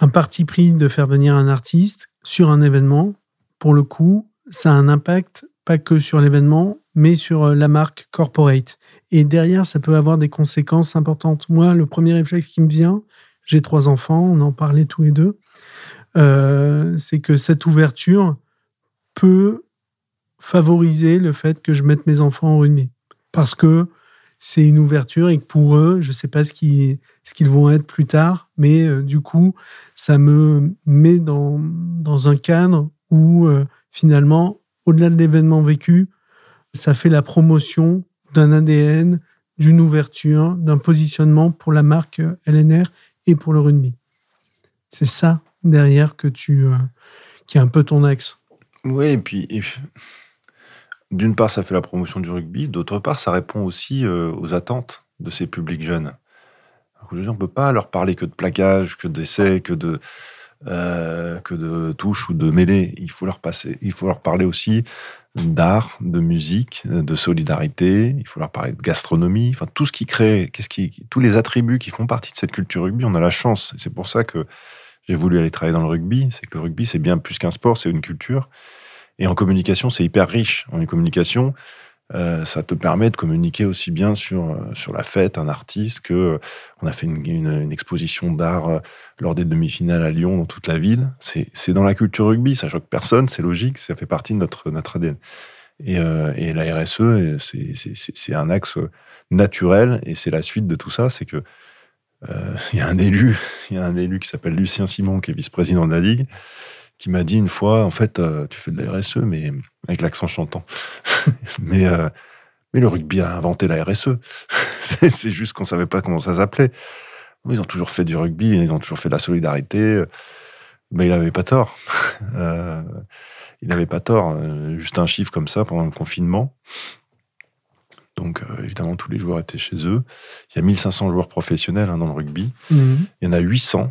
un 0.00 0.08
parti 0.08 0.44
pris 0.44 0.72
de 0.72 0.88
faire 0.88 1.06
venir 1.06 1.34
un 1.34 1.48
artiste 1.48 2.08
sur 2.24 2.50
un 2.50 2.62
événement, 2.62 3.14
pour 3.58 3.74
le 3.74 3.82
coup, 3.82 4.30
ça 4.50 4.70
a 4.70 4.74
un 4.74 4.88
impact 4.88 5.44
pas 5.64 5.78
que 5.78 5.98
sur 5.98 6.20
l'événement, 6.20 6.78
mais 6.94 7.14
sur 7.14 7.44
euh, 7.44 7.54
la 7.54 7.68
marque 7.68 8.08
corporate. 8.10 8.78
Et 9.10 9.24
derrière, 9.24 9.66
ça 9.66 9.78
peut 9.78 9.94
avoir 9.94 10.18
des 10.18 10.28
conséquences 10.28 10.96
importantes. 10.96 11.48
Moi, 11.48 11.74
le 11.74 11.86
premier 11.86 12.14
réflexe 12.14 12.46
qui 12.48 12.60
me 12.60 12.68
vient, 12.68 13.02
j'ai 13.44 13.60
trois 13.60 13.88
enfants, 13.88 14.22
on 14.22 14.40
en 14.40 14.52
parlait 14.52 14.84
tous 14.84 15.02
les 15.02 15.12
deux, 15.12 15.38
euh, 16.16 16.96
c'est 16.98 17.20
que 17.20 17.36
cette 17.36 17.66
ouverture 17.66 18.36
peut 19.14 19.62
favoriser 20.40 21.18
le 21.18 21.32
fait 21.32 21.62
que 21.62 21.72
je 21.72 21.82
mette 21.82 22.06
mes 22.06 22.20
enfants 22.20 22.48
en 22.48 22.58
rugby. 22.58 22.90
Parce 23.30 23.54
que 23.54 23.86
c'est 24.40 24.66
une 24.66 24.78
ouverture 24.78 25.28
et 25.28 25.38
que 25.38 25.44
pour 25.44 25.76
eux, 25.76 26.00
je 26.00 26.08
ne 26.08 26.12
sais 26.14 26.26
pas 26.26 26.44
ce 26.44 26.52
qu'ils 26.52 26.98
ce 27.22 27.34
qu'ils 27.34 27.50
vont 27.50 27.70
être 27.70 27.86
plus 27.86 28.06
tard, 28.06 28.48
mais 28.56 28.86
euh, 28.86 29.02
du 29.02 29.20
coup, 29.20 29.54
ça 29.94 30.16
me 30.16 30.74
met 30.86 31.20
dans, 31.20 31.60
dans 31.60 32.28
un 32.28 32.36
cadre 32.36 32.90
où 33.10 33.46
euh, 33.46 33.66
finalement, 33.90 34.60
au-delà 34.86 35.10
de 35.10 35.16
l'événement 35.16 35.62
vécu, 35.62 36.08
ça 36.72 36.94
fait 36.94 37.10
la 37.10 37.20
promotion 37.20 38.02
d'un 38.32 38.50
ADN, 38.52 39.20
d'une 39.58 39.78
ouverture, 39.78 40.56
d'un 40.56 40.78
positionnement 40.78 41.50
pour 41.50 41.72
la 41.72 41.82
marque 41.82 42.20
euh, 42.20 42.36
LNR 42.46 42.90
et 43.26 43.36
pour 43.36 43.52
le 43.52 43.60
rugby. 43.60 43.94
C'est 44.90 45.06
ça 45.06 45.42
derrière 45.62 46.16
que 46.16 46.26
tu, 46.26 46.64
qui 47.46 47.58
est 47.58 47.60
un 47.60 47.68
peu 47.68 47.84
ton 47.84 48.02
axe. 48.02 48.38
Oui, 48.84 49.08
et 49.08 49.18
puis 49.18 49.46
d'une 51.10 51.34
part, 51.34 51.50
ça 51.50 51.62
fait 51.62 51.74
la 51.74 51.80
promotion 51.80 52.20
du 52.20 52.30
rugby, 52.30 52.68
d'autre 52.68 52.98
part, 52.98 53.18
ça 53.18 53.32
répond 53.32 53.64
aussi 53.64 54.04
euh, 54.04 54.32
aux 54.32 54.54
attentes 54.54 55.04
de 55.18 55.30
ces 55.30 55.46
publics 55.46 55.82
jeunes. 55.82 56.14
on 57.10 57.16
ne 57.16 57.32
peut 57.32 57.48
pas 57.48 57.72
leur 57.72 57.90
parler 57.90 58.14
que 58.14 58.24
de 58.24 58.34
plaquage, 58.34 58.96
que 58.96 59.08
d'essais, 59.08 59.60
que 59.60 59.72
de, 59.72 60.00
euh, 60.66 61.40
de 61.50 61.92
touches 61.92 62.28
ou 62.28 62.34
de 62.34 62.50
mêlées. 62.50 62.94
Il 62.98 63.10
faut 63.10 63.26
leur, 63.26 63.40
il 63.80 63.92
faut 63.92 64.06
leur 64.06 64.20
parler 64.20 64.44
aussi 64.44 64.84
d'art, 65.34 65.96
de 66.00 66.20
musique, 66.20 66.82
de 66.84 67.14
solidarité. 67.14 68.14
Il 68.18 68.26
faut 68.26 68.40
leur 68.40 68.50
parler 68.50 68.72
de 68.72 68.82
gastronomie. 68.82 69.50
Enfin, 69.54 69.66
tout 69.72 69.86
ce 69.86 69.92
qui 69.92 70.06
crée, 70.06 70.50
qu'est-ce 70.52 70.68
qui, 70.68 71.06
tous 71.10 71.20
les 71.20 71.36
attributs 71.36 71.78
qui 71.78 71.90
font 71.90 72.06
partie 72.06 72.32
de 72.32 72.36
cette 72.36 72.52
culture 72.52 72.84
rugby, 72.84 73.04
on 73.04 73.14
a 73.14 73.20
la 73.20 73.30
chance. 73.30 73.74
C'est 73.78 73.92
pour 73.92 74.08
ça 74.08 74.24
que 74.24 74.46
j'ai 75.08 75.14
voulu 75.14 75.38
aller 75.38 75.50
travailler 75.50 75.72
dans 75.72 75.82
le 75.82 75.88
rugby. 75.88 76.28
C'est 76.30 76.46
que 76.46 76.58
le 76.58 76.62
rugby, 76.62 76.86
c'est 76.86 76.98
bien 76.98 77.18
plus 77.18 77.38
qu'un 77.38 77.50
sport, 77.50 77.78
c'est 77.78 77.90
une 77.90 78.00
culture. 78.00 78.48
Et 79.20 79.26
en 79.26 79.34
communication, 79.34 79.90
c'est 79.90 80.02
hyper 80.02 80.28
riche. 80.28 80.66
En 80.72 80.84
communication, 80.86 81.54
euh, 82.14 82.44
ça 82.44 82.62
te 82.62 82.74
permet 82.74 83.10
de 83.10 83.16
communiquer 83.16 83.66
aussi 83.66 83.90
bien 83.90 84.14
sur, 84.14 84.50
euh, 84.50 84.74
sur 84.74 84.92
la 84.92 85.04
fête, 85.04 85.38
un 85.38 85.46
artiste, 85.46 86.00
que 86.00 86.14
euh, 86.14 86.38
on 86.82 86.86
a 86.86 86.92
fait 86.92 87.06
une, 87.06 87.70
exposition 87.70 88.32
d'art 88.32 88.80
lors 89.18 89.34
des 89.34 89.44
demi-finales 89.44 90.02
à 90.02 90.10
Lyon, 90.10 90.38
dans 90.38 90.46
toute 90.46 90.66
la 90.66 90.78
ville. 90.78 91.10
C'est 91.20 91.72
dans 91.72 91.84
la 91.84 91.94
culture 91.94 92.26
rugby, 92.26 92.56
ça 92.56 92.68
choque 92.68 92.88
personne, 92.88 93.28
c'est 93.28 93.42
logique, 93.42 93.78
ça 93.78 93.94
fait 93.94 94.06
partie 94.06 94.32
de 94.32 94.38
notre, 94.38 94.70
notre 94.70 94.96
ADN. 94.96 95.16
Et, 95.84 95.96
et 95.96 96.52
la 96.52 96.74
RSE, 96.74 97.38
c'est 97.38 98.34
un 98.34 98.50
axe 98.50 98.78
naturel, 99.30 100.00
et 100.04 100.14
c'est 100.14 100.30
la 100.30 100.42
suite 100.42 100.66
de 100.66 100.74
tout 100.74 100.90
ça, 100.90 101.10
c'est 101.10 101.26
que 101.26 101.42
il 102.72 102.78
y 102.78 102.80
a 102.80 102.88
un 102.88 102.98
élu, 102.98 103.38
il 103.70 103.76
y 103.76 103.80
a 103.80 103.84
un 103.84 103.96
élu 103.96 104.18
qui 104.18 104.28
s'appelle 104.28 104.54
Lucien 104.54 104.86
Simon, 104.86 105.20
qui 105.20 105.30
est 105.30 105.34
vice-président 105.34 105.86
de 105.86 105.92
la 105.92 106.00
Ligue, 106.00 106.26
qui 107.00 107.08
m'a 107.08 107.24
dit 107.24 107.36
une 107.38 107.48
fois, 107.48 107.84
en 107.84 107.90
fait, 107.90 108.18
euh, 108.18 108.46
tu 108.48 108.60
fais 108.60 108.70
de 108.70 108.82
la 108.82 108.92
RSE, 108.92 109.16
mais 109.16 109.50
avec 109.88 110.02
l'accent 110.02 110.26
chantant. 110.26 110.64
mais, 111.58 111.86
euh, 111.86 112.10
mais 112.74 112.80
le 112.80 112.88
rugby 112.88 113.22
a 113.22 113.36
inventé 113.36 113.68
la 113.68 113.82
RSE. 113.82 114.18
c'est 114.82 115.30
juste 115.30 115.54
qu'on 115.54 115.64
savait 115.64 115.86
pas 115.86 116.02
comment 116.02 116.18
ça 116.18 116.36
s'appelait. 116.36 116.70
Ils 117.48 117.58
ont 117.58 117.64
toujours 117.64 117.90
fait 117.90 118.04
du 118.04 118.16
rugby, 118.16 118.50
ils 118.50 118.70
ont 118.70 118.78
toujours 118.78 118.98
fait 118.98 119.08
de 119.08 119.14
la 119.14 119.18
solidarité. 119.18 120.04
Mais 120.90 121.06
il 121.06 121.10
n'avait 121.10 121.30
pas 121.32 121.42
tort. 121.42 121.74
euh, 122.34 122.82
il 123.62 123.68
n'avait 123.68 123.86
pas 123.86 124.00
tort. 124.00 124.36
Juste 124.76 124.98
un 124.98 125.06
chiffre 125.06 125.30
comme 125.30 125.48
ça 125.48 125.64
pendant 125.64 125.86
le 125.86 125.90
confinement. 125.90 126.54
Donc, 128.16 128.42
euh, 128.42 128.62
évidemment, 128.62 128.96
tous 128.96 129.10
les 129.10 129.18
joueurs 129.18 129.38
étaient 129.38 129.56
chez 129.56 129.86
eux. 129.86 130.02
Il 130.50 130.56
y 130.56 130.58
a 130.58 130.62
1500 130.62 131.08
joueurs 131.08 131.28
professionnels 131.28 131.88
hein, 131.88 131.96
dans 131.96 132.06
le 132.06 132.12
rugby. 132.12 132.52
Mhm. 132.70 133.06
Il 133.22 133.24
y 133.24 133.28
en 133.28 133.32
a 133.32 133.38
800, 133.38 133.90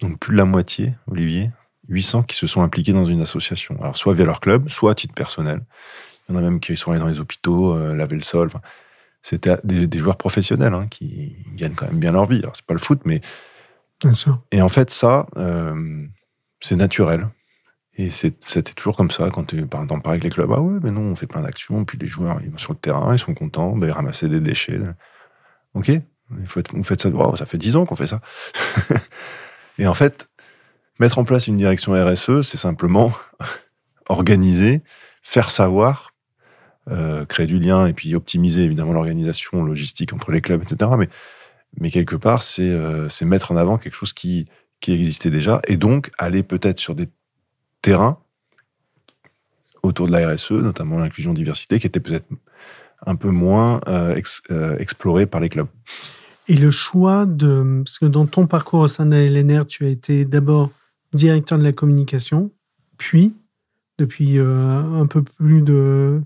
donc 0.00 0.18
plus 0.18 0.32
de 0.32 0.36
la 0.36 0.44
moitié, 0.44 0.92
Olivier, 1.10 1.50
800 1.88 2.24
qui 2.24 2.36
se 2.36 2.46
sont 2.46 2.62
impliqués 2.62 2.92
dans 2.92 3.06
une 3.06 3.20
association. 3.20 3.76
Alors, 3.80 3.96
soit 3.96 4.14
via 4.14 4.24
leur 4.24 4.40
club, 4.40 4.68
soit 4.68 4.92
à 4.92 4.94
titre 4.94 5.14
personnel. 5.14 5.62
Il 6.28 6.34
y 6.34 6.36
en 6.36 6.38
a 6.38 6.42
même 6.42 6.60
qui 6.60 6.76
sont 6.76 6.90
allés 6.90 7.00
dans 7.00 7.06
les 7.06 7.20
hôpitaux, 7.20 7.74
euh, 7.74 7.94
laver 7.94 8.16
le 8.16 8.22
sol. 8.22 8.48
C'était 9.22 9.56
des, 9.64 9.98
joueurs 9.98 10.16
professionnels 10.16 10.74
hein, 10.74 10.86
qui 10.88 11.36
gagnent 11.54 11.74
quand 11.74 11.86
même 11.86 11.98
bien 11.98 12.12
leur 12.12 12.26
vie. 12.26 12.38
Alors, 12.38 12.54
c'est 12.54 12.64
pas 12.64 12.74
le 12.74 12.80
foot, 12.80 13.00
mais. 13.04 13.20
Bien 14.00 14.12
sûr. 14.12 14.40
Et 14.52 14.62
en 14.62 14.68
fait, 14.68 14.90
ça, 14.90 15.26
euh, 15.36 16.06
c'est 16.60 16.76
naturel. 16.76 17.28
Et 17.96 18.10
c'était 18.10 18.74
toujours 18.74 18.96
comme 18.96 19.10
ça 19.10 19.28
quand 19.30 19.42
tu 19.42 19.66
parles 19.66 19.88
avec 20.04 20.22
les 20.22 20.30
clubs. 20.30 20.52
Ah 20.54 20.60
ouais, 20.60 20.78
mais 20.82 20.92
non, 20.92 21.00
on 21.00 21.16
fait 21.16 21.26
plein 21.26 21.40
d'actions. 21.40 21.84
Puis 21.84 21.98
les 21.98 22.06
joueurs, 22.06 22.38
ils 22.42 22.50
vont 22.50 22.58
sur 22.58 22.72
le 22.72 22.78
terrain, 22.78 23.12
ils 23.12 23.18
sont 23.18 23.34
contents 23.34 23.76
d'aller 23.76 23.92
ramasser 23.92 24.28
des 24.28 24.38
déchets. 24.38 24.78
Ok, 25.74 25.90
vous 26.30 26.84
faites 26.84 27.00
ça. 27.00 27.10
ça 27.36 27.46
fait 27.46 27.58
10 27.58 27.74
ans 27.74 27.86
qu'on 27.86 27.96
fait 27.96 28.06
ça. 28.06 28.20
et 29.78 29.86
en 29.88 29.94
fait, 29.94 30.28
Mettre 30.98 31.18
en 31.18 31.24
place 31.24 31.46
une 31.46 31.56
direction 31.56 31.92
RSE, 31.92 32.42
c'est 32.42 32.56
simplement 32.56 33.12
organiser, 34.08 34.82
faire 35.22 35.50
savoir, 35.50 36.12
euh, 36.90 37.24
créer 37.24 37.46
du 37.46 37.58
lien 37.58 37.86
et 37.86 37.92
puis 37.92 38.14
optimiser 38.14 38.64
évidemment 38.64 38.92
l'organisation 38.92 39.62
logistique 39.62 40.12
entre 40.12 40.32
les 40.32 40.40
clubs, 40.40 40.62
etc. 40.62 40.90
Mais, 40.98 41.08
mais 41.78 41.90
quelque 41.90 42.16
part, 42.16 42.42
c'est 42.42 42.70
euh, 42.70 43.08
mettre 43.22 43.52
en 43.52 43.56
avant 43.56 43.78
quelque 43.78 43.94
chose 43.94 44.12
qui, 44.12 44.46
qui 44.80 44.92
existait 44.92 45.30
déjà 45.30 45.60
et 45.68 45.76
donc 45.76 46.10
aller 46.18 46.42
peut-être 46.42 46.78
sur 46.78 46.94
des 46.94 47.08
terrains 47.82 48.18
autour 49.82 50.06
de 50.06 50.12
la 50.12 50.34
RSE, 50.34 50.52
notamment 50.52 50.98
l'inclusion 50.98 51.32
diversité, 51.32 51.78
qui 51.78 51.86
était 51.86 52.00
peut-être 52.00 52.26
un 53.06 53.14
peu 53.14 53.30
moins 53.30 53.80
euh, 53.86 54.20
euh 54.50 54.76
exploré 54.78 55.26
par 55.26 55.40
les 55.40 55.48
clubs. 55.48 55.68
Et 56.48 56.56
le 56.56 56.70
choix 56.70 57.26
de... 57.26 57.82
Parce 57.84 57.98
que 57.98 58.06
dans 58.06 58.26
ton 58.26 58.46
parcours 58.46 58.80
au 58.80 58.88
sein 58.88 59.06
de 59.06 59.10
la 59.10 59.24
LNR, 59.24 59.66
tu 59.66 59.84
as 59.84 59.88
été 59.88 60.24
d'abord 60.24 60.70
directeur 61.12 61.58
de 61.58 61.64
la 61.64 61.72
communication, 61.72 62.50
puis, 62.98 63.34
depuis 63.98 64.38
euh, 64.38 64.80
un 65.00 65.06
peu 65.06 65.22
plus 65.22 65.62
de, 65.62 66.20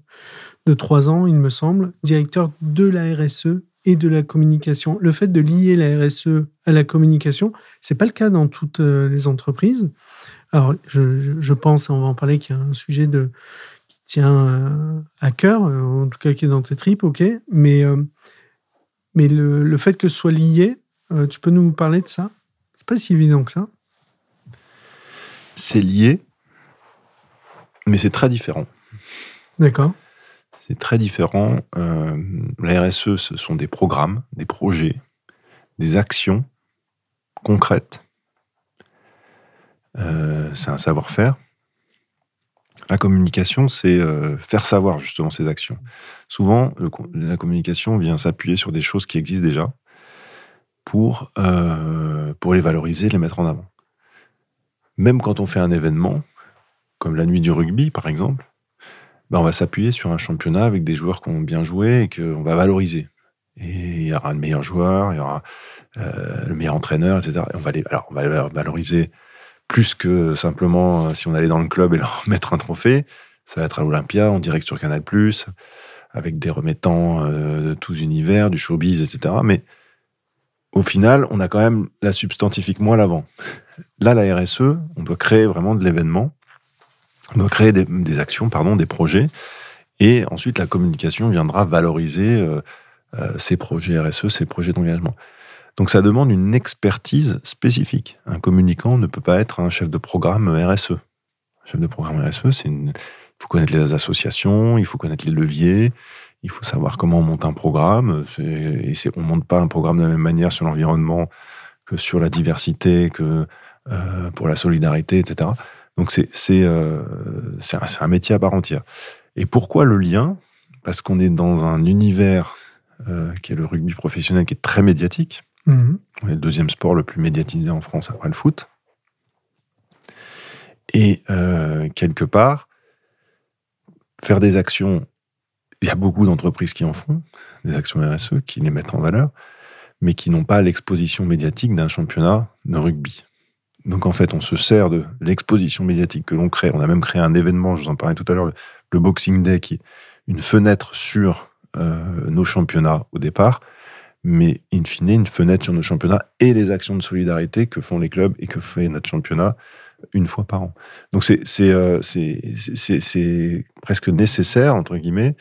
de 0.67 0.75
trois 0.75 1.09
ans, 1.09 1.27
il 1.27 1.35
me 1.35 1.51
semble, 1.51 1.93
directeur 2.03 2.51
de 2.61 2.87
la 2.87 3.15
RSE 3.15 3.63
et 3.85 3.97
de 3.97 4.09
la 4.09 4.23
communication. 4.23 4.99
Le 5.01 5.13
fait 5.13 5.29
de 5.29 5.41
lier 5.41 5.77
la 5.77 6.05
RSE 6.05 6.47
à 6.65 6.73
la 6.73 6.85
communication, 6.85 7.53
c'est 7.81 7.95
pas 7.95 8.07
le 8.07 8.13
cas 8.13 8.31
dans 8.31 8.49
toutes 8.49 8.81
euh, 8.81 9.09
les 9.09 9.27
entreprises. 9.27 9.91
Alors, 10.53 10.75
je, 10.87 11.55
pense, 11.55 11.89
on 11.89 12.01
va 12.01 12.07
en 12.07 12.15
parler, 12.15 12.39
qu'il 12.39 12.55
y 12.55 12.59
a 12.59 12.63
un 12.63 12.75
sujet 12.75 13.07
de, 13.07 13.31
qui 13.89 13.97
tient 14.05 14.37
euh, 14.49 15.01
à 15.21 15.31
cœur, 15.31 15.63
en 15.63 16.09
tout 16.09 16.19
cas 16.19 16.35
qui 16.35 16.45
est 16.45 16.49
dans 16.49 16.61
tes 16.61 16.77
tripes, 16.77 17.05
ok, 17.05 17.23
mais, 17.51 17.85
mais 19.15 19.29
le, 19.29 19.65
le, 19.65 19.77
fait 19.79 19.97
que 19.97 20.09
ce 20.09 20.17
soit 20.17 20.33
lié, 20.33 20.77
tu 21.31 21.41
peux 21.41 21.51
nous 21.51 21.73
parler 21.73 22.03
de 22.03 22.09
ça? 22.09 22.31
C'est 22.75 22.87
pas 22.87 22.99
si 22.99 23.15
évident 23.15 23.45
que 23.45 23.53
ça 23.53 23.67
c'est 25.57 25.81
lié, 25.81 26.21
mais 27.87 27.99
c'est 27.99 28.11
très 28.11 28.29
différent. 28.29 28.67
D'accord. 29.59 29.93
C'est 30.53 30.79
très 30.79 30.99
différent. 30.99 31.59
Euh, 31.77 32.17
la 32.59 32.83
RSE, 32.83 33.17
ce 33.17 33.37
sont 33.37 33.57
des 33.57 33.67
programmes, 33.67 34.23
des 34.33 34.47
projets, 34.47 35.01
des 35.79 35.97
actions 35.97 36.45
concrètes. 37.43 38.03
Euh, 39.99 40.51
c'est 40.55 40.71
un 40.71 40.79
savoir-faire. 40.79 41.37
La 42.89 42.99
communication, 42.99 43.69
c'est 43.69 43.99
euh, 43.99 44.37
faire 44.39 44.67
savoir 44.67 44.99
justement 44.99 45.31
ces 45.31 45.49
actions. 45.49 45.79
Souvent, 46.29 46.73
la 47.13 47.37
communication 47.37 47.99
vient 47.99 48.19
s'appuyer 48.19 48.57
sur 48.57 48.73
des 48.73 48.83
choses 48.83 49.07
qui 49.07 49.19
existent 49.19 49.47
déjà 49.47 49.73
pour, 50.85 51.33
pour 52.41 52.55
les 52.55 52.61
valoriser, 52.61 53.09
les 53.09 53.19
mettre 53.19 53.39
en 53.39 53.47
avant 53.47 53.72
même 54.97 55.21
quand 55.21 55.41
on 55.41 55.47
fait 55.47 55.61
un 55.61 55.71
événement, 55.71 56.23
comme 56.99 57.17
la 57.17 57.27
nuit 57.27 57.41
du 57.41 57.51
rugby 57.51 57.91
par 57.91 58.07
exemple, 58.07 58.51
ben 59.31 59.39
on 59.39 59.45
va 59.45 59.53
s'appuyer 59.53 59.93
sur 59.93 60.11
un 60.13 60.19
championnat 60.19 60.65
avec 60.65 60.85
des 60.85 60.95
joueurs 60.95 61.23
qui 61.23 61.31
ont 61.31 61.41
bien 61.41 61.65
joué 61.65 62.03
et 62.03 62.09
qu'on 62.09 62.43
va 62.43 62.55
valoriser. 62.55 63.09
Et 63.57 64.03
il 64.03 64.07
y 64.07 64.15
aura 64.15 64.33
le 64.33 64.39
meilleur 64.39 64.63
joueur, 64.63 65.13
il 65.13 65.17
y 65.17 65.21
aura 65.21 65.43
euh, 65.97 66.47
le 66.47 66.55
meilleur 66.55 66.75
entraîneur, 66.75 67.19
etc. 67.19 67.45
on 67.55 67.59
va 67.59 67.73
alors 67.87 68.07
on 68.11 68.15
va 68.15 68.49
valoriser 68.49 69.11
plus 69.69 69.95
que 69.95 70.35
simplement 70.35 71.07
euh, 71.07 71.15
si 71.15 71.29
on 71.29 71.35
allait 71.35 71.49
dans 71.49 71.59
le 71.59 71.69
club 71.69 71.95
et 71.95 71.99
leur 71.99 72.23
mettre 72.29 72.55
un 72.55 72.59
trophée. 72.59 73.05
Ça 73.45 73.61
va 73.61 73.67
être 73.67 73.81
à 73.81 73.83
l'Olympia, 73.83 74.31
en 74.31 74.39
direct 74.39 74.67
sur 74.67 74.79
Canal+, 74.79 75.03
avec 76.11 76.39
des 76.39 76.51
remettants 76.51 77.25
euh, 77.25 77.61
de 77.61 77.75
tous 77.75 78.01
univers, 78.01 78.51
du 78.51 78.59
showbiz, 78.59 79.03
etc. 79.03 79.35
Mais 79.43 79.65
au 80.73 80.83
final, 80.83 81.27
on 81.31 81.41
a 81.41 81.49
quand 81.49 81.59
même 81.59 81.89
la 82.03 82.13
substantifique-moi 82.13 82.97
l'avant. 82.97 83.27
Là, 84.03 84.15
la 84.15 84.35
RSE, 84.35 84.79
on 84.97 85.03
doit 85.05 85.17
créer 85.17 85.47
vraiment 85.47 85.77
de 85.77 85.85
l'événement, 85.85 86.33
on 87.37 87.39
doit 87.39 87.49
créer 87.49 87.71
des, 87.71 88.19
actions, 88.19 88.49
pardon, 88.49 88.75
des 88.75 88.85
projets, 88.85 89.31
et 90.01 90.25
ensuite 90.29 90.59
la 90.59 90.67
communication 90.67 91.29
viendra 91.29 91.65
valoriser 91.65 92.41
euh, 92.41 92.63
euh, 93.17 93.33
ces 93.39 93.57
projets 93.57 94.01
RSE, 94.01 94.27
ces 94.27 94.45
projets 94.45 94.73
d'engagement. 94.73 95.15
Donc 95.77 95.89
ça 95.89 96.03
demande 96.03 96.33
une 96.33 96.53
expertise 96.53 97.41
spécifique. 97.45 98.19
Un 98.27 98.41
communicant 98.41 98.99
ne 98.99 99.07
peut 99.07 99.21
pas 99.21 99.39
être 99.39 99.61
un 99.61 99.71
chef 99.71 99.89
de 99.89 99.99
programme 99.99 100.49
RSE. 100.49 100.91
Un 100.91 101.67
chef 101.67 101.81
de 101.81 101.87
programme 101.87 102.27
RSE, 102.27 102.65
il 102.65 102.93
faut 103.39 103.47
connaître 103.47 103.73
les 103.73 103.95
associations, 103.95 104.79
il 104.79 104.85
faut 104.85 104.99
connaître 104.99 105.25
les 105.27 105.33
leviers, 105.33 105.93
il 106.43 106.51
faut 106.51 106.65
savoir 106.65 106.97
comment 106.97 107.21
on 107.21 107.23
monte 107.23 107.45
un 107.45 107.53
programme. 107.53 108.25
Et 108.41 108.95
on 109.15 109.21
ne 109.21 109.27
monte 109.27 109.45
pas 109.47 109.61
un 109.61 109.69
programme 109.69 109.99
de 109.99 110.03
la 110.03 110.09
même 110.09 110.19
manière 110.19 110.51
sur 110.51 110.65
l'environnement 110.65 111.29
que 111.87 111.97
sur 111.97 112.19
la 112.19 112.31
diversité, 112.31 113.09
que 113.09 113.47
euh, 113.91 114.31
pour 114.31 114.49
la 114.49 114.57
solidarité, 114.57 115.19
etc. 115.19 115.51
Donc 115.97 116.11
c'est 116.11 116.29
euh, 116.51 117.03
un, 117.73 117.79
un, 118.01 118.09
métier 118.09 118.35
à 118.35 118.39
part 118.39 118.55
entière. 118.55 118.83
Et 119.37 119.47
pourquoi 119.47 119.85
le 119.85 119.97
lien? 119.97 120.37
Parce 120.85 121.03
qu'on 121.03 121.21
est 121.21 121.29
dans 121.29 121.65
un 121.65 121.85
univers 121.85 122.57
qui 123.43 123.53
est 123.53 123.57
le 123.57 123.65
rugby 123.65 123.95
professionnel, 123.95 124.45
qui 124.45 124.55
est 124.55 124.63
très 124.63 124.83
médiatique. 124.83 125.43
Mhm. 125.65 126.01
le 126.25 126.35
deuxième 126.35 126.71
sport 126.71 126.93
le 126.93 127.05
plus 127.05 127.21
médiatisé 127.21 127.71
en 127.71 127.81
France 127.81 128.11
après 128.11 128.29
le 128.29 128.35
foot. 128.35 128.69
Et 130.93 131.23
quelque 131.95 132.25
part, 132.25 132.69
faire 134.25 134.41
des 134.41 134.57
actions, 134.57 135.07
il 135.83 135.89
y 135.89 135.91
a 135.91 135.95
beaucoup 135.95 136.27
d'entreprises 136.27 136.75
qui 136.75 136.85
en 136.85 136.93
font, 136.93 137.23
des 137.65 137.75
actions 137.75 138.01
RSE, 138.01 138.41
qui 138.47 138.61
les 138.61 138.71
mettent 138.71 138.95
en 138.95 139.01
valeur, 139.01 139.31
mais 140.01 140.15
qui 140.15 140.31
n'ont 140.31 140.45
pas 140.45 140.63
l'exposition 140.63 141.25
médiatique 141.25 141.75
d'un 141.75 141.89
championnat 141.89 142.49
de 142.65 142.79
rugby. 142.79 143.25
Donc 143.85 144.07
en 144.07 144.13
fait, 144.13 144.35
on 144.35 144.41
se 144.41 144.57
sert 144.57 144.91
de 144.91 145.05
l'exposition 145.21 145.85
médiatique 145.85 146.27
que 146.27 146.35
l'on 146.35 146.49
crée. 146.49 146.71
On 146.73 146.81
a 146.81 146.87
même 146.87 147.01
créé 147.01 147.21
un 147.21 147.35
événement, 147.35 147.77
je 147.77 147.85
vous 147.85 147.91
en 147.91 147.97
parlais 147.97 148.15
tout 148.15 148.25
à 148.29 148.35
l'heure, 148.35 148.53
le 148.93 148.99
Boxing 148.99 149.43
Day, 149.43 149.61
qui 149.61 149.75
est 149.75 149.81
une 150.29 150.41
fenêtre 150.41 150.95
sur 150.95 151.49
euh, 151.77 152.31
nos 152.31 152.45
championnats 152.45 153.07
au 153.13 153.19
départ, 153.19 153.61
mais 154.23 154.61
in 154.73 154.85
fine, 154.85 155.09
une 155.09 155.27
fenêtre 155.27 155.65
sur 155.65 155.73
nos 155.73 155.83
championnats 155.83 156.25
et 156.39 156.55
les 156.55 156.71
actions 156.71 156.95
de 156.97 157.03
solidarité 157.03 157.67
que 157.67 157.81
font 157.81 157.99
les 157.99 158.09
clubs 158.09 158.35
et 158.39 158.47
que 158.47 158.61
fait 158.61 158.89
notre 158.89 159.09
championnat 159.09 159.57
une 160.13 160.27
fois 160.27 160.45
par 160.45 160.63
an. 160.63 160.75
Donc 161.13 161.25
c'est 161.25 161.43
euh, 161.61 162.01
presque 163.83 164.09
nécessaire, 164.09 164.75
entre 164.77 164.97
guillemets. 164.97 165.37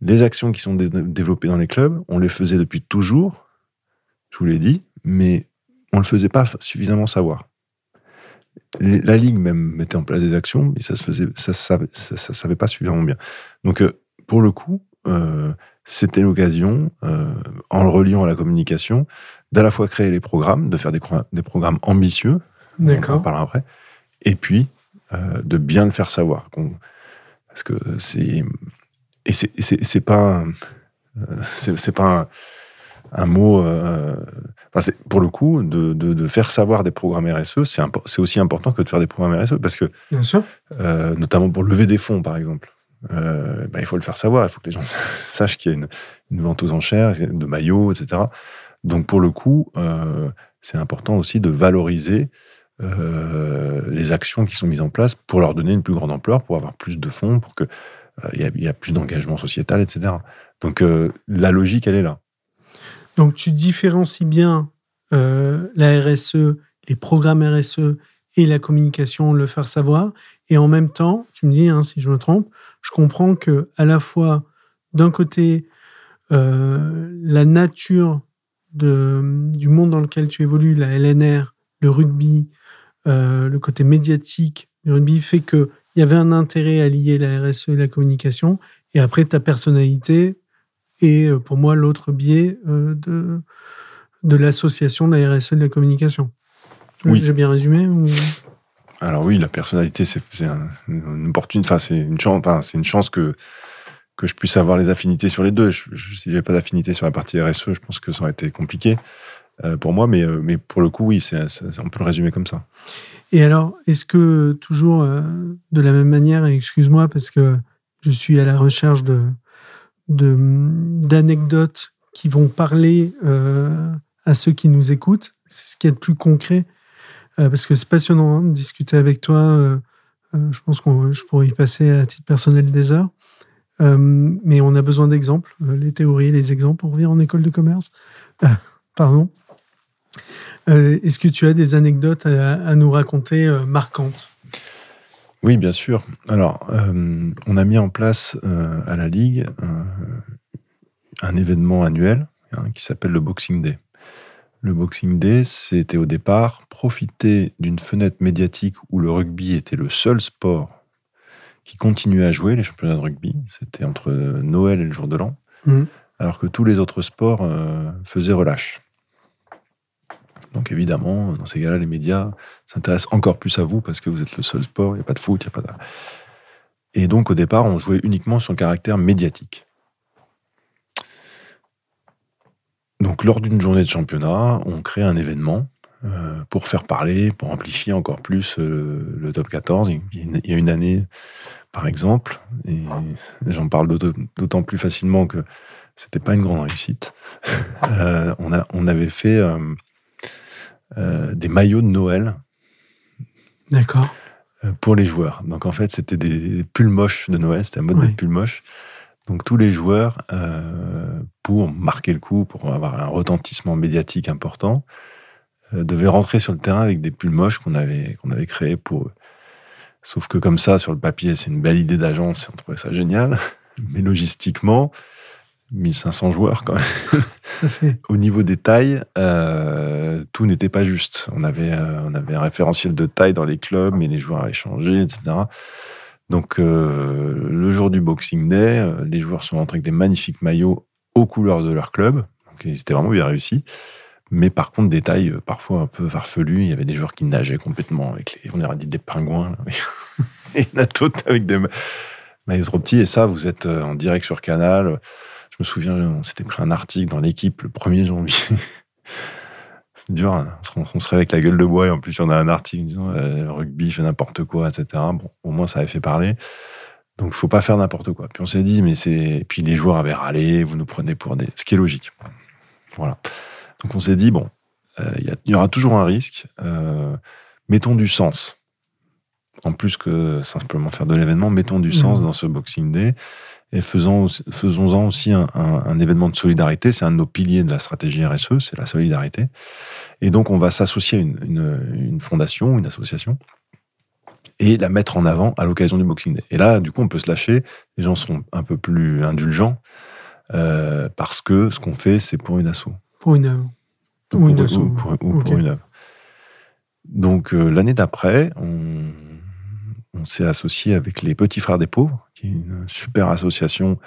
Les 0.00 0.22
actions 0.22 0.52
qui 0.52 0.60
sont 0.60 0.74
développées 0.74 1.48
dans 1.48 1.56
les 1.56 1.66
clubs, 1.66 2.02
on 2.08 2.18
les 2.18 2.28
faisait 2.28 2.58
depuis 2.58 2.82
toujours, 2.82 3.46
je 4.30 4.38
vous 4.38 4.44
l'ai 4.44 4.58
dit, 4.58 4.84
mais 5.04 5.48
on 5.92 5.98
ne 5.98 6.02
le 6.02 6.06
faisait 6.06 6.28
pas 6.28 6.44
suffisamment 6.60 7.06
savoir. 7.06 7.47
La 8.80 9.16
Ligue 9.16 9.38
même 9.38 9.72
mettait 9.72 9.96
en 9.96 10.04
place 10.04 10.20
des 10.20 10.34
actions, 10.34 10.72
mais 10.74 10.82
ça 10.82 10.96
se 10.96 11.02
faisait, 11.02 11.26
ça, 11.36 11.52
ça, 11.52 11.78
ça, 11.92 12.34
savait 12.34 12.56
pas 12.56 12.66
suffisamment 12.66 13.02
bien. 13.02 13.16
Donc, 13.64 13.82
euh, 13.82 14.00
pour 14.26 14.42
le 14.42 14.52
coup, 14.52 14.82
euh, 15.06 15.52
c'était 15.84 16.20
l'occasion, 16.20 16.90
en 17.70 17.82
le 17.82 17.88
reliant 17.88 18.24
à 18.24 18.26
la 18.26 18.34
communication, 18.34 19.06
d'à 19.52 19.62
la 19.62 19.70
fois 19.70 19.88
créer 19.88 20.10
les 20.10 20.20
programmes, 20.20 20.68
de 20.68 20.76
faire 20.76 20.92
des, 20.92 21.00
des 21.32 21.42
programmes 21.42 21.78
ambitieux, 21.82 22.40
D'accord. 22.78 23.16
on 23.16 23.18
en 23.18 23.22
parlera 23.22 23.42
après, 23.42 23.64
et 24.22 24.34
puis 24.34 24.68
euh, 25.14 25.40
de 25.42 25.56
bien 25.56 25.86
le 25.86 25.90
faire 25.90 26.10
savoir. 26.10 26.50
Parce 27.48 27.62
que 27.62 27.74
c'est. 27.98 28.44
Et 29.24 29.32
c'est 29.32 30.00
pas. 30.00 30.44
C'est 31.42 31.92
pas 31.92 32.20
un, 32.20 32.28
mot. 33.26 33.64
Euh, 33.64 34.16
enfin, 34.74 34.92
pour 35.08 35.20
le 35.20 35.28
coup, 35.28 35.62
de, 35.62 35.92
de, 35.92 36.28
faire 36.28 36.50
savoir 36.50 36.84
des 36.84 36.90
programmes 36.90 37.30
RSE, 37.30 37.64
c'est 37.64 38.20
aussi 38.20 38.40
important 38.40 38.72
que 38.72 38.82
de 38.82 38.88
faire 38.88 39.00
des 39.00 39.06
programmes 39.06 39.40
RSE. 39.40 39.58
Parce 39.60 39.76
que. 39.76 39.86
Bien 40.10 40.22
sûr. 40.22 40.42
Euh, 40.80 41.14
notamment 41.14 41.50
pour 41.50 41.64
lever 41.64 41.86
des 41.86 41.98
fonds, 41.98 42.22
par 42.22 42.36
exemple. 42.36 42.72
Ben, 43.10 43.78
il 43.78 43.86
faut 43.86 43.96
le 43.96 44.02
faire 44.02 44.16
savoir, 44.16 44.44
il 44.46 44.48
faut 44.48 44.60
que 44.60 44.66
les 44.66 44.72
gens 44.72 44.82
sachent 45.26 45.56
qu'il 45.56 45.70
y 45.70 45.74
a 45.74 45.78
une, 45.78 45.88
une, 46.32 46.40
vente 46.40 46.64
aux 46.64 46.72
enchères 46.72 47.12
de 47.12 47.46
maillots, 47.46 47.92
etc. 47.92 48.22
Donc 48.82 49.06
pour 49.06 49.20
le 49.20 49.30
coup, 49.30 49.72
c'est 50.60 50.78
important 50.78 51.16
aussi 51.16 51.38
de 51.38 51.48
valoriser 51.48 52.28
euh, 52.80 53.82
les 53.90 54.12
actions 54.12 54.44
qui 54.44 54.54
sont 54.54 54.68
mises 54.68 54.80
en 54.80 54.88
place 54.88 55.16
pour 55.16 55.40
leur 55.40 55.54
donner 55.54 55.72
une 55.72 55.82
plus 55.82 55.94
grande 55.94 56.12
ampleur, 56.12 56.42
pour 56.42 56.56
avoir 56.56 56.74
plus 56.74 56.96
de 56.96 57.08
fonds, 57.08 57.40
pour 57.40 57.56
qu'il 57.56 57.66
euh, 58.24 58.28
il 58.34 58.62
y, 58.62 58.68
a 58.68 58.72
plus 58.72 58.92
d'engagement 58.92 59.36
sociétal, 59.36 59.80
etc. 59.80 60.14
Donc 60.60 60.80
euh, 60.80 61.12
la 61.26 61.50
logique, 61.50 61.88
elle 61.88 61.96
est 61.96 62.02
là. 62.02 62.20
Donc 63.18 63.34
tu 63.34 63.52
différencies 63.52 64.24
bien 64.24 64.70
la 65.10 66.00
RSE, 66.00 66.56
les 66.88 66.96
programmes 66.96 67.42
RSE 67.42 67.96
et 68.36 68.46
la 68.46 68.58
communication, 68.58 69.34
le 69.34 69.46
faire 69.46 69.66
savoir. 69.66 70.12
Et 70.48 70.56
en 70.56 70.68
même 70.68 70.90
temps, 70.90 71.26
tu 71.34 71.44
me 71.46 71.52
dis 71.52 71.68
hein, 71.68 71.82
si 71.82 72.00
je 72.00 72.08
me 72.08 72.16
trompe, 72.16 72.48
je 72.80 72.90
comprends 72.92 73.34
que 73.34 73.68
à 73.76 73.84
la 73.84 74.00
fois, 74.00 74.44
d'un 74.94 75.10
côté, 75.10 75.68
la 76.30 77.44
nature 77.44 78.22
de, 78.72 79.50
du 79.52 79.68
monde 79.68 79.90
dans 79.90 80.00
lequel 80.00 80.28
tu 80.28 80.42
évolues, 80.42 80.74
la 80.74 80.98
LNR, 80.98 81.54
le 81.80 81.90
rugby, 81.90 82.48
euh, 83.06 83.48
le 83.48 83.58
côté 83.58 83.84
médiatique 83.84 84.68
du 84.84 84.92
rugby 84.92 85.20
fait 85.20 85.40
qu'il 85.40 85.68
y 85.96 86.02
avait 86.02 86.16
un 86.16 86.32
intérêt 86.32 86.80
à 86.80 86.88
lier 86.88 87.18
la 87.18 87.40
RSE 87.40 87.68
et 87.68 87.76
la 87.76 87.88
communication. 87.88 88.58
Et 88.94 89.00
après, 89.00 89.24
ta 89.24 89.40
personnalité 89.40 90.38
et 91.00 91.26
euh, 91.26 91.38
pour 91.38 91.56
moi 91.56 91.74
l'autre 91.74 92.12
biais 92.12 92.58
euh, 92.66 92.94
de, 92.94 93.40
de 94.22 94.36
l'association 94.36 95.08
de 95.08 95.16
la 95.16 95.34
RSE 95.34 95.52
de 95.52 95.60
la 95.60 95.68
communication. 95.68 96.30
Oui. 97.04 97.20
J'ai 97.22 97.32
bien 97.32 97.48
résumé 97.48 97.88
Alors 99.00 99.24
oui, 99.24 99.38
la 99.38 99.48
personnalité, 99.48 100.04
c'est 100.04 100.22
une 100.88 101.28
opportunité, 101.28 101.68
enfin, 101.68 101.78
c'est 101.78 102.00
une 102.00 102.20
chance, 102.20 102.42
c'est 102.62 102.78
une 102.78 102.84
chance 102.84 103.10
que 103.10 103.34
que 104.16 104.26
je 104.26 104.34
puisse 104.34 104.56
avoir 104.56 104.76
les 104.76 104.88
affinités 104.88 105.28
sur 105.28 105.44
les 105.44 105.52
deux. 105.52 105.70
Je, 105.70 105.84
je, 105.92 106.16
si 106.16 106.30
j'avais 106.30 106.42
pas 106.42 106.52
d'affinité 106.52 106.92
sur 106.92 107.06
la 107.06 107.12
partie 107.12 107.40
RSE, 107.40 107.72
je 107.72 107.78
pense 107.78 108.00
que 108.00 108.10
ça 108.10 108.22
aurait 108.22 108.32
été 108.32 108.50
compliqué. 108.50 108.96
Euh, 109.64 109.76
pour 109.76 109.92
moi, 109.92 110.06
mais, 110.06 110.22
euh, 110.22 110.40
mais 110.42 110.56
pour 110.56 110.82
le 110.82 110.90
coup, 110.90 111.06
oui, 111.06 111.24
on 111.32 111.88
peut 111.88 111.98
le 111.98 112.04
résumer 112.04 112.30
comme 112.30 112.46
ça. 112.46 112.64
Et 113.32 113.42
alors, 113.42 113.76
est-ce 113.86 114.04
que 114.04 114.52
toujours 114.60 115.02
euh, 115.02 115.22
de 115.72 115.80
la 115.80 115.92
même 115.92 116.08
manière, 116.08 116.44
excuse-moi 116.46 117.08
parce 117.08 117.30
que 117.30 117.56
je 118.00 118.10
suis 118.10 118.38
à 118.38 118.44
la 118.44 118.56
recherche 118.56 119.02
de, 119.02 119.22
d'anecdotes 120.08 121.92
qui 122.14 122.28
vont 122.28 122.48
parler 122.48 123.12
à 124.24 124.34
ceux 124.34 124.52
qui 124.52 124.68
nous 124.68 124.92
écoutent, 124.92 125.34
c'est 125.48 125.72
ce 125.72 125.76
qui 125.76 125.86
est 125.86 125.90
le 125.90 125.96
plus 125.96 126.14
concret, 126.14 126.64
parce 127.36 127.66
que 127.66 127.74
c'est 127.74 127.88
passionnant 127.88 128.40
de 128.40 128.52
discuter 128.52 128.96
avec 128.96 129.20
toi. 129.20 129.80
je 130.32 130.58
pense 130.64 130.80
que 130.80 131.12
je 131.12 131.24
pourrais 131.24 131.48
y 131.48 131.52
passer 131.52 131.90
à 131.90 132.06
titre 132.06 132.24
personnel 132.24 132.70
des 132.70 132.92
heures. 132.92 133.10
mais 133.80 134.60
on 134.60 134.74
a 134.74 134.82
besoin 134.82 135.08
d'exemples, 135.08 135.54
les 135.60 135.92
théories, 135.92 136.32
les 136.32 136.52
exemples. 136.52 136.86
On 136.86 136.90
revient 136.90 137.06
en 137.06 137.18
école 137.18 137.42
de 137.42 137.50
commerce. 137.50 137.90
pardon. 138.96 139.30
Euh, 140.68 140.98
est-ce 141.02 141.18
que 141.18 141.28
tu 141.28 141.46
as 141.46 141.54
des 141.54 141.74
anecdotes 141.74 142.26
à, 142.26 142.74
nous 142.74 142.90
raconter 142.90 143.46
euh, 143.46 143.64
marquantes? 143.64 144.28
Oui, 145.42 145.56
bien 145.56 145.72
sûr. 145.72 146.04
Alors, 146.28 146.68
euh, 146.70 147.30
on 147.46 147.56
a 147.56 147.64
mis 147.64 147.78
en 147.78 147.88
place 147.88 148.36
à 148.86 148.96
la 148.96 149.08
Ligue 149.08 149.46
un 151.22 151.36
événement 151.36 151.84
annuel 151.84 152.28
hein, 152.52 152.70
qui 152.74 152.82
s'appelle 152.82 153.12
le 153.12 153.20
Boxing 153.20 153.62
Day. 153.62 153.78
Le 154.60 154.74
Boxing 154.74 155.18
Day, 155.18 155.44
c'était 155.44 155.96
au 155.96 156.06
départ 156.06 156.66
profiter 156.68 157.54
d'une 157.60 157.78
fenêtre 157.78 158.16
médiatique 158.20 158.74
où 158.90 158.98
le 158.98 159.10
rugby 159.10 159.54
était 159.54 159.76
le 159.76 159.88
seul 159.88 160.20
sport 160.20 160.84
qui 161.64 161.76
continuait 161.76 162.24
à 162.24 162.32
jouer 162.32 162.56
les 162.56 162.64
championnats 162.64 162.96
de 162.96 163.00
rugby. 163.00 163.36
C'était 163.48 163.84
entre 163.84 164.10
Noël 164.10 164.80
et 164.80 164.84
le 164.84 164.92
jour 164.92 165.06
de 165.06 165.16
l'an, 165.16 165.36
mmh. 165.66 165.84
alors 166.18 166.38
que 166.38 166.48
tous 166.48 166.64
les 166.64 166.78
autres 166.78 167.02
sports 167.02 167.48
faisaient 168.04 168.32
relâche. 168.32 168.80
Donc 170.52 170.72
évidemment, 170.72 171.32
dans 171.32 171.46
ces 171.46 171.60
cas-là, 171.60 171.78
les 171.78 171.86
médias 171.86 172.30
s'intéressent 172.66 173.12
encore 173.12 173.38
plus 173.38 173.58
à 173.58 173.64
vous 173.64 173.80
parce 173.80 174.00
que 174.00 174.10
vous 174.10 174.22
êtes 174.22 174.36
le 174.36 174.42
seul 174.42 174.64
sport, 174.64 174.94
il 174.94 174.98
n'y 174.98 175.00
a 175.00 175.04
pas 175.04 175.14
de 175.14 175.18
foot, 175.18 175.44
il 175.44 175.46
n'y 175.46 175.52
a 175.52 175.62
pas 175.62 175.72
de... 175.72 175.78
Et 176.94 177.06
donc 177.06 177.30
au 177.30 177.34
départ, 177.34 177.64
on 177.64 177.78
jouait 177.78 178.00
uniquement 178.02 178.40
sur 178.40 178.52
le 178.52 178.56
caractère 178.56 178.98
médiatique. 178.98 179.66
Donc 183.00 183.24
lors 183.24 183.40
d'une 183.40 183.60
journée 183.60 183.82
de 183.82 183.88
championnat, 183.88 184.60
on 184.66 184.82
crée 184.82 185.02
un 185.02 185.16
événement 185.16 185.68
euh, 186.04 186.42
pour 186.50 186.68
faire 186.68 186.84
parler, 186.84 187.32
pour 187.32 187.50
amplifier 187.50 187.92
encore 187.92 188.20
plus 188.20 188.56
euh, 188.58 189.16
le 189.18 189.32
top 189.32 189.48
14. 189.48 189.90
Il 190.12 190.40
y 190.44 190.52
a 190.52 190.56
une 190.56 190.68
année, 190.68 191.04
par 191.72 191.86
exemple, 191.86 192.40
et 192.66 192.82
j'en 193.46 193.68
parle 193.68 193.88
d'autant 194.36 194.62
plus 194.62 194.78
facilement 194.78 195.26
que 195.26 195.44
c'était 195.96 196.20
pas 196.20 196.34
une 196.34 196.42
grande 196.42 196.60
réussite. 196.60 197.12
Euh, 197.90 198.34
on, 198.38 198.52
a, 198.52 198.66
on 198.74 198.86
avait 198.86 199.08
fait 199.08 199.40
des 200.96 201.48
maillots 201.48 201.82
de 201.82 201.86
Noël. 201.86 202.34
D'accord. 203.70 204.08
Euh, 204.64 204.72
pour 204.80 204.96
les 204.96 205.06
joueurs. 205.06 205.42
Donc 205.44 205.66
en 205.66 205.72
fait, 205.72 205.92
c'était 205.92 206.16
des 206.16 206.64
pulls 206.64 206.88
moches 206.88 207.30
de 207.30 207.38
Noël, 207.38 207.64
c'était 207.64 207.78
un 207.78 207.82
mode 207.82 208.00
de 208.00 208.06
pull 208.08 208.28
moche. 208.28 208.64
Donc 209.28 209.44
tous 209.44 209.56
les 209.56 209.70
joueurs, 209.70 210.18
euh, 210.32 211.20
pour 211.44 211.70
marquer 211.70 212.12
le 212.12 212.18
coup, 212.18 212.44
pour 212.44 212.72
avoir 212.72 213.00
un 213.00 213.06
retentissement 213.06 213.76
médiatique 213.76 214.28
important, 214.28 214.84
devaient 215.72 216.08
rentrer 216.08 216.40
sur 216.40 216.54
le 216.54 216.58
terrain 216.58 216.80
avec 216.80 217.00
des 217.02 217.10
pulls 217.10 217.30
moches 217.30 217.58
qu'on 217.58 217.74
avait, 217.74 218.16
qu'on 218.20 218.30
avait 218.30 218.46
créés 218.46 218.76
pour 218.78 219.02
eux. 219.02 219.12
Sauf 220.02 220.26
que 220.26 220.38
comme 220.38 220.58
ça, 220.58 220.78
sur 220.78 220.92
le 220.92 220.98
papier, 220.98 221.36
c'est 221.36 221.50
une 221.50 221.60
belle 221.60 221.78
idée 221.78 221.98
d'agence, 221.98 222.48
on 222.52 222.56
trouvait 222.56 222.78
ça 222.78 222.90
génial. 222.90 223.38
Mais 223.90 224.00
logistiquement, 224.00 224.90
1500 225.72 226.32
joueurs 226.32 226.64
quand 226.64 226.74
même. 226.74 227.94
Au 228.08 228.16
niveau 228.16 228.42
des 228.42 228.56
tailles, 228.56 229.02
euh, 229.18 230.24
tout 230.32 230.46
n'était 230.46 230.68
pas 230.68 230.84
juste. 230.84 231.28
On 231.34 231.44
avait, 231.44 231.72
euh, 231.72 232.00
on 232.06 232.14
avait 232.14 232.34
un 232.34 232.40
référentiel 232.40 232.94
de 232.94 233.06
taille 233.06 233.34
dans 233.34 233.44
les 233.44 233.58
clubs, 233.58 233.94
mais 233.94 234.08
les 234.08 234.18
joueurs 234.18 234.44
avaient 234.44 234.52
changé, 234.52 235.02
etc. 235.02 235.20
Donc, 236.30 236.58
euh, 236.58 237.48
le 237.50 237.72
jour 237.72 237.90
du 237.90 238.00
Boxing 238.00 238.48
Day, 238.48 238.86
les 239.04 239.20
joueurs 239.20 239.44
sont 239.44 239.56
rentrés 239.56 239.76
avec 239.76 239.84
des 239.84 239.90
magnifiques 239.90 240.42
maillots 240.42 240.86
aux 241.14 241.26
couleurs 241.26 241.62
de 241.62 241.72
leur 241.72 241.92
club. 241.92 242.16
Donc, 242.16 242.64
ils 242.64 242.80
étaient 242.80 242.94
vraiment 242.94 243.10
bien 243.10 243.26
réussis. 243.26 243.64
Mais 244.30 244.50
par 244.50 244.72
contre, 244.72 244.90
des 244.90 245.00
tailles 245.00 245.34
parfois 245.46 245.80
un 245.80 245.86
peu 245.86 246.06
farfelues. 246.08 246.62
Il 246.62 246.68
y 246.68 246.72
avait 246.72 246.84
des 246.84 246.94
joueurs 246.94 247.14
qui 247.14 247.24
nageaient 247.24 247.56
complètement 247.56 248.12
avec 248.12 248.38
les, 248.44 248.50
on 248.52 248.60
aurait 248.60 248.76
dit 248.76 248.86
des 248.86 248.98
pingouins. 248.98 249.56
Et 250.54 250.62
il 250.62 250.78
y 250.78 250.80
en 250.80 250.82
a 250.82 250.86
d'autres 250.86 251.20
avec 251.26 251.46
des 251.46 251.58
maillots 252.46 252.64
trop 252.64 252.78
petits. 252.78 253.00
Et 253.00 253.06
ça, 253.06 253.24
vous 253.24 253.46
êtes 253.46 253.64
en 253.64 253.94
direct 253.94 254.24
sur 254.24 254.42
Canal 254.42 255.00
me 255.58 255.64
souviens, 255.64 255.94
on 255.94 256.22
s'était 256.22 256.44
pris 256.44 256.62
un 256.62 256.70
article 256.70 257.08
dans 257.08 257.20
l'équipe 257.20 257.62
le 257.62 257.68
1er 257.68 258.04
janvier. 258.04 258.34
c'est 259.94 260.12
dur, 260.12 260.32
hein. 260.34 260.58
on, 260.76 261.00
serait 261.00 261.16
avec 261.16 261.32
la 261.32 261.40
gueule 261.40 261.58
de 261.58 261.64
bois 261.64 261.86
et 261.88 261.90
en 261.90 262.00
plus 262.00 262.18
on 262.20 262.30
a 262.30 262.36
un 262.36 262.48
article 262.48 262.84
disant 262.84 263.10
euh, 263.10 263.44
le 263.44 263.50
rugby 263.50 263.90
fait 263.90 264.02
n'importe 264.02 264.44
quoi, 264.44 264.68
etc. 264.68 264.86
Bon, 264.92 265.30
au 265.42 265.50
moins 265.50 265.66
ça 265.66 265.80
avait 265.80 265.88
fait 265.88 266.00
parler. 266.00 266.36
Donc, 267.18 267.32
il 267.32 267.34
faut 267.34 267.48
pas 267.48 267.60
faire 267.60 267.76
n'importe 267.76 268.12
quoi. 268.12 268.28
Puis 268.28 268.42
on 268.42 268.46
s'est 268.46 268.62
dit, 268.62 268.80
mais 268.80 268.94
c'est. 268.94 269.44
Puis 269.48 269.62
les 269.62 269.74
joueurs 269.74 269.96
avaient 269.96 270.14
râlé, 270.14 270.62
vous 270.62 270.76
nous 270.76 270.84
prenez 270.84 271.16
pour 271.16 271.36
des. 271.36 271.48
Ce 271.56 271.64
qui 271.64 271.74
est 271.74 271.78
logique. 271.78 272.12
Voilà. 272.96 273.18
Donc 273.82 273.94
on 273.94 274.00
s'est 274.00 274.16
dit, 274.16 274.30
bon, 274.30 274.48
euh, 275.00 275.10
il 275.18 275.36
y, 275.46 275.54
aura 275.54 275.68
toujours 275.68 275.94
un 275.94 276.04
risque. 276.04 276.46
Euh, 276.60 277.16
mettons 277.68 277.94
du 277.94 278.08
sens. 278.08 278.56
En 279.64 279.72
plus 279.72 279.96
que 279.96 280.40
simplement 280.42 280.90
faire 280.90 281.06
de 281.06 281.16
l'événement, 281.16 281.50
mettons 281.50 281.80
du 281.80 281.90
sens 281.90 282.20
mmh. 282.20 282.22
dans 282.22 282.32
ce 282.32 282.46
Boxing 282.46 282.92
Day 282.92 283.14
et 283.72 283.82
faisons, 283.82 284.26
faisons-en 284.50 285.06
aussi 285.06 285.32
un, 285.32 285.98
événement 286.00 286.30
de 286.30 286.36
solidarité. 286.36 286.90
C'est 286.90 287.04
un 287.04 287.10
de 287.10 287.16
nos 287.16 287.26
piliers 287.26 287.64
de 287.64 287.70
la 287.70 287.78
stratégie 287.78 288.24
RSE, 288.24 288.58
c'est 288.60 288.78
la 288.78 288.86
solidarité. 288.86 289.48
Et 290.20 290.30
donc, 290.30 290.50
on 290.50 290.58
va 290.58 290.70
s'associer 290.70 291.18
à 291.18 291.22
une, 291.22 292.18
fondation, 292.20 292.78
une 292.78 292.86
association, 292.86 293.38
et 294.58 294.78
la 294.78 294.88
mettre 294.88 295.16
en 295.16 295.26
avant 295.26 295.54
à 295.58 295.66
l'occasion 295.66 295.98
du 295.98 296.04
Boxing 296.04 296.34
Day. 296.34 296.44
Et 296.50 296.56
là, 296.56 296.80
du 296.80 296.92
coup, 296.92 297.02
on 297.02 297.08
peut 297.08 297.18
se 297.18 297.30
lâcher. 297.30 297.62
Les 297.96 298.04
gens 298.04 298.14
seront 298.14 298.42
un 298.52 298.62
peu 298.62 298.76
plus 298.78 299.24
indulgents 299.24 299.80
euh, 300.54 301.08
parce 301.14 301.42
que 301.42 301.68
ce 301.70 301.78
qu'on 301.78 301.94
fait, 301.94 302.18
c'est 302.18 302.38
pour 302.38 302.58
une 302.58 302.66
asso. 302.66 302.88
Pour 303.20 303.34
une 303.34 303.46
œuvre. 303.46 303.70
Ou, 304.32 304.48
une 304.48 304.60
asso. 304.60 304.78
Ou, 304.78 304.88
pour, 304.90 305.58
une 305.58 305.68
œuvre. 305.68 305.86
Donc, 307.04 307.52
euh, 307.52 307.68
l'année 307.68 307.94
d'après, 307.94 308.50
on, 308.56 309.12
on 310.14 310.24
s'est 310.24 310.46
associé 310.46 310.94
avec 310.94 311.22
les 311.22 311.34
Petits 311.34 311.60
Frères 311.60 311.78
des 311.78 311.86
Pauvres, 311.86 312.27
qui 312.38 312.46
est 312.46 312.50
une 312.50 312.84
super 312.86 313.28
association 313.28 313.98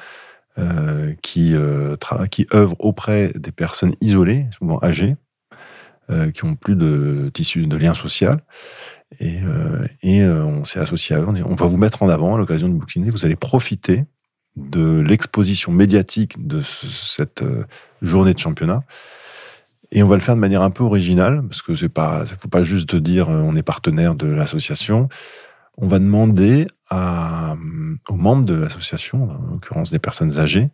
euh, 0.57 1.13
qui, 1.21 1.53
euh, 1.53 1.95
qui 2.29 2.47
œuvre 2.53 2.75
auprès 2.79 3.31
des 3.35 3.51
personnes 3.51 3.93
isolées, 3.99 4.47
souvent 4.57 4.79
âgées, 4.81 5.15
euh, 6.09 6.31
qui 6.31 6.45
ont 6.45 6.55
plus 6.55 6.75
de 6.75 7.29
tissu 7.33 7.67
de 7.67 7.75
lien 7.75 7.93
social. 7.93 8.41
Et, 9.19 9.39
et 10.03 10.25
on 10.25 10.63
s'est 10.63 10.79
associé 10.79 11.17
à 11.17 11.19
eux. 11.19 11.27
On, 11.27 11.35
on 11.51 11.55
va 11.55 11.65
vous 11.65 11.75
mettre 11.75 12.01
en 12.01 12.07
avant 12.07 12.35
à 12.35 12.37
l'occasion 12.37 12.69
du 12.69 12.75
Boxing 12.75 13.09
vous 13.11 13.25
allez 13.25 13.35
profiter 13.35 14.05
de 14.55 15.01
l'exposition 15.01 15.73
médiatique 15.73 16.47
de 16.47 16.61
cette 16.63 17.43
journée 18.01 18.33
de 18.33 18.39
championnat. 18.39 18.83
Et 19.91 20.01
on 20.01 20.07
va 20.07 20.15
le 20.15 20.21
faire 20.21 20.35
de 20.35 20.39
manière 20.39 20.61
un 20.61 20.69
peu 20.69 20.85
originale, 20.85 21.43
parce 21.45 21.61
que 21.61 21.75
c'est 21.75 21.89
pas, 21.89 22.25
faut 22.25 22.47
pas 22.47 22.63
juste 22.63 22.95
dire 22.95 23.27
on 23.27 23.53
est 23.57 23.63
partenaire 23.63 24.15
de 24.15 24.27
l'association 24.27 25.09
on 25.77 25.87
va 25.87 25.99
demander 25.99 26.67
aux 26.91 28.15
membres 28.15 28.45
de 28.45 28.55
l'association, 28.55 29.29
en 29.29 29.51
l'occurrence 29.53 29.91
des 29.91 29.99
personnes 29.99 30.39
âgées, 30.39 30.69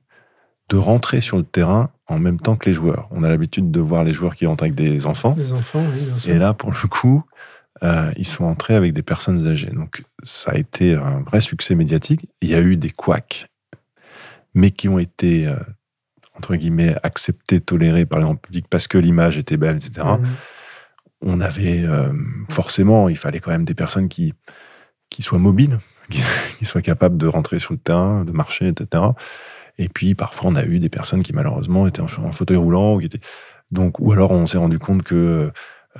de 0.69 0.77
rentrer 0.77 1.21
sur 1.21 1.37
le 1.37 1.43
terrain 1.43 1.89
en 2.07 2.19
même 2.19 2.39
temps 2.39 2.55
que 2.55 2.69
les 2.69 2.73
joueurs. 2.73 3.07
On 3.11 3.23
a 3.23 3.29
l'habitude 3.29 3.71
de 3.71 3.79
voir 3.79 4.03
les 4.03 4.13
joueurs 4.13 4.35
qui 4.35 4.45
rentrent 4.45 4.63
avec 4.63 4.75
des 4.75 5.05
enfants. 5.05 5.31
Des 5.31 5.53
enfants, 5.53 5.83
oui, 5.93 6.05
bien 6.05 6.17
sûr. 6.17 6.35
Et 6.35 6.39
là, 6.39 6.53
pour 6.53 6.71
le 6.71 6.87
coup, 6.87 7.23
euh, 7.83 8.11
ils 8.17 8.25
sont 8.25 8.43
entrés 8.43 8.75
avec 8.75 8.93
des 8.93 9.03
personnes 9.03 9.47
âgées. 9.47 9.69
Donc, 9.71 10.03
ça 10.23 10.51
a 10.51 10.55
été 10.55 10.95
un 10.95 11.21
vrai 11.21 11.41
succès 11.41 11.75
médiatique. 11.75 12.27
Il 12.41 12.49
y 12.49 12.55
a 12.55 12.61
eu 12.61 12.75
des 12.75 12.89
couacs, 12.89 13.47
mais 14.53 14.71
qui 14.71 14.89
ont 14.89 14.99
été, 14.99 15.47
euh, 15.47 15.55
entre 16.35 16.55
guillemets, 16.55 16.95
acceptés, 17.03 17.61
tolérés 17.61 18.05
par 18.05 18.19
les 18.19 18.25
gens 18.25 18.35
public 18.35 18.65
parce 18.69 18.87
que 18.87 18.97
l'image 18.97 19.37
était 19.37 19.57
belle, 19.57 19.77
etc. 19.77 20.05
Mmh. 20.19 20.27
On 21.21 21.39
avait 21.39 21.83
euh, 21.83 22.11
forcément, 22.49 23.09
il 23.09 23.17
fallait 23.17 23.39
quand 23.39 23.51
même 23.51 23.65
des 23.65 23.73
personnes 23.73 24.09
qui, 24.09 24.33
qui 25.09 25.21
soit 25.21 25.39
mobile, 25.39 25.79
qui 26.09 26.65
soit 26.65 26.81
capable 26.81 27.17
de 27.17 27.27
rentrer 27.27 27.59
sur 27.59 27.73
le 27.73 27.79
terrain, 27.79 28.25
de 28.25 28.31
marcher, 28.31 28.67
etc. 28.67 29.03
Et 29.77 29.89
puis 29.89 30.15
parfois 30.15 30.51
on 30.51 30.55
a 30.55 30.63
eu 30.63 30.79
des 30.79 30.89
personnes 30.89 31.23
qui 31.23 31.33
malheureusement 31.33 31.87
étaient 31.87 32.01
en, 32.01 32.31
fauteuil 32.31 32.57
roulant 32.57 32.95
ou 32.95 32.99
qui 32.99 33.05
étaient 33.05 33.21
donc 33.71 33.99
ou 33.99 34.11
alors 34.11 34.31
on 34.31 34.47
s'est 34.47 34.57
rendu 34.57 34.79
compte 34.79 35.03
que 35.03 35.51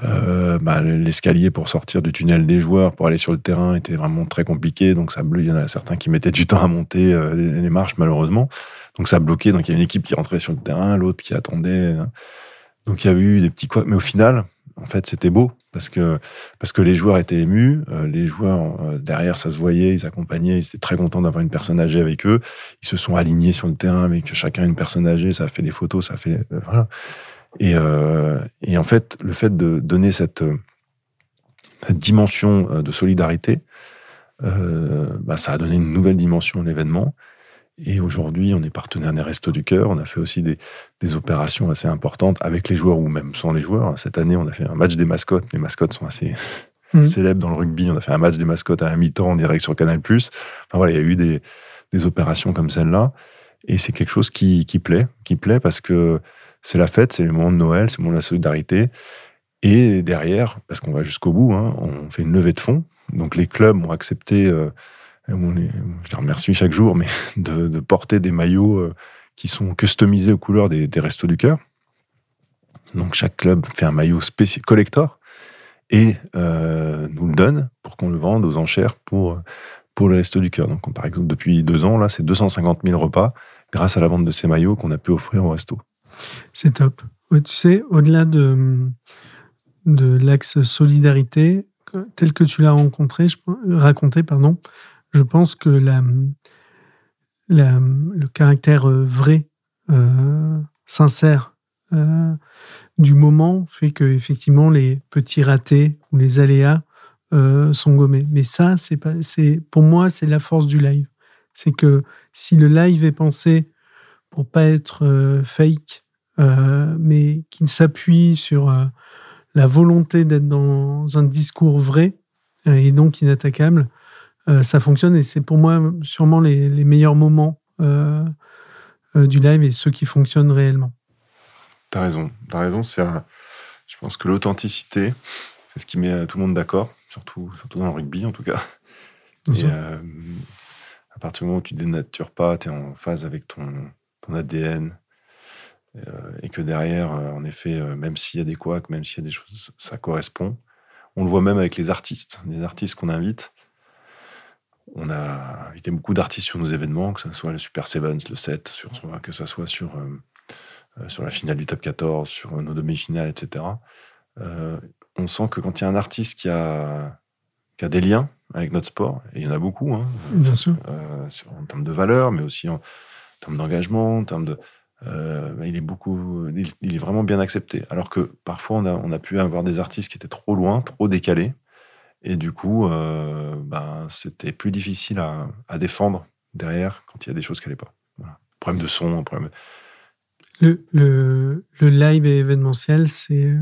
euh, 0.03 0.59
bah, 0.59 0.81
l'escalier 0.81 1.49
pour 1.49 1.69
sortir 1.69 2.01
du 2.01 2.11
tunnel 2.11 2.45
des 2.45 2.59
joueurs 2.59 2.95
pour 2.95 3.07
aller 3.07 3.17
sur 3.17 3.31
le 3.31 3.39
terrain 3.39 3.75
était 3.75 3.95
vraiment 3.95 4.25
très 4.25 4.43
compliqué. 4.43 4.93
Donc 4.93 5.11
ça 5.11 5.21
il 5.35 5.45
y 5.45 5.51
en 5.51 5.55
a 5.55 5.67
certains 5.67 5.95
qui 5.95 6.09
mettaient 6.09 6.31
du 6.31 6.47
temps 6.47 6.61
à 6.61 6.67
monter 6.67 7.13
euh, 7.13 7.33
les, 7.33 7.69
marches 7.69 7.97
malheureusement. 7.97 8.49
Donc 8.97 9.07
ça 9.07 9.19
bloquait. 9.19 9.51
Donc 9.51 9.67
il 9.67 9.71
y 9.71 9.73
a 9.73 9.77
une 9.77 9.83
équipe 9.83 10.03
qui 10.03 10.15
rentrait 10.15 10.39
sur 10.39 10.53
le 10.53 10.59
terrain 10.59 10.97
l'autre 10.97 11.23
qui 11.23 11.33
attendait 11.33 11.93
hein. 11.93 12.11
donc 12.85 13.03
il 13.03 13.07
y 13.07 13.13
a 13.13 13.13
eu 13.13 13.41
des 13.41 13.49
petits 13.49 13.67
quoi 13.67 13.83
mais 13.85 13.95
au 13.95 13.99
final 13.99 14.45
en 14.75 14.85
fait 14.85 15.05
c'était 15.07 15.29
beau 15.29 15.51
parce 15.77 15.89
que, 15.89 16.17
parce 16.57 16.71
que 16.71 16.81
les 16.81 16.95
joueurs 16.95 17.19
étaient 17.19 17.39
émus, 17.39 17.81
euh, 17.89 18.07
les 18.07 18.25
joueurs 18.25 18.81
euh, 18.81 18.97
derrière, 18.97 19.37
ça 19.37 19.51
se 19.51 19.57
voyait, 19.57 19.93
ils 19.93 20.07
accompagnaient, 20.07 20.57
ils 20.57 20.65
étaient 20.65 20.79
très 20.79 20.97
contents 20.97 21.21
d'avoir 21.21 21.43
une 21.43 21.51
personne 21.51 21.79
âgée 21.79 22.01
avec 22.01 22.25
eux. 22.25 22.39
Ils 22.81 22.87
se 22.87 22.97
sont 22.97 23.15
alignés 23.15 23.51
sur 23.51 23.67
le 23.67 23.75
terrain 23.75 24.03
avec 24.03 24.33
chacun 24.33 24.65
une 24.65 24.73
personne 24.73 25.07
âgée, 25.07 25.33
ça 25.33 25.43
a 25.43 25.47
fait 25.49 25.61
des 25.61 25.69
photos, 25.69 26.07
ça 26.07 26.15
a 26.15 26.17
fait. 26.17 26.39
Euh, 26.51 26.59
voilà. 26.65 26.87
Et, 27.59 27.75
et, 28.61 28.77
en 28.77 28.83
fait, 28.83 29.17
le 29.23 29.33
fait 29.33 29.55
de 29.55 29.79
donner 29.79 30.11
cette, 30.11 30.43
dimension 31.89 32.81
de 32.81 32.91
solidarité, 32.91 33.61
bah, 34.39 35.37
ça 35.37 35.53
a 35.53 35.57
donné 35.57 35.75
une 35.75 35.91
nouvelle 35.91 36.17
dimension 36.17 36.61
à 36.61 36.63
l'événement. 36.63 37.15
Et 37.85 37.99
aujourd'hui, 37.99 38.53
on 38.55 38.63
est 38.63 38.71
partenaire 38.71 39.13
des 39.13 39.21
Restos 39.21 39.51
du 39.51 39.63
Cœur. 39.63 39.89
On 39.89 39.99
a 39.99 40.05
fait 40.05 40.19
aussi 40.19 40.41
des, 40.41 40.57
des, 40.99 41.15
opérations 41.15 41.69
assez 41.69 41.87
importantes 41.87 42.37
avec 42.41 42.69
les 42.69 42.75
joueurs 42.75 42.97
ou 42.97 43.07
même 43.07 43.35
sans 43.35 43.51
les 43.51 43.61
joueurs. 43.61 43.97
Cette 43.99 44.17
année, 44.17 44.35
on 44.35 44.47
a 44.47 44.51
fait 44.51 44.65
un 44.65 44.73
match 44.73 44.95
des 44.95 45.05
mascottes. 45.05 45.45
Les 45.53 45.59
mascottes 45.59 45.93
sont 45.93 46.07
assez 46.07 46.33
mmh. 46.93 47.03
célèbres 47.03 47.39
dans 47.39 47.49
le 47.49 47.55
rugby. 47.55 47.91
On 47.91 47.97
a 47.97 48.01
fait 48.01 48.13
un 48.13 48.17
match 48.17 48.35
des 48.35 48.45
mascottes 48.45 48.81
à 48.81 48.89
un 48.89 48.95
mi-temps 48.95 49.29
en 49.29 49.35
direct 49.35 49.61
sur 49.61 49.75
Canal+. 49.75 49.99
Enfin 49.99 50.21
voilà, 50.73 50.91
il 50.91 50.95
y 50.95 50.99
a 50.99 51.03
eu 51.03 51.15
des, 51.15 51.41
des 51.93 52.05
opérations 52.07 52.51
comme 52.51 52.71
celle-là. 52.71 53.13
Et 53.67 53.77
c'est 53.77 53.91
quelque 53.91 54.09
chose 54.09 54.31
qui, 54.31 54.65
qui, 54.65 54.79
plaît, 54.79 55.07
qui 55.23 55.35
plaît 55.35 55.59
parce 55.59 55.79
que 55.79 56.19
c'est 56.61 56.79
la 56.79 56.87
fête, 56.87 57.13
c'est 57.13 57.23
le 57.23 57.31
moment 57.31 57.51
de 57.51 57.57
Noël, 57.57 57.89
c'est 57.89 57.99
le 57.99 58.03
moment 58.03 58.13
de 58.13 58.17
la 58.17 58.21
solidarité. 58.21 58.89
Et 59.61 60.01
derrière, 60.01 60.59
parce 60.67 60.79
qu'on 60.79 60.91
va 60.91 61.03
jusqu'au 61.03 61.31
bout, 61.31 61.53
hein, 61.53 61.75
on 61.77 62.09
fait 62.09 62.23
une 62.23 62.31
levée 62.31 62.53
de 62.53 62.59
fonds. 62.59 62.83
Donc 63.13 63.35
les 63.35 63.47
clubs 63.47 63.85
ont 63.85 63.91
accepté 63.91 64.47
euh, 64.47 64.69
je 65.27 66.11
les 66.11 66.17
remercie 66.17 66.53
chaque 66.53 66.71
jour, 66.71 66.95
mais 66.95 67.07
de, 67.37 67.79
porter 67.79 68.19
des 68.19 68.31
maillots 68.31 68.77
euh, 68.77 68.93
qui 69.35 69.47
sont 69.47 69.75
customisés 69.75 70.31
aux 70.31 70.37
couleurs 70.37 70.69
des, 70.69 70.89
Restos 70.99 71.27
du 71.27 71.37
Cœur. 71.37 71.59
Donc 72.95 73.13
chaque 73.13 73.37
club 73.37 73.65
fait 73.75 73.85
un 73.85 73.91
maillot 73.91 74.21
spécial 74.21 74.63
collector 74.63 75.19
et 75.89 76.15
euh, 76.35 77.07
nous 77.11 77.27
le 77.27 77.35
donne 77.35 77.69
pour 77.83 77.97
qu'on 77.97 78.09
le 78.09 78.17
vende 78.17 78.45
aux 78.45 78.57
enchères 78.57 78.95
pour, 78.95 79.41
pour 79.93 80.09
les 80.09 80.17
Restos 80.17 80.39
du 80.39 80.49
Cœur. 80.49 80.67
Donc 80.67 80.93
par 80.93 81.05
exemple, 81.05 81.27
depuis 81.27 81.63
deux 81.63 81.83
ans, 81.83 81.97
là, 81.97 82.09
c'est 82.09 82.23
250 82.23 82.79
000 82.83 82.97
repas 82.97 83.33
grâce 83.71 83.97
à 83.97 83.99
la 83.99 84.07
vente 84.07 84.25
de 84.25 84.31
ces 84.31 84.47
maillots 84.47 84.75
qu'on 84.75 84.91
a 84.91 84.97
pu 84.97 85.11
offrir 85.11 85.43
au 85.43 85.49
resto. 85.49 85.77
C'est 86.53 86.75
top. 86.75 87.01
Tu 87.29 87.41
sais, 87.47 87.83
au-delà 87.89 88.23
de, 88.23 88.89
de 89.85 90.17
l'axe 90.17 90.61
solidarité, 90.61 91.67
tel 92.15 92.33
que 92.33 92.43
tu 92.43 92.61
l'as 92.61 92.71
rencontré, 92.71 93.27
raconté, 93.67 94.23
pardon, 94.23 94.57
je 95.17 95.23
pense 95.23 95.55
que 95.55 95.69
le 97.49 98.27
caractère 98.27 98.87
euh, 98.87 99.03
vrai, 99.03 99.49
euh, 99.89 100.61
sincère 100.85 101.55
euh, 101.93 102.35
du 102.97 103.13
moment 103.13 103.65
fait 103.67 103.91
que 103.91 104.03
effectivement 104.03 104.69
les 104.69 105.01
petits 105.09 105.41
ratés 105.41 105.97
ou 106.11 106.17
les 106.17 106.39
aléas 106.39 106.83
sont 107.73 107.93
gommés. 107.95 108.25
Mais 108.31 108.43
ça, 108.43 108.77
c'est 108.77 108.95
pas, 108.95 109.21
c'est 109.21 109.59
pour 109.69 109.83
moi, 109.83 110.09
c'est 110.09 110.27
la 110.27 110.39
force 110.39 110.65
du 110.65 110.79
live. 110.79 111.07
C'est 111.53 111.73
que 111.73 112.03
si 112.31 112.55
le 112.55 112.69
live 112.69 113.03
est 113.03 113.11
pensé 113.11 113.69
pour 114.29 114.49
pas 114.49 114.63
être 114.63 115.41
fake, 115.43 116.05
mais 116.37 117.43
qu'il 117.49 117.67
s'appuie 117.67 118.37
sur 118.37 118.73
la 119.55 119.67
volonté 119.67 120.23
d'être 120.23 120.47
dans 120.47 121.17
un 121.17 121.23
discours 121.23 121.79
vrai 121.79 122.17
et 122.65 122.93
donc 122.93 123.21
inattaquable, 123.21 123.89
euh, 124.49 124.63
ça 124.63 124.79
fonctionne 124.79 125.15
et 125.15 125.23
c'est 125.23 125.41
pour 125.41 125.57
moi 125.57 125.81
sûrement 126.03 126.39
les, 126.39 126.83
meilleurs 126.85 127.15
moments 127.15 127.61
euh, 127.81 128.23
euh, 129.15 129.27
du 129.27 129.39
live 129.39 129.63
et 129.63 129.71
ceux 129.71 129.91
qui 129.91 130.05
fonctionnent 130.05 130.51
réellement. 130.51 130.93
T'as 131.89 132.01
raison, 132.01 132.31
t'as 132.49 132.59
raison. 132.59 132.83
C'est, 132.83 133.03
je 133.87 133.95
pense 133.99 134.15
que 134.17 134.27
l'authenticité, 134.27 135.13
c'est 135.73 135.79
ce 135.79 135.85
qui 135.85 135.97
met 135.97 136.25
tout 136.27 136.37
le 136.37 136.45
monde 136.45 136.55
d'accord, 136.55 136.93
surtout, 137.09 137.51
surtout 137.57 137.79
dans 137.79 137.85
le 137.85 137.91
rugby 137.91 138.25
en 138.25 138.31
tout 138.31 138.43
cas. 138.43 138.61
Et 139.55 139.65
à 139.65 141.19
partir 141.19 141.43
du 141.43 141.45
moment 141.45 141.59
où 141.59 141.61
tu 141.61 141.73
dénatures 141.73 142.31
pas, 142.31 142.57
tu 142.57 142.67
es 142.67 142.71
en 142.71 142.93
phase 142.93 143.25
avec 143.25 143.47
ton, 143.47 143.89
ton 144.21 144.33
ADN, 144.33 144.97
et 146.43 146.49
que 146.49 146.61
derrière, 146.61 147.11
en 147.11 147.43
effet, 147.43 147.81
même 147.95 148.17
s'il 148.17 148.39
y 148.39 148.41
a 148.41 148.45
des 148.45 148.55
couacs, 148.55 148.89
même 148.89 149.03
s'il 149.03 149.19
y 149.19 149.21
a 149.21 149.23
des 149.23 149.31
choses, 149.31 149.71
ça 149.77 149.97
correspond. 149.97 150.57
On 151.15 151.23
le 151.23 151.29
voit 151.29 151.41
même 151.41 151.57
avec 151.57 151.77
les 151.77 151.89
artistes, 151.89 152.39
les 152.45 152.61
artistes 152.61 152.95
qu'on 152.95 153.09
invite. 153.09 153.51
On 154.97 155.09
a 155.09 155.69
invité 155.69 155.91
beaucoup 155.91 156.13
d'artistes 156.13 156.47
sur 156.47 156.59
nos 156.59 156.67
événements, 156.67 157.13
que 157.13 157.21
ce 157.21 157.31
soit 157.31 157.51
le 157.51 157.57
Super 157.57 157.87
Sevens, 157.87 158.29
le 158.29 158.35
7, 158.35 158.67
sur, 158.67 158.91
que 159.21 159.31
ce 159.31 159.45
soit 159.45 159.67
sur, 159.67 159.95
euh, 159.95 160.21
euh, 160.99 161.09
sur 161.09 161.23
la 161.23 161.29
finale 161.29 161.57
du 161.57 161.65
top 161.65 161.81
14, 161.81 162.27
sur 162.27 162.61
nos 162.61 162.73
demi-finales, 162.73 163.29
etc. 163.29 163.63
Euh, 164.39 164.79
on 165.17 165.27
sent 165.27 165.47
que 165.49 165.61
quand 165.61 165.79
il 165.79 165.83
y 165.83 165.87
a 165.87 165.89
un 165.89 165.95
artiste 165.95 166.39
qui 166.39 166.49
a, 166.49 167.19
qui 167.77 167.85
a 167.85 167.89
des 167.89 168.01
liens 168.01 168.29
avec 168.53 168.71
notre 168.71 168.87
sport, 168.87 169.21
et 169.33 169.39
il 169.39 169.43
y 169.45 169.47
en 169.47 169.51
a 169.51 169.59
beaucoup, 169.59 169.93
hein, 169.93 170.07
Bien 170.31 170.55
sûr. 170.55 170.75
en 170.87 171.65
termes 171.65 171.83
de 171.83 171.91
valeur, 171.91 172.31
mais 172.31 172.41
aussi 172.41 172.67
termes 173.39 173.57
d'engagement, 173.57 174.19
en 174.19 174.23
termes 174.23 174.45
de. 174.45 174.59
Euh, 175.05 175.53
il 175.63 175.75
est 175.75 175.81
beaucoup, 175.81 176.47
il, 176.81 176.95
est 176.95 176.97
vraiment 176.97 177.23
bien 177.23 177.39
accepté. 177.39 177.83
Alors 177.89 178.09
que 178.09 178.31
parfois, 178.45 178.77
on 178.77 178.85
a, 178.85 178.93
on 178.93 179.11
a 179.11 179.19
pu 179.19 179.39
avoir 179.39 179.63
des 179.63 179.77
artistes 179.79 180.11
qui 180.11 180.17
étaient 180.17 180.27
trop 180.27 180.55
loin, 180.55 180.81
trop 180.81 181.07
décalés. 181.07 181.53
Et 182.21 182.35
du 182.35 182.51
coup, 182.51 182.87
euh, 182.87 183.55
ben, 183.57 184.07
c'était 184.09 184.51
plus 184.51 184.71
difficile 184.71 185.19
à, 185.19 185.77
défendre 185.77 186.25
derrière 186.53 187.03
quand 187.07 187.25
il 187.25 187.29
y 187.29 187.31
a 187.31 187.35
des 187.35 187.41
choses 187.41 187.59
qui 187.59 187.67
n'allaient 187.67 187.75
pas. 187.75 187.93
Voilà. 188.17 188.39
Problème 188.59 188.81
de 188.81 188.87
son, 188.87 189.23
problème. 189.23 189.49
Le, 190.59 190.85
le, 190.91 191.65
le 191.79 191.89
live 191.89 192.25
et 192.25 192.39
événementiel, 192.39 193.07
c'est 193.07 193.53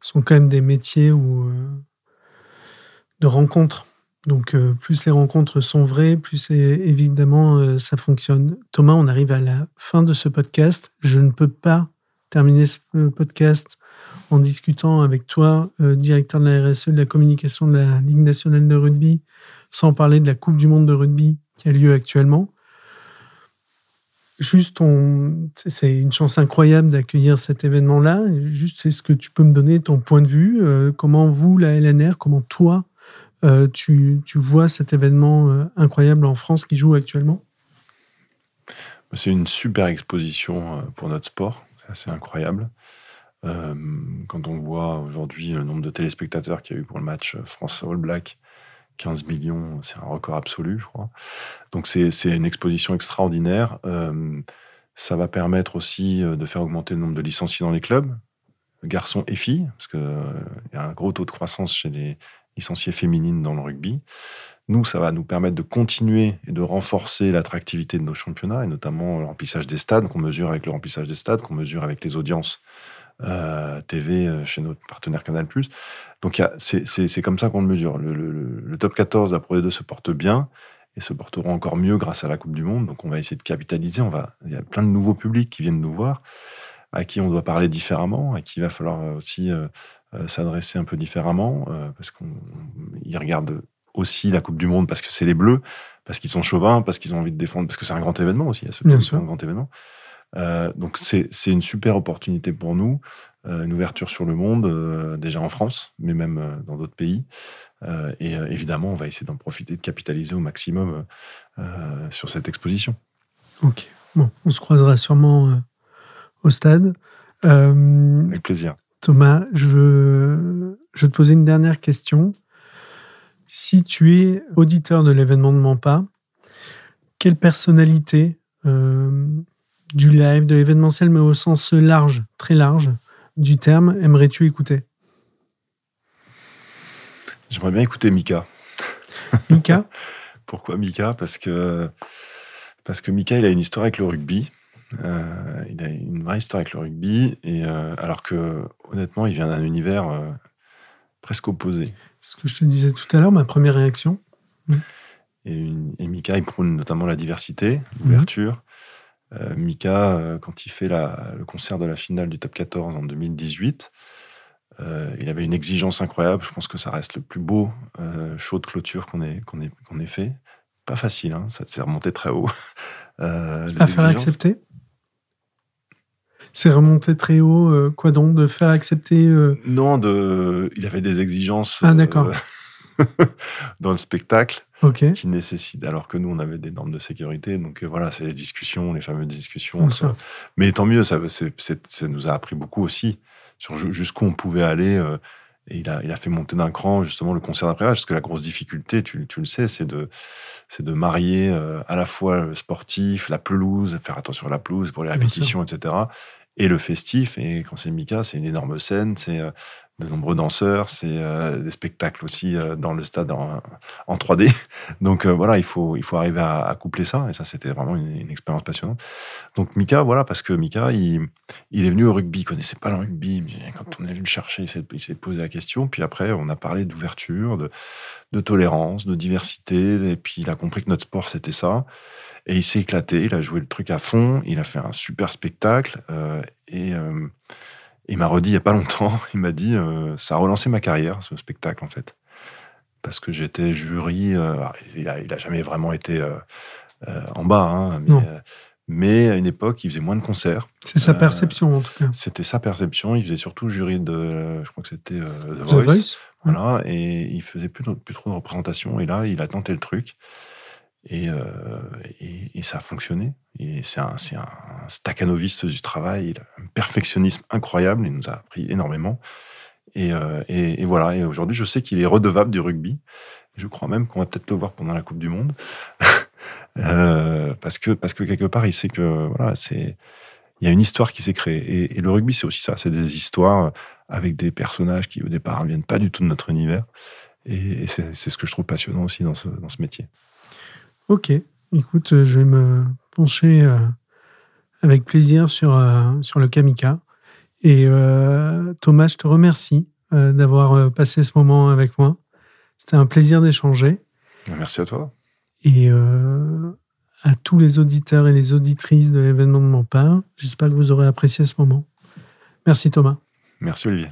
sont 0.00 0.20
quand 0.20 0.34
même 0.34 0.50
des 0.50 0.60
métiers 0.60 1.10
où, 1.10 1.50
de 3.20 3.26
rencontres. 3.26 3.86
Donc, 4.26 4.54
euh, 4.54 4.72
plus 4.74 5.04
les 5.04 5.12
rencontres 5.12 5.60
sont 5.60 5.84
vraies, 5.84 6.16
plus 6.16 6.50
évidemment 6.50 7.56
euh, 7.56 7.78
ça 7.78 7.96
fonctionne. 7.96 8.56
Thomas, 8.72 8.94
on 8.94 9.06
arrive 9.06 9.32
à 9.32 9.40
la 9.40 9.66
fin 9.76 10.02
de 10.02 10.12
ce 10.12 10.28
podcast. 10.28 10.92
Je 11.00 11.20
ne 11.20 11.30
peux 11.30 11.48
pas 11.48 11.88
terminer 12.30 12.66
ce 12.66 12.78
euh, 12.96 13.10
podcast 13.10 13.76
en 14.34 14.38
discutant 14.38 15.02
avec 15.02 15.26
toi, 15.26 15.70
directeur 15.78 16.40
de 16.40 16.48
la 16.48 16.70
RSE, 16.70 16.88
de 16.88 16.96
la 16.96 17.06
communication 17.06 17.66
de 17.66 17.78
la 17.78 18.00
Ligue 18.00 18.18
nationale 18.18 18.66
de 18.66 18.74
rugby, 18.74 19.20
sans 19.70 19.92
parler 19.92 20.20
de 20.20 20.26
la 20.26 20.34
Coupe 20.34 20.56
du 20.56 20.66
monde 20.66 20.86
de 20.86 20.92
rugby 20.92 21.38
qui 21.56 21.68
a 21.68 21.72
lieu 21.72 21.92
actuellement. 21.92 22.52
Juste, 24.40 24.82
c'est 25.54 26.00
une 26.00 26.12
chance 26.12 26.38
incroyable 26.38 26.90
d'accueillir 26.90 27.38
cet 27.38 27.64
événement-là. 27.64 28.22
Juste, 28.46 28.84
est-ce 28.86 29.02
que 29.02 29.12
tu 29.12 29.30
peux 29.30 29.44
me 29.44 29.52
donner 29.52 29.80
ton 29.80 29.98
point 29.98 30.22
de 30.22 30.28
vue 30.28 30.62
Comment 30.96 31.28
vous, 31.28 31.56
la 31.56 31.78
LNR, 31.78 32.18
comment 32.18 32.40
toi, 32.40 32.84
euh, 33.44 33.68
tu, 33.68 34.22
vois 34.36 34.68
cet 34.68 34.94
événement 34.94 35.50
euh, 35.50 35.64
incroyable 35.76 36.24
en 36.24 36.34
France 36.34 36.64
qui 36.64 36.76
joue 36.76 36.94
actuellement? 36.94 37.44
C'est 39.12 39.30
une 39.30 39.46
super 39.46 39.86
exposition 39.86 40.78
euh, 40.78 40.82
pour 40.96 41.08
notre 41.08 41.26
sport, 41.26 41.66
c'est 41.76 41.90
assez 41.90 42.10
incroyable. 42.10 42.70
Quand 44.26 44.48
on 44.48 44.58
voit 44.58 44.98
aujourd'hui 44.98 45.52
le 45.52 45.64
nombre 45.64 45.82
de 45.82 45.90
téléspectateurs 45.90 46.62
qu'il 46.62 46.76
y 46.76 46.78
a 46.78 46.82
eu 46.82 46.84
pour 46.84 46.98
le 46.98 47.04
match 47.04 47.36
France-All 47.44 47.96
Black, 47.96 48.38
15 48.96 49.24
millions, 49.24 49.80
c'est 49.82 49.98
un 49.98 50.06
record 50.06 50.36
absolu, 50.36 50.78
je 50.78 50.86
crois. 50.86 51.10
Donc 51.72 51.86
c'est 51.86 52.10
une 52.24 52.46
exposition 52.46 52.94
extraordinaire. 52.94 53.78
ça 54.94 55.16
va 55.16 55.28
permettre 55.28 55.76
aussi 55.76 56.22
de 56.22 56.46
faire 56.46 56.62
augmenter 56.62 56.94
le 56.94 57.00
nombre 57.00 57.14
de 57.14 57.22
licenciés 57.22 57.64
dans 57.64 57.72
les 57.72 57.80
clubs, 57.80 58.16
garçons 58.84 59.24
et 59.26 59.36
filles, 59.36 59.68
parce 59.76 59.88
qu'il 59.88 60.00
y 60.72 60.76
a 60.76 60.84
un 60.84 60.92
gros 60.92 61.12
taux 61.12 61.24
de 61.24 61.30
croissance 61.30 61.74
chez 61.74 61.90
les, 61.90 62.18
licenciées 62.56 62.92
féminines 62.92 63.42
dans 63.42 63.54
le 63.54 63.60
rugby. 63.60 64.00
Nous, 64.68 64.84
ça 64.84 64.98
va 64.98 65.12
nous 65.12 65.24
permettre 65.24 65.54
de 65.54 65.62
continuer 65.62 66.36
et 66.46 66.52
de 66.52 66.62
renforcer 66.62 67.32
l'attractivité 67.32 67.98
de 67.98 68.04
nos 68.04 68.14
championnats, 68.14 68.64
et 68.64 68.66
notamment 68.66 69.18
le 69.18 69.26
remplissage 69.26 69.66
des 69.66 69.76
stades, 69.76 70.08
qu'on 70.08 70.20
mesure 70.20 70.48
avec 70.48 70.64
le 70.66 70.72
remplissage 70.72 71.08
des 71.08 71.14
stades, 71.14 71.42
qu'on 71.42 71.54
mesure 71.54 71.82
avec 71.84 72.02
les 72.04 72.16
audiences 72.16 72.60
euh, 73.22 73.80
TV 73.82 74.26
euh, 74.26 74.44
chez 74.44 74.60
notre 74.60 74.80
partenaire 74.88 75.22
Canal+. 75.22 75.46
Donc 76.22 76.42
c'est 76.58 77.22
comme 77.22 77.38
ça 77.38 77.50
qu'on 77.50 77.60
le 77.60 77.68
mesure. 77.68 77.98
Le, 77.98 78.76
top 78.78 78.94
14 78.94 79.32
la 79.32 79.40
Pro 79.40 79.56
D2 79.56 79.70
se 79.70 79.82
porte 79.82 80.10
bien 80.10 80.48
et 80.96 81.00
se 81.00 81.12
portera 81.12 81.50
encore 81.50 81.76
mieux 81.76 81.96
grâce 81.96 82.24
à 82.24 82.28
la 82.28 82.36
Coupe 82.36 82.54
du 82.54 82.62
Monde. 82.62 82.86
Donc 82.86 83.04
on 83.04 83.08
va 83.08 83.18
essayer 83.18 83.36
de 83.36 83.42
capitaliser. 83.42 84.02
On 84.02 84.10
va, 84.10 84.36
il 84.44 84.52
y 84.52 84.56
a 84.56 84.62
plein 84.62 84.82
de 84.82 84.88
nouveaux 84.88 85.14
publics 85.14 85.50
qui 85.50 85.62
viennent 85.62 85.80
nous 85.80 85.92
voir, 85.92 86.22
à 86.92 87.04
qui 87.04 87.20
on 87.20 87.30
doit 87.30 87.44
parler 87.44 87.68
différemment, 87.68 88.34
à 88.34 88.42
qui 88.42 88.60
il 88.60 88.62
va 88.62 88.70
falloir 88.70 89.14
aussi 89.14 89.50
euh, 90.14 90.28
s'adresser 90.28 90.78
un 90.78 90.84
peu 90.84 90.96
différemment, 90.96 91.66
euh, 91.70 91.90
parce 91.96 92.12
qu'ils 92.12 93.18
regardent 93.18 93.62
aussi 93.94 94.30
la 94.30 94.40
Coupe 94.40 94.56
du 94.56 94.66
Monde 94.66 94.86
parce 94.86 95.02
que 95.02 95.08
c'est 95.10 95.24
les 95.24 95.34
Bleus, 95.34 95.60
parce 96.04 96.18
qu'ils 96.18 96.30
sont 96.30 96.42
chauvins, 96.42 96.82
parce 96.82 96.98
qu'ils 96.98 97.14
ont 97.14 97.18
envie 97.18 97.32
de 97.32 97.36
défendre, 97.36 97.66
parce 97.66 97.76
que 97.76 97.84
c'est 97.84 97.94
un 97.94 98.00
grand 98.00 98.18
événement 98.20 98.46
aussi, 98.46 98.64
il 98.64 98.66
y 98.66 98.68
a 98.68 98.72
ce 98.72 98.84
Bien 98.84 99.00
sûr. 99.00 99.18
un 99.18 99.22
grand 99.22 99.42
événement. 99.42 99.68
Euh, 100.36 100.72
donc 100.74 100.98
c'est 100.98 101.28
une 101.46 101.62
super 101.62 101.96
opportunité 101.96 102.52
pour 102.52 102.74
nous, 102.74 103.00
une 103.46 103.74
ouverture 103.74 104.08
sur 104.08 104.24
le 104.24 104.34
monde, 104.34 105.18
déjà 105.18 105.38
en 105.38 105.50
France, 105.50 105.92
mais 105.98 106.14
même 106.14 106.62
dans 106.66 106.76
d'autres 106.78 106.94
pays. 106.96 107.26
et 108.18 108.32
évidemment, 108.32 108.92
on 108.92 108.94
va 108.94 109.06
essayer 109.06 109.26
d'en 109.26 109.36
profiter, 109.36 109.76
de 109.76 109.82
capitaliser 109.82 110.34
au 110.34 110.40
maximum 110.40 111.04
sur 112.08 112.30
cette 112.30 112.48
exposition. 112.48 112.94
Ok, 113.62 113.86
bon, 114.14 114.30
on 114.46 114.50
se 114.50 114.60
croisera 114.60 114.96
sûrement 114.96 115.60
au 116.42 116.48
stade. 116.48 116.94
Avec 117.42 118.42
plaisir. 118.42 118.76
Thomas, 119.04 119.44
je 119.52 119.66
veux, 119.66 120.78
je 120.94 121.04
te 121.04 121.12
poser 121.12 121.34
une 121.34 121.44
dernière 121.44 121.80
question. 121.80 122.32
Si 123.46 123.84
tu 123.84 124.18
es 124.18 124.42
auditeur 124.56 125.04
de 125.04 125.12
l'événement 125.12 125.52
de 125.52 125.58
Mampa, 125.58 126.06
quelle 127.18 127.36
personnalité 127.36 128.38
euh, 128.64 129.26
du 129.94 130.10
live, 130.10 130.44
de 130.44 130.54
l'événementiel, 130.54 131.08
mais 131.08 131.20
au 131.20 131.34
sens 131.34 131.72
large, 131.72 132.24
très 132.36 132.54
large 132.54 132.90
du 133.36 133.56
terme, 133.56 133.96
aimerais-tu 134.00 134.46
écouter? 134.46 134.82
J'aimerais 137.48 137.70
bien 137.70 137.82
écouter 137.82 138.10
Mika. 138.10 138.46
Mika? 139.48 139.84
Pourquoi 140.46 140.76
Mika? 140.76 141.14
Parce 141.14 141.38
que 141.38 141.88
parce 142.84 143.00
que 143.00 143.10
Mika, 143.10 143.38
il 143.38 143.44
a 143.44 143.48
une 143.48 143.60
histoire 143.60 143.84
avec 143.84 143.98
le 143.98 144.04
rugby. 144.04 144.50
Euh, 145.02 145.64
il 145.70 145.82
a 145.82 145.88
une 145.88 146.22
vraie 146.22 146.38
histoire 146.38 146.60
avec 146.60 146.72
le 146.72 146.80
rugby, 146.80 147.38
et 147.42 147.64
euh, 147.64 147.94
alors 147.98 148.22
que 148.22 148.64
honnêtement, 148.90 149.26
il 149.26 149.34
vient 149.34 149.48
d'un 149.48 149.62
univers 149.62 150.08
euh, 150.08 150.30
presque 151.22 151.48
opposé. 151.48 151.94
Ce 152.20 152.36
que 152.36 152.46
je 152.46 152.56
te 152.56 152.64
disais 152.64 152.92
tout 152.92 153.16
à 153.16 153.20
l'heure, 153.20 153.32
ma 153.32 153.44
première 153.44 153.74
réaction. 153.74 154.18
Et, 155.46 156.08
Mika, 156.08 156.38
il 156.38 156.44
prône 156.44 156.76
notamment 156.76 157.06
la 157.06 157.16
diversité, 157.16 157.80
l'ouverture. 158.02 158.62
Mika, 159.56 160.38
quand 160.40 160.64
il 160.66 160.70
fait 160.70 160.88
le 160.88 161.44
concert 161.44 161.78
de 161.78 161.86
la 161.86 161.96
finale 161.96 162.28
du 162.28 162.38
top 162.38 162.54
14 162.54 162.94
en 162.94 163.02
2018, 163.02 163.90
il 164.78 165.28
avait 165.28 165.44
une 165.44 165.54
exigence 165.54 166.00
incroyable. 166.00 166.44
Je 166.44 166.52
pense 166.52 166.68
que 166.68 166.78
ça 166.78 166.90
reste 166.90 167.16
le 167.16 167.22
plus 167.22 167.40
beau 167.40 167.70
show 168.38 168.60
de 168.60 168.66
clôture 168.66 169.06
qu'on 169.06 169.22
ait, 169.22 169.40
ait, 169.60 170.02
ait 170.02 170.06
fait. 170.06 170.36
Pas 170.86 170.96
facile, 170.96 171.32
hein, 171.32 171.46
ça 171.48 171.64
s'est 171.66 171.80
remonté 171.80 172.12
très 172.12 172.30
haut. 172.30 172.48
à 173.18 173.86
faire 173.86 174.04
accepter? 174.04 174.60
C'est 176.54 176.70
remonté 176.70 177.16
très 177.16 177.40
haut. 177.40 177.68
Euh, 177.68 177.90
quoi 177.90 178.12
donc 178.12 178.34
De 178.36 178.46
faire 178.46 178.68
accepter 178.68 179.26
euh, 179.26 179.58
Non, 179.66 179.98
de... 179.98 180.70
il 180.76 180.86
avait 180.86 181.00
des 181.00 181.20
exigences. 181.20 181.80
Ah, 181.82 181.94
d'accord. 181.94 182.30
Euh, 183.00 183.04
dans 183.80 183.90
le 183.90 183.96
spectacle 183.96 184.63
qui 185.14 185.28
nécessitent. 185.28 185.84
Alors 185.84 186.08
que 186.08 186.18
nous, 186.18 186.28
on 186.28 186.38
avait 186.38 186.58
des 186.58 186.70
normes 186.70 186.92
de 186.92 186.98
sécurité. 186.98 187.58
Donc 187.58 187.82
voilà, 187.84 188.10
c'est 188.10 188.24
les 188.24 188.34
discussions, 188.34 188.92
les 188.92 189.00
fameuses 189.00 189.28
discussions. 189.28 189.88
Mais 190.56 190.72
tant 190.72 190.86
mieux, 190.86 191.04
ça, 191.04 191.18
ça 191.28 192.08
nous 192.08 192.28
a 192.28 192.32
appris 192.32 192.56
beaucoup 192.56 192.82
aussi 192.82 193.18
sur 193.58 193.76
jusqu'où 193.76 194.24
on 194.26 194.32
pouvait 194.32 194.62
aller. 194.62 195.02
Et 195.68 195.78
il 195.78 195.88
a, 195.88 196.02
il 196.04 196.12
a 196.12 196.16
fait 196.16 196.28
monter 196.28 196.56
d'un 196.56 196.70
cran 196.70 197.04
justement 197.04 197.32
le 197.32 197.40
concert 197.40 197.68
d'après 197.68 197.86
parce 197.86 198.04
que 198.04 198.12
la 198.12 198.20
grosse 198.20 198.42
difficulté, 198.42 199.02
tu, 199.02 199.26
tu 199.26 199.40
le 199.40 199.46
sais, 199.46 199.66
c'est 199.66 199.86
de, 199.86 200.10
c'est 200.68 200.82
de 200.82 200.92
marier 200.92 201.50
à 201.86 201.96
la 201.96 202.04
fois 202.04 202.44
le 202.44 202.54
sportif, 202.54 203.30
la 203.30 203.38
pelouse, 203.38 203.98
faire 204.04 204.18
attention 204.18 204.46
à 204.46 204.50
la 204.50 204.58
pelouse 204.58 204.90
pour 204.90 205.04
les 205.04 205.10
répétitions, 205.10 205.62
etc 205.62 205.94
et 206.56 206.68
le 206.68 206.78
festif. 206.78 207.38
Et 207.38 207.64
quand 207.68 207.76
c'est 207.76 207.90
Mika, 207.90 208.24
c'est 208.24 208.38
une 208.38 208.44
énorme 208.44 208.78
scène, 208.78 209.16
c'est 209.16 209.40
euh, 209.40 209.50
de 210.00 210.08
nombreux 210.08 210.34
danseurs, 210.34 210.88
c'est 210.88 211.22
euh, 211.22 211.58
des 211.58 211.70
spectacles 211.70 212.24
aussi 212.24 212.56
euh, 212.56 212.74
dans 212.74 212.92
le 212.92 213.04
stade 213.04 213.30
en, 213.30 213.60
3D. 214.08 214.52
Donc 215.00 215.26
voilà, 215.26 215.56
il 215.56 215.62
faut, 215.62 215.96
il 215.96 216.02
faut 216.02 216.16
arriver 216.16 216.40
à, 216.40 216.76
coupler 216.80 217.04
ça. 217.04 217.26
Et 217.30 217.32
ça, 217.32 217.44
c'était 217.44 217.70
vraiment 217.70 217.96
une, 217.96 218.30
expérience 218.30 218.64
passionnante. 218.64 219.00
Donc 219.56 219.76
Mika, 219.76 220.02
voilà, 220.02 220.24
parce 220.24 220.42
que 220.42 220.52
Mika, 220.52 220.90
il, 220.92 221.28
il 221.70 221.86
est 221.86 221.90
venu 221.90 222.06
au 222.06 222.12
rugby, 222.12 222.40
il 222.40 222.44
connaissait 222.44 222.76
pas 222.76 222.90
le 222.90 222.96
rugby. 222.96 223.44
Quand 223.76 224.00
on 224.00 224.04
est 224.04 224.08
venu 224.08 224.20
le 224.20 224.26
chercher, 224.26 224.64
il 224.64 225.00
s'est 225.00 225.14
posé 225.14 225.38
la 225.38 225.48
question. 225.48 225.86
Puis 225.86 226.02
après, 226.02 226.32
on 226.32 226.48
a 226.48 226.56
parlé 226.56 226.84
d'ouverture, 226.84 227.56
de, 227.56 227.70
de 228.32 228.40
tolérance, 228.40 229.06
de 229.06 229.14
diversité. 229.14 230.10
Et 230.10 230.16
puis 230.16 230.42
il 230.42 230.50
a 230.50 230.56
compris 230.56 230.82
que 230.82 230.90
notre 230.90 231.02
sport, 231.02 231.28
c'était 231.28 231.52
ça. 231.52 231.86
Et 232.46 232.56
il 232.56 232.62
s'est 232.62 232.80
éclaté, 232.80 233.24
il 233.24 233.34
a 233.34 233.40
joué 233.40 233.60
le 233.60 233.66
truc 233.66 233.90
à 233.90 233.98
fond, 233.98 234.42
il 234.44 234.58
a 234.58 234.64
fait 234.64 234.78
un 234.78 234.92
super 234.92 235.32
spectacle. 235.32 236.02
Euh, 236.10 236.42
et 236.68 236.94
euh, 236.94 237.26
il 238.08 238.18
m'a 238.18 238.26
redit 238.26 238.50
il 238.50 238.52
n'y 238.52 238.56
a 238.56 238.60
pas 238.60 238.72
longtemps, 238.72 239.20
il 239.34 239.40
m'a 239.40 239.52
dit 239.52 239.74
euh, 239.74 240.16
ça 240.16 240.34
a 240.34 240.38
relancé 240.38 240.68
ma 240.68 240.80
carrière, 240.80 241.22
ce 241.22 241.36
spectacle, 241.36 241.84
en 241.84 241.88
fait. 241.88 242.16
Parce 243.02 243.20
que 243.20 243.32
j'étais 243.32 243.74
jury, 243.74 244.34
il, 244.96 245.08
a, 245.08 245.36
jamais 245.36 245.60
vraiment 245.60 245.92
été 245.92 246.26
en 247.34 247.44
bas, 247.44 247.68
hein, 247.68 248.02
mais, 248.88 249.28
à 249.28 249.36
une 249.36 249.46
époque, 249.46 249.84
il 249.84 249.90
faisait 249.90 250.00
moins 250.00 250.16
de 250.16 250.22
concerts. 250.22 250.68
C'est 250.82 250.98
sa 250.98 251.12
perception, 251.12 251.76
en 251.76 251.80
tout 251.82 251.92
cas. 251.98 252.08
C'était 252.12 252.42
sa 252.42 252.60
perception. 252.60 253.14
Il 253.14 253.22
faisait 253.22 253.36
surtout 253.36 253.68
jury 253.68 254.00
de, 254.00 254.62
je 254.64 254.70
crois 254.70 254.82
que 254.82 254.88
c'était 254.88 255.20
The, 255.20 255.84
Voice. 255.84 256.16
Voilà, 256.44 256.82
et 256.86 257.24
il 257.24 257.42
faisait 257.42 257.68
plus, 257.68 257.84
plus 257.94 258.14
trop 258.14 258.30
de 258.30 258.34
représentations. 258.34 259.00
Et 259.00 259.06
là, 259.06 259.26
il 259.26 259.42
a 259.42 259.48
tenté 259.48 259.72
le 259.72 259.80
truc. 259.80 260.16
Euh, 261.12 261.80
et, 262.20 262.62
ça 262.62 262.78
a 262.78 262.80
fonctionné. 262.80 263.34
Et 263.58 263.82
c'est 263.82 264.00
un, 264.00 264.16
staccanoviste 264.88 265.66
du 265.66 265.80
travail, 265.80 266.34
un 266.58 266.66
perfectionnisme 266.72 267.42
incroyable, 267.50 268.06
il 268.06 268.12
nous 268.12 268.28
a 268.28 268.32
appris 268.32 268.66
énormément. 268.70 269.20
Et, 269.94 270.12
euh, 270.12 270.42
et 270.48 270.84
voilà, 270.84 271.14
et 271.16 271.24
aujourd'hui, 271.24 271.54
je 271.54 271.64
sais 271.64 271.82
qu'il 271.82 272.00
est 272.00 272.06
redevable 272.06 272.50
du 272.50 272.60
rugby. 272.60 272.98
Je 273.56 273.66
crois 273.66 273.86
même 273.86 274.06
qu'on 274.06 274.18
va 274.20 274.26
peut-être 274.26 274.50
le 274.50 274.56
voir 274.56 274.72
pendant 274.72 274.94
la 274.94 275.02
Coupe 275.02 275.18
du 275.18 275.28
Monde. 275.28 275.52
parce 276.74 277.78
que 277.78 277.92
parce 277.92 278.14
que 278.14 278.24
quelque 278.24 278.46
part, 278.46 278.66
il 278.66 278.72
sait 278.72 278.88
que 278.88 279.28
voilà, 279.36 279.54
il 279.70 279.94
y 280.62 280.66
a 280.66 280.70
une 280.70 280.80
histoire 280.80 281.12
qui 281.12 281.22
s'est 281.22 281.34
créée. 281.34 281.96
Et, 281.96 282.00
le 282.00 282.10
rugby, 282.10 282.32
c'est 282.32 282.46
aussi 282.46 282.62
ça. 282.62 282.76
C'est 282.76 282.90
des 282.90 283.16
histoires 283.16 283.72
avec 284.08 284.36
des 284.36 284.50
personnages 284.50 285.08
qui, 285.08 285.22
au 285.22 285.28
départ, 285.28 285.62
ne 285.64 285.68
viennent 285.68 285.84
pas 285.84 285.98
du 285.98 286.10
tout 286.10 286.22
de 286.22 286.28
notre 286.28 286.50
univers. 286.50 286.84
Et, 287.46 287.86
c'est 287.86 288.14
ce 288.14 288.36
que 288.36 288.46
je 288.46 288.52
trouve 288.52 288.64
passionnant 288.64 289.04
aussi 289.04 289.22
dans 289.22 289.34
ce 289.34 289.48
métier. 289.78 290.08
Ok. 291.08 291.32
Écoute, 291.72 292.24
je 292.24 292.38
vais 292.38 292.44
me 292.44 292.84
pencher 293.10 293.62
euh, 293.62 293.78
avec 294.80 295.04
plaisir 295.04 295.50
sur, 295.50 295.74
euh, 295.74 296.22
sur 296.22 296.40
le 296.40 296.48
Kamika. 296.48 297.00
Et 297.62 297.84
euh, 297.86 298.72
Thomas, 298.80 299.08
je 299.08 299.16
te 299.16 299.26
remercie 299.26 299.88
d'avoir 300.12 300.92
passé 300.92 301.24
ce 301.24 301.32
moment 301.34 301.70
avec 301.70 301.98
moi. 301.98 302.16
C'était 302.78 302.94
un 302.94 303.06
plaisir 303.06 303.42
d'échanger. 303.42 304.00
Merci 304.46 304.82
à 304.82 304.84
toi. 304.84 305.12
Et 305.64 305.90
à 305.90 307.34
tous 307.42 307.58
les 307.58 307.80
auditeurs 307.80 308.28
et 308.28 308.32
les 308.32 308.52
auditrices 308.52 309.10
de 309.10 309.18
l'événement 309.18 309.58
de 309.58 309.64
mon 309.64 309.84
J'espère 310.36 310.68
que 310.68 310.74
vous 310.74 310.92
aurez 310.92 311.08
apprécié 311.08 311.46
ce 311.46 311.54
moment. 311.58 311.84
Merci 312.64 312.92
Thomas. 312.92 313.16
Merci 313.60 313.88
Olivier. 313.88 314.10